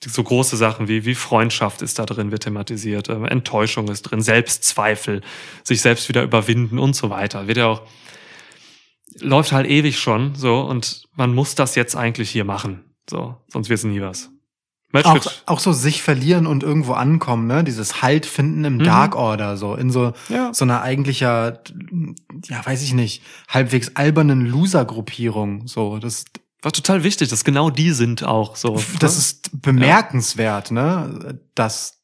[0.00, 4.20] so große Sachen wie, wie Freundschaft ist da drin, wird thematisiert, ähm, Enttäuschung ist drin,
[4.20, 5.22] Selbstzweifel,
[5.64, 7.48] sich selbst wieder überwinden und so weiter.
[7.48, 7.82] Wird ja auch,
[9.18, 12.84] läuft halt ewig schon so und man muss das jetzt eigentlich hier machen.
[13.10, 14.30] So, sonst wird's nie was.
[14.92, 17.62] Auch, auch so sich verlieren und irgendwo ankommen, ne?
[17.62, 18.84] Dieses Halt finden im Mhm.
[18.84, 20.52] Dark Order, so in so, Ja.
[20.54, 21.60] so einer eigentlicher,
[22.46, 25.66] ja, weiß ich nicht, halbwegs albernen Loser-Gruppierung.
[25.66, 26.24] So, das,
[26.62, 28.82] war total wichtig, dass genau die sind auch so.
[28.98, 29.18] das ne?
[29.18, 31.38] ist bemerkenswert, ne?
[31.54, 32.00] Dass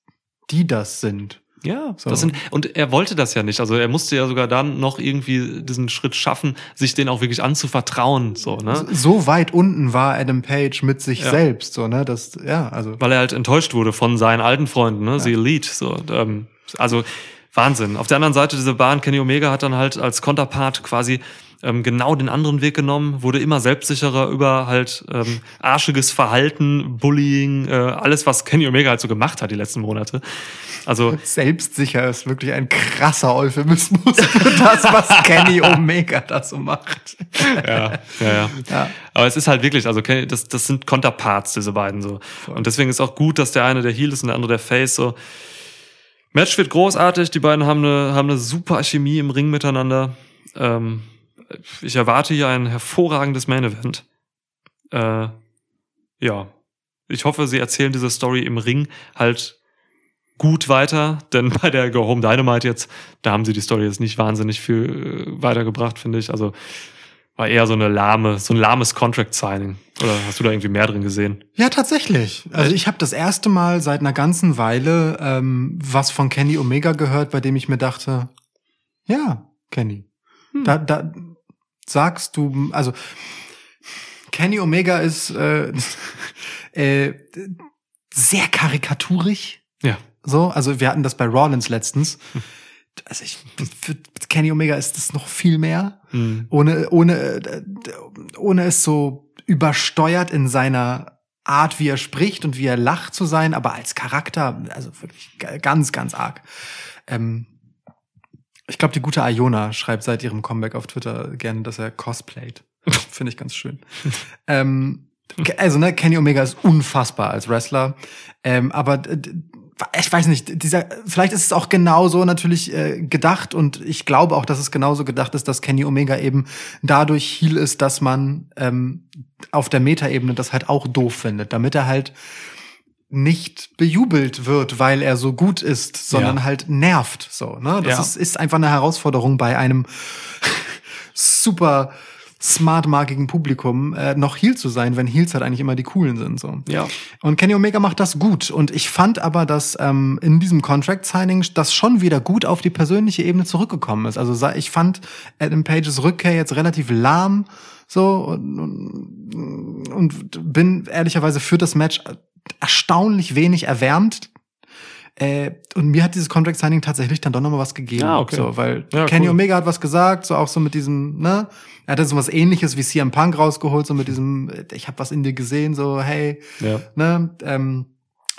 [0.50, 1.40] die das sind.
[1.64, 2.10] Ja, so.
[2.10, 3.60] das sind, und er wollte das ja nicht.
[3.60, 7.42] Also er musste ja sogar dann noch irgendwie diesen Schritt schaffen, sich den auch wirklich
[7.42, 8.86] anzuvertrauen, so, ne?
[8.92, 11.30] So weit unten war Adam Page mit sich Ja.
[11.30, 12.04] selbst, so, ne?
[12.04, 12.94] Das, ja, also.
[13.00, 15.18] Weil er halt enttäuscht wurde von seinen alten Freunden, ne?
[15.20, 15.90] The Elite, so.
[15.94, 16.46] Und, ähm,
[16.78, 17.04] also
[17.54, 17.96] Wahnsinn.
[17.96, 21.20] Auf der anderen Seite dieser Bahn, Kenny Omega hat dann halt als Konterpart quasi
[21.64, 27.66] ähm, genau den anderen Weg genommen, wurde immer selbstsicherer über halt ähm, arschiges Verhalten, Bullying,
[27.66, 30.20] äh, alles, was Kenny Omega halt so gemacht hat die letzten Monate.
[30.86, 37.16] Also Selbstsicher ist wirklich ein krasser Euphemismus für das, was Kenny Omega da so macht.
[37.66, 38.50] ja, ja, ja.
[38.70, 38.90] Ja.
[39.14, 42.20] Aber es ist halt wirklich, also Kenny- das, das sind Konterparts, diese beiden so.
[42.46, 44.58] Und deswegen ist auch gut, dass der eine der Heel ist und der andere der
[44.58, 45.14] Face so.
[46.32, 50.16] Match wird großartig, die beiden haben eine, haben eine super Chemie im Ring miteinander.
[50.56, 51.02] Ähm,
[51.82, 54.04] ich erwarte hier ein hervorragendes Main Event.
[54.90, 55.28] Äh,
[56.20, 56.48] ja.
[57.08, 59.60] Ich hoffe, sie erzählen diese Story im Ring halt
[60.38, 62.90] gut weiter, denn bei der Go Home Dynamite jetzt,
[63.22, 66.30] da haben sie die Story jetzt nicht wahnsinnig viel äh, weitergebracht, finde ich.
[66.30, 66.52] Also
[67.36, 69.76] war eher so eine lahme, so ein lahmes Contract-Signing.
[70.00, 71.44] Oder hast du da irgendwie mehr drin gesehen?
[71.54, 72.48] Ja, tatsächlich.
[72.52, 76.92] Also ich habe das erste Mal seit einer ganzen Weile ähm, was von Kenny Omega
[76.92, 78.28] gehört, bei dem ich mir dachte,
[79.06, 80.04] ja, Kenny,
[80.64, 81.12] da, da
[81.88, 82.92] sagst du, also
[84.30, 85.72] Kenny Omega ist äh,
[86.72, 87.14] äh,
[88.12, 89.62] sehr karikaturig.
[89.82, 89.98] Ja.
[90.22, 92.18] So, also wir hatten das bei Rollins letztens.
[93.04, 93.38] Also ich,
[93.80, 93.94] für
[94.28, 96.00] Kenny Omega ist das noch viel mehr.
[96.12, 96.46] Mhm.
[96.50, 97.64] Ohne, ohne,
[98.36, 103.26] ohne es so übersteuert in seiner Art, wie er spricht und wie er lacht zu
[103.26, 106.42] sein, aber als Charakter, also wirklich ganz, ganz arg.
[107.06, 107.46] Ähm,
[108.66, 112.64] ich glaube, die gute Iona schreibt seit ihrem Comeback auf Twitter gerne, dass er cosplayt.
[113.10, 113.80] Finde ich ganz schön.
[114.46, 115.08] ähm,
[115.56, 117.94] also, ne, Kenny Omega ist unfassbar als Wrestler.
[118.42, 119.02] Ähm, aber
[119.98, 124.36] ich weiß nicht, dieser, vielleicht ist es auch genauso natürlich äh, gedacht und ich glaube
[124.36, 126.44] auch, dass es genauso gedacht ist, dass Kenny Omega eben
[126.82, 129.08] dadurch Heel ist, dass man ähm,
[129.50, 132.12] auf der Metaebene das halt auch doof findet, damit er halt
[133.08, 136.42] nicht bejubelt wird, weil er so gut ist, sondern Ja.
[136.44, 137.28] halt nervt.
[137.30, 137.80] So, ne?
[137.82, 138.00] Das Ja.
[138.02, 139.86] ist, ist einfach eine Herausforderung bei einem
[141.14, 141.92] super
[142.42, 146.38] smartmarkigen Publikum, äh, noch Heel zu sein, wenn Heels halt eigentlich immer die coolen sind.
[146.38, 146.58] So.
[146.68, 146.86] Ja.
[147.22, 148.50] Und Kenny Omega macht das gut.
[148.50, 152.68] Und ich fand aber, dass ähm, in diesem Contract-Signing das schon wieder gut auf die
[152.68, 154.18] persönliche Ebene zurückgekommen ist.
[154.18, 155.00] Also ich fand
[155.38, 157.46] Adam Pages Rückkehr jetzt relativ lahm
[157.86, 158.58] so und,
[159.34, 162.02] und, und bin ehrlicherweise für das Match
[162.60, 164.30] erstaunlich wenig erwärmt.
[165.16, 168.02] Äh, und mir hat dieses Contract Signing tatsächlich dann doch noch mal was gegeben.
[168.04, 168.34] Ah, okay.
[168.34, 169.30] So, weil Ja, Kenny cool.
[169.30, 171.48] Omega hat was gesagt, so auch so mit diesem, ne?
[171.86, 174.98] Er hatte so was ähnliches wie CM Punk rausgeholt, so mit diesem, äh, ich habe
[174.98, 176.80] was in dir gesehen, so, hey, Ja.
[176.96, 177.30] ne?
[177.44, 177.86] Ähm,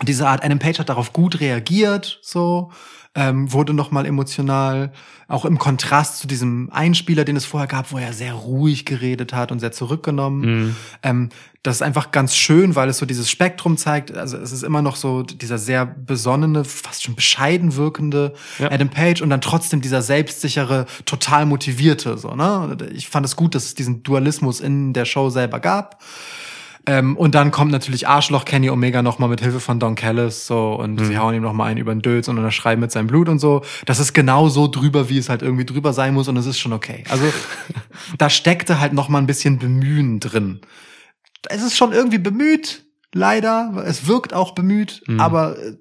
[0.03, 2.71] diese Art, Adam Page hat darauf gut reagiert, so,
[3.15, 4.91] ähm, wurde noch mal emotional,
[5.27, 9.33] auch im Kontrast zu diesem Einspieler, den es vorher gab, wo er sehr ruhig geredet
[9.33, 10.41] hat und sehr zurückgenommen.
[10.41, 10.75] Mhm.
[11.01, 11.29] Ähm,
[11.63, 14.15] das ist einfach ganz schön, weil es so dieses Spektrum zeigt.
[14.15, 18.69] Also es ist immer noch so dieser sehr besonnene, fast schon bescheiden wirkende Ja.
[18.69, 22.19] Adam Page und dann trotzdem dieser selbstsichere, total motivierte.
[22.19, 22.77] So, ne?
[22.93, 26.03] Ich fand es gut, dass es diesen Dualismus in der Show selber gab.
[26.87, 30.45] Ähm, und dann kommt natürlich Arschloch Kenny Omega noch mal mit Hilfe von Don Callis
[30.45, 33.07] so und sie hauen ihm noch mal einen über den Dötz und unterschreiben mit seinem
[33.07, 33.63] Blut und so.
[33.85, 36.59] Das ist genau so drüber, wie es halt irgendwie drüber sein muss und es ist
[36.59, 37.03] schon okay.
[37.09, 37.25] Also
[38.17, 40.61] da steckte halt noch mal ein bisschen Bemühen drin.
[41.49, 42.84] Es ist schon irgendwie bemüht,
[43.15, 43.83] leider.
[43.87, 45.71] Es wirkt auch bemüht, aber äh,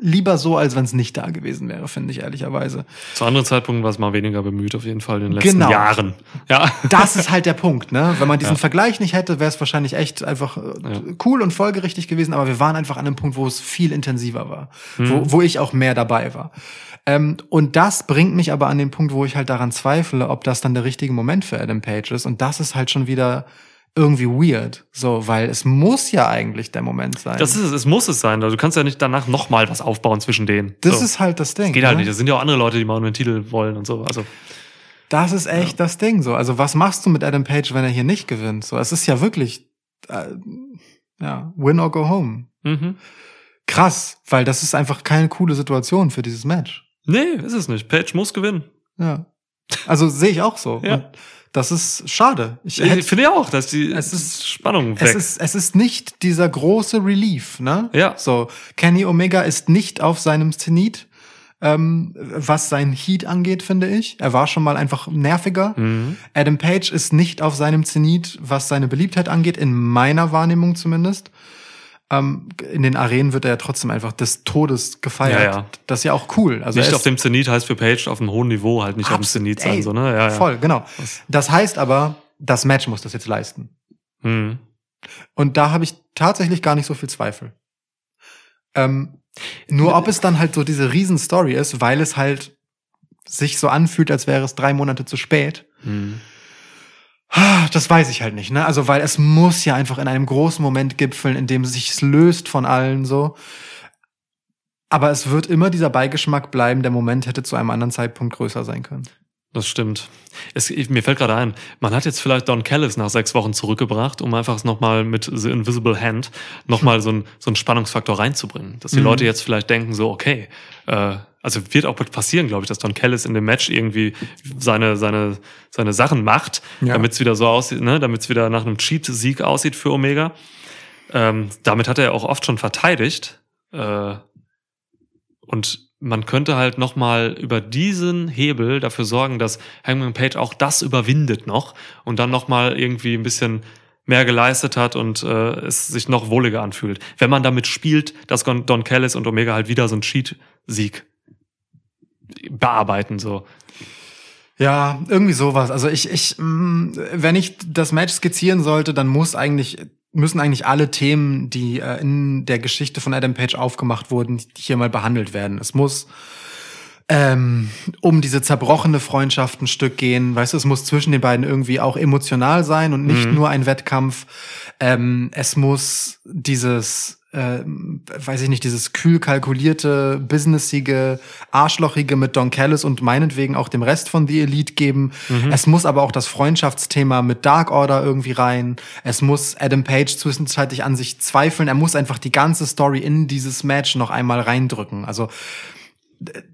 [0.00, 2.84] lieber so, als wenn es nicht da gewesen wäre, finde ich ehrlicherweise.
[3.14, 5.70] Zu anderen Zeitpunkten war es mal weniger bemüht, auf jeden Fall in den letzten Genau.
[5.70, 6.14] Jahren.
[6.48, 6.70] Ja.
[6.90, 8.14] Das ist halt der Punkt, ne?
[8.18, 12.06] Wenn man diesen Vergleich nicht hätte, wäre es wahrscheinlich echt einfach äh, cool und folgerichtig
[12.08, 14.68] gewesen, aber wir waren einfach an einem Punkt, wo es viel intensiver war,
[14.98, 16.52] wo, wo ich auch mehr dabei war.
[17.06, 20.44] Ähm, und das bringt mich aber an den Punkt, wo ich halt daran zweifle, ob
[20.44, 22.26] das dann der richtige Moment für Adam Page ist.
[22.26, 23.46] Und das ist halt schon wieder
[23.96, 27.38] irgendwie weird, so, weil es muss ja eigentlich der Moment sein.
[27.38, 28.40] Das ist es, es muss es sein.
[28.40, 30.74] Du kannst ja nicht danach nochmal was aufbauen zwischen denen.
[30.80, 31.04] das so.
[31.04, 31.72] ist halt das Ding.
[31.72, 32.00] Geht halt ne?
[32.00, 32.10] nicht.
[32.10, 34.02] Das sind ja auch andere Leute, die mal einen Titel wollen und so.
[34.02, 34.26] Also,
[35.10, 36.34] Das ist echt das Ding so.
[36.34, 38.64] Also was machst du mit Adam Page, wenn er hier nicht gewinnt?
[38.64, 39.70] So, es ist ja wirklich
[40.08, 40.26] äh,
[41.20, 42.46] ja, win or go home.
[42.62, 42.96] mhm.
[43.66, 46.84] Krass, weil das ist einfach keine coole Situation für dieses Match.
[47.06, 47.88] nee, ist es nicht.
[47.88, 48.64] Page muss gewinnen.
[48.98, 49.26] Ja.
[49.86, 50.80] Also sehe ich auch so.
[50.84, 50.94] Ja.
[50.94, 51.04] Und
[51.52, 52.58] das ist schade.
[52.64, 55.08] Ich Ich hätte, finde ja auch, dass die Es ist- Spannung weg.
[55.08, 57.90] es ist es ist nicht dieser große Relief, ne?
[57.92, 58.14] Ja.
[58.16, 61.06] So Kenny Omega ist nicht auf seinem Zenit,
[61.60, 64.16] ähm, was sein Heat angeht, finde ich.
[64.20, 65.74] Er war schon mal einfach nerviger.
[65.76, 66.16] mhm.
[66.34, 71.30] Adam Page ist nicht auf seinem Zenit, was seine Beliebtheit angeht, in meiner Wahrnehmung zumindest.
[72.10, 75.40] Ähm, in den Arenen wird er ja trotzdem einfach des Todes gefeiert.
[75.40, 75.66] Ja, ja.
[75.86, 76.62] Das ist ja auch cool.
[76.62, 79.16] Also Nicht auf dem Zenit heißt für Page auf einem hohen Niveau halt nicht auf
[79.16, 80.14] dem Zenit sein, so, ne?
[80.14, 80.30] Ja.
[80.30, 80.84] Voll, genau.
[81.28, 83.70] Das heißt aber, das Match muss das jetzt leisten.
[84.22, 84.58] Mhm.
[85.34, 87.52] Und da habe ich tatsächlich gar nicht so viel Zweifel.
[88.74, 89.20] Ähm,
[89.68, 92.56] nur ob es dann halt so diese Riesenstory ist, weil es halt
[93.26, 95.66] sich so anfühlt, als wäre es drei Monate zu spät.
[95.82, 96.20] Mhm.
[97.72, 98.64] Das weiß ich halt nicht, ne?
[98.64, 102.00] Also, weil es muss ja einfach in einem großen Moment gipfeln, in dem es sich
[102.00, 103.36] löst von allen so.
[104.90, 108.64] Aber es wird immer dieser Beigeschmack bleiben, der Moment hätte zu einem anderen Zeitpunkt größer
[108.64, 109.02] sein können.
[109.52, 110.08] Das stimmt.
[110.54, 114.20] Es, mir fällt gerade ein, man hat jetzt vielleicht Don Callis nach sechs Wochen zurückgebracht,
[114.20, 116.32] um einfach nochmal mit The Invisible Hand
[116.66, 118.78] nochmal so, ein, so einen Spannungsfaktor reinzubringen.
[118.80, 119.04] Dass die Mhm.
[119.04, 120.48] Leute jetzt vielleicht denken, so, okay,
[120.86, 124.14] äh, also wird auch passieren, glaube ich, dass Don Callis in dem Match irgendwie
[124.58, 125.36] seine, seine,
[125.70, 126.94] seine Sachen macht, Ja.
[126.94, 130.32] damit es wieder so aussieht, ne, damit es wieder nach einem Cheat-Sieg aussieht für Omega.
[131.12, 133.42] Ähm, damit hat er auch oft schon verteidigt.
[133.72, 134.14] Äh,
[135.46, 140.54] und man könnte halt noch mal über diesen Hebel dafür sorgen, dass Hangman Page auch
[140.54, 143.64] das überwindet noch und dann noch mal irgendwie ein bisschen
[144.06, 145.26] mehr geleistet hat und äh,
[145.66, 147.00] es sich noch wohliger anfühlt.
[147.18, 151.04] Wenn man damit spielt, dass Don Don Callis und Omega halt wieder so einen Cheat-Sieg
[152.50, 153.46] bearbeiten, so.
[154.56, 155.70] Ja, irgendwie sowas.
[155.70, 159.78] Also ich, ich, mh, wenn ich das Match skizzieren sollte, dann muss eigentlich,
[160.12, 164.76] müssen eigentlich alle Themen, die äh, in der Geschichte von Adam Page aufgemacht wurden, hier
[164.76, 165.58] mal behandelt werden.
[165.58, 166.06] Es muss
[167.08, 167.68] ähm,
[168.00, 170.34] um diese zerbrochene Freundschaft ein Stück gehen.
[170.36, 173.34] Weißt du, es muss zwischen den beiden irgendwie auch emotional sein und nicht Mhm.
[173.34, 174.24] nur ein Wettkampf.
[174.80, 181.18] Ähm, es muss dieses, äh, weiß ich nicht, dieses kühl kalkulierte, businessige,
[181.50, 185.12] arschlochige mit Don Callis und meinetwegen auch dem Rest von The Elite geben.
[185.50, 188.76] Es muss aber auch das Freundschaftsthema mit Dark Order irgendwie rein.
[189.02, 191.68] Es muss Adam Page zwischenzeitlich an sich zweifeln.
[191.68, 195.04] Er muss einfach die ganze Story in dieses Match noch einmal reindrücken.
[195.04, 195.28] Also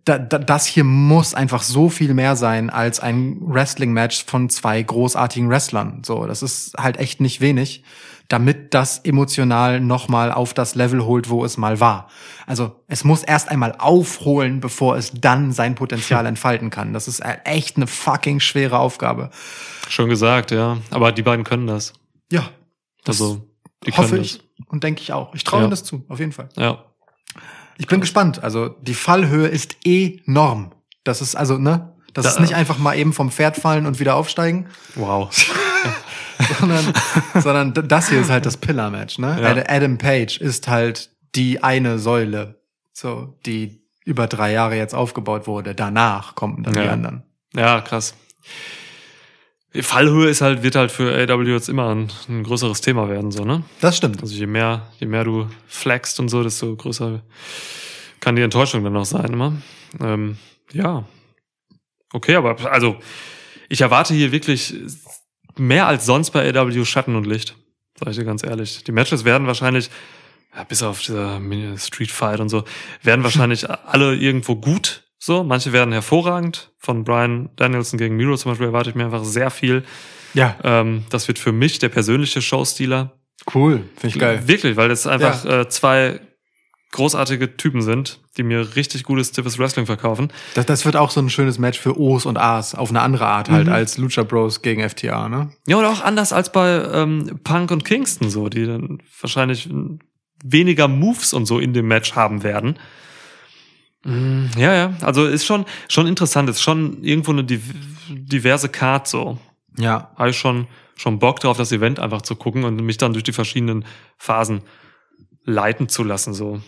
[0.05, 4.83] da, da, das hier muss einfach so viel mehr sein als ein Wrestling-Match von zwei
[4.83, 6.03] großartigen Wrestlern.
[6.05, 7.85] So, das ist halt echt nicht wenig,
[8.31, 12.09] damit das emotional nochmal auf das Level holt, wo es mal war.
[12.47, 16.93] Also es muss erst einmal aufholen, bevor es dann sein Potenzial entfalten kann.
[16.95, 19.31] Das ist halt echt eine fucking schwere Aufgabe.
[19.89, 20.79] Schon gesagt, ja.
[20.91, 21.93] Aber die beiden können das.
[22.33, 22.49] Ja,
[23.05, 23.47] das Also,
[23.85, 25.35] die hoffe können ich und denke ich auch.
[25.35, 25.65] Ich traue Ja.
[25.67, 26.49] ihnen das zu, auf jeden Fall.
[26.55, 26.63] das.
[26.65, 26.85] Ja.
[27.79, 28.43] Ich bin gespannt.
[28.45, 30.71] Also die Fallhöhe ist enorm.
[31.03, 31.95] Das ist also, ne?
[32.13, 34.67] Das Da- ist nicht einfach mal eben vom Pferd fallen und wieder aufsteigen,
[34.97, 35.31] Wow.
[36.61, 36.93] sondern,
[37.43, 39.39] sondern das hier ist halt das Pillar-Match, ne?
[39.41, 39.49] Ja.
[39.51, 42.61] Ad- Adam Page ist halt die eine Säule,
[42.93, 45.75] so, die über drei Jahre jetzt aufgebaut wurde.
[45.75, 46.93] Danach kommen dann die Ja.
[46.93, 47.23] anderen.
[47.55, 48.15] Ja, krass.
[49.73, 53.31] Die Fallhöhe ist halt, wird halt für AW jetzt immer ein, ein größeres Thema werden,
[53.31, 53.63] so, ne?
[53.81, 54.21] Das stimmt.
[54.21, 57.23] Also je mehr, je mehr du flexst und so, desto größer
[58.19, 59.53] kann die Enttäuschung dann noch sein, immer.
[60.01, 60.39] Ähm,
[60.73, 61.05] ja.
[62.13, 62.97] Okay, aber also
[63.69, 64.75] ich erwarte hier wirklich
[65.61, 67.55] mehr als sonst bei AW Schatten und Licht.
[67.99, 68.83] Sag ich dir ganz ehrlich.
[68.85, 69.91] Die Matches werden wahrscheinlich,
[70.57, 71.41] ja, bis auf dieser
[71.79, 72.65] Street Fight und so,
[73.03, 75.05] werden wahrscheinlich alle irgendwo gut.
[75.19, 76.71] So, manche werden hervorragend.
[76.79, 79.85] Von Brian Danielson gegen Miro zum Beispiel erwarte ich mir einfach sehr viel.
[80.33, 83.19] Ja, Ähm, das wird für mich der persönliche Showstealer.
[83.55, 83.85] cool.
[83.97, 84.43] Finde ich geil.
[84.47, 86.21] Wirklich, weil das einfach äh, zwei
[86.93, 90.33] großartige Typen sind, die mir richtig gutes, stiffes Wrestling verkaufen.
[90.55, 93.27] Das, das wird auch so ein schönes Match für O's und A's auf eine andere
[93.27, 93.73] Art halt Mhm.
[93.73, 95.53] als Lucha Bros gegen FTA, ne?
[95.69, 99.69] Ja, oder auch anders als bei ähm, Punk und Kingston so, die dann wahrscheinlich
[100.43, 102.77] weniger Moves und so in dem Match haben werden.
[104.05, 107.63] Mm, Ja, ja, also ist schon schon interessant, ist schon irgendwo eine div
[108.09, 109.39] diverse Card so.
[109.79, 110.11] Ja.
[110.17, 113.23] Habe ich schon schon Bock drauf, das Event einfach zu gucken und mich dann durch
[113.25, 113.85] die verschiedenen
[114.17, 114.63] Phasen
[115.45, 116.61] leiten zu lassen so.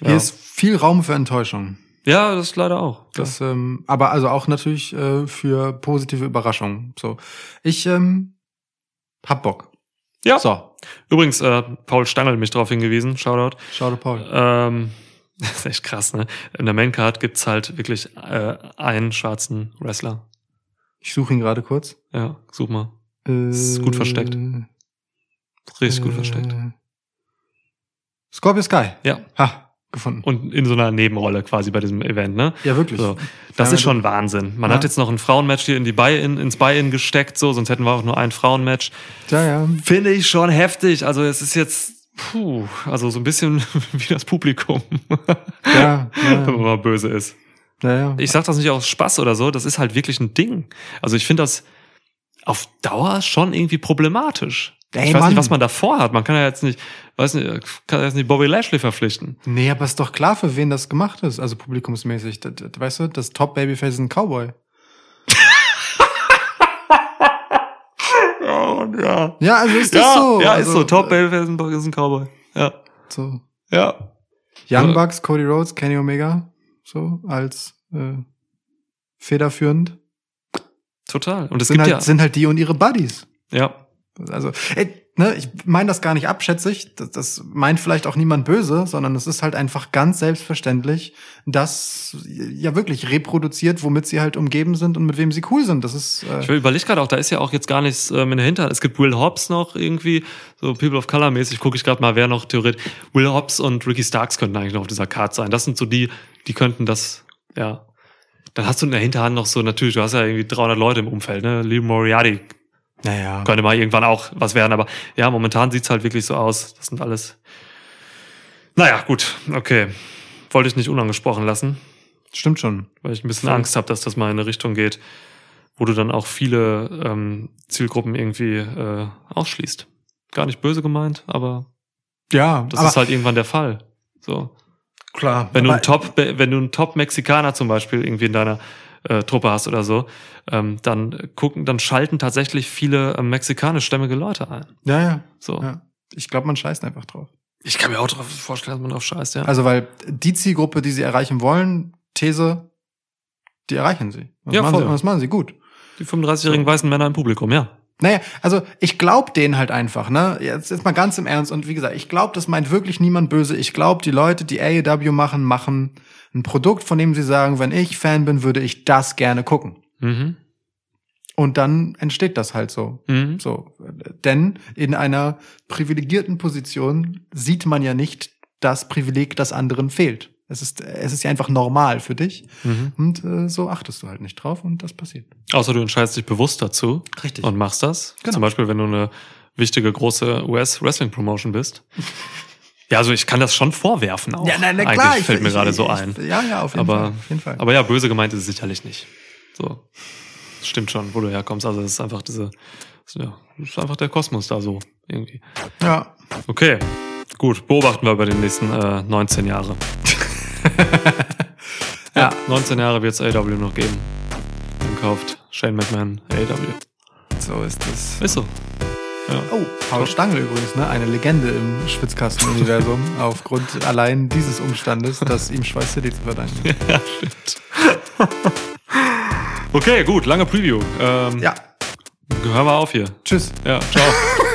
[0.00, 0.16] Hier Ja.
[0.16, 1.78] ist viel Raum für Enttäuschung.
[2.04, 3.06] Ja, das leider auch.
[3.14, 6.94] Das, ähm, aber also auch natürlich äh, für positive Überraschungen.
[6.98, 7.16] So,
[7.62, 8.34] ich ähm,
[9.24, 9.70] hab Bock.
[10.24, 10.38] Ja.
[10.38, 10.68] So,
[11.10, 13.56] Übrigens, äh, Paul Stangl mich darauf hingewiesen, Shoutout.
[13.72, 14.28] dir Paul.
[14.32, 14.90] Ähm,
[15.38, 16.26] das ist echt krass, ne?
[16.58, 20.28] In der Maincard gibt's halt wirklich äh, einen schwarzen Wrestler.
[20.98, 21.96] Ich suche ihn gerade kurz.
[22.12, 22.92] Ja, such mal.
[23.26, 24.36] Äh, Ist gut versteckt.
[25.80, 26.54] Richtig gut äh, versteckt.
[28.32, 28.90] Scorpio Sky.
[29.04, 29.20] Ja.
[29.38, 30.22] Ha, gefunden.
[30.24, 32.54] Und in so einer Nebenrolle quasi bei diesem Event, ne?
[32.64, 32.98] Ja, wirklich.
[33.00, 33.16] So.
[33.56, 34.54] Das Ja, ist schon Wahnsinn.
[34.56, 34.76] Man Ja.
[34.76, 37.84] hat jetzt noch ein Frauenmatch hier in die Buy-in, ins Buy-in gesteckt, so, sonst hätten
[37.84, 38.90] wir auch nur ein Frauenmatch.
[39.30, 39.68] Ja, ja.
[39.84, 41.04] Finde ich schon heftig.
[41.04, 44.82] Also es ist jetzt, puh, also so ein bisschen wie das Publikum,
[45.74, 47.36] Ja, wenn man ja, mal böse ist.
[47.82, 48.14] ja, ja.
[48.18, 50.64] Ich sag das nicht aus Spaß oder so, das ist halt wirklich ein Ding.
[51.02, 51.64] Also ich finde das
[52.46, 54.72] auf Dauer schon irgendwie problematisch.
[54.94, 55.28] Ey, ich weiß Mann.
[55.30, 56.12] nicht, was man davor hat.
[56.12, 56.78] Man kann ja jetzt nicht,
[57.16, 57.46] weiß nicht,
[57.86, 59.38] kann ja jetzt nicht Bobby Lashley verpflichten.
[59.46, 62.40] Nee, aber ist doch klar, für wen das gemacht ist, also publikumsmäßig.
[62.40, 64.52] Das, das, weißt du, das Top-Babyface ist ein Cowboy.
[68.44, 69.36] Ja, ja.
[69.40, 70.40] Ja, also ist das Ja, so.
[70.40, 70.84] ja also, ist so.
[70.84, 72.26] Top Babyface ist ein Cowboy.
[72.54, 72.72] Ja.
[73.08, 73.40] So.
[73.70, 73.94] Ja.
[74.68, 74.92] Young Ja.
[74.92, 76.50] Bucks, Cody Rhodes, Kenny Omega,
[76.84, 78.14] so als äh,
[79.18, 79.98] federführend.
[81.08, 81.48] Total.
[81.48, 83.26] Und es Sind gibt halt, ja, sind halt die und ihre Buddies.
[83.50, 83.74] ja,
[84.30, 86.94] Also, ey, ne, ich meine das gar nicht abschätzig.
[86.96, 91.14] Das, das meint vielleicht auch niemand böse, sondern es ist halt einfach ganz selbstverständlich,
[91.46, 95.84] dass ja wirklich reproduziert, womit sie halt umgeben sind und mit wem sie cool sind.
[95.84, 98.32] Das ist äh, Ich überlege gerade auch, da ist ja auch jetzt gar nichts ähm,
[98.32, 98.72] in der Hinterhand.
[98.72, 100.24] Es gibt Will Hobbs noch irgendwie,
[100.60, 102.82] so People of Color mäßig, gucke ich gerade mal, wer noch theoretisch.
[103.12, 105.50] Will Hobbs und Ricky Starks könnten eigentlich noch auf dieser Card sein.
[105.50, 106.10] Das sind so die,
[106.46, 107.24] die könnten das,
[107.56, 107.86] ja.
[108.54, 111.00] Dann hast du in der Hinterhand noch so, natürlich, du hast ja irgendwie 300 Leute
[111.00, 111.62] im Umfeld, ne?
[111.62, 112.40] Lee Moriarty
[113.04, 113.44] naja.
[113.44, 116.74] könnte mal irgendwann auch was werden, aber ja, momentan sieht's halt wirklich so aus.
[116.74, 117.38] Das sind alles.
[118.76, 119.88] Naja, gut, okay.
[120.50, 121.78] Wollte ich nicht unangesprochen lassen.
[122.32, 122.86] Stimmt schon.
[123.02, 123.48] weil ich ein bisschen.
[123.48, 124.98] Angst habe, dass das mal in eine Richtung geht,
[125.76, 129.86] wo du dann auch viele ähm, Zielgruppen irgendwie äh, ausschließt.
[130.32, 131.66] Gar nicht böse gemeint, aber
[132.32, 133.78] Ja, das aber ist halt irgendwann der Fall.
[134.20, 134.56] So.
[135.12, 135.50] klar.
[135.52, 138.58] Wenn du einen Top, wenn du einen Top-Mexikaner zum Beispiel irgendwie in deiner
[139.08, 140.06] äh, Truppe hast oder so,
[140.50, 144.66] ähm, dann gucken, dann schalten tatsächlich viele ähm, mexikanischstämmige Leute ein.
[144.84, 145.20] Ja, ja.
[145.38, 145.60] So.
[145.62, 145.82] ja.
[146.14, 147.28] Ich glaube, man scheißt einfach drauf.
[147.62, 149.42] Ich kann mir auch drauf vorstellen, dass man drauf scheißt, ja.
[149.42, 152.70] Also, weil die Zielgruppe, die sie erreichen wollen, These,
[153.70, 154.28] die erreichen sie.
[154.44, 154.82] Das, Ja, machen, voll.
[154.82, 155.54] sie, das machen sie gut.
[155.98, 157.68] die 35-jährigen weißen Männer im Publikum, ja.
[158.00, 160.38] Naja, also ich glaube denen halt einfach, ne?
[160.40, 161.52] Jetzt, jetzt mal ganz im Ernst.
[161.52, 163.56] Und wie gesagt, ich glaube, das meint wirklich niemand böse.
[163.56, 165.94] Ich glaube, die Leute, die AEW machen, machen
[166.34, 169.76] ein Produkt, von dem sie sagen, wenn ich Fan bin, würde ich das gerne gucken.
[170.00, 170.36] Mhm.
[171.34, 173.02] Und dann entsteht das halt so.
[173.06, 173.40] Mhm.
[173.40, 173.72] So,
[174.24, 175.38] denn in einer
[175.68, 178.30] privilegierten Position sieht man ja nicht
[178.60, 180.30] das Privileg, das anderen fehlt.
[180.48, 182.46] Es ist, es ist ja einfach normal für dich.
[182.62, 182.92] Mhm.
[182.98, 185.24] Und äh, so achtest du halt nicht drauf und das passiert.
[185.52, 187.44] Außer du entscheidest dich bewusst dazu Richtig.
[187.44, 188.14] und machst das.
[188.22, 188.34] Genau.
[188.34, 189.10] Zum Beispiel, wenn du eine
[189.56, 191.82] wichtige große US-Wrestling-Promotion bist.
[192.92, 194.46] Ja, also ich kann das schon vorwerfen auch.
[194.46, 195.18] ja, nein, na Eigentlich klar.
[195.18, 196.14] ich- fällt mir ich- gerade so ein.
[196.28, 197.08] Ja, ja, auf jeden Aber, Fall.
[197.08, 197.54] Auf jeden Fall.
[197.58, 199.06] aber ja, böse gemeint ist es sicherlich nicht.
[199.54, 199.88] So.
[200.60, 201.64] Das stimmt schon, wo du herkommst.
[201.66, 202.50] Also es ist einfach diese,
[203.04, 203.36] das ist, ja,
[203.82, 204.78] einfach der Kosmos da so
[205.08, 205.40] irgendwie.
[205.82, 206.14] ja.
[206.46, 206.78] Okay,
[207.38, 207.66] gut.
[207.66, 209.74] Beobachten wir über die nächsten äh, 19 Jahre.
[212.14, 212.30] Ja.
[212.46, 213.96] 19 Jahre wird es AW noch geben.
[214.80, 216.58] Dann kauft Shane McMahon AW.
[217.38, 218.20] So ist es.
[218.20, 218.44] Ist so.
[219.32, 219.42] Ja.
[219.50, 220.86] Oh, Paul Stangl übrigens, ne?
[220.88, 226.76] Eine Legende im Schwitzkasten-Universum aufgrund allein dieses Umstandes, dass ihm Schweiß City zu verdanken ist.
[226.88, 227.62] ja, stimmt.
[229.72, 230.80] okay, gut, lange Preview.
[231.00, 231.54] Ähm, Ja,
[232.44, 233.04] Hören wir auf hier.
[233.24, 233.52] tschüss.
[233.64, 234.04] Ja, ciao.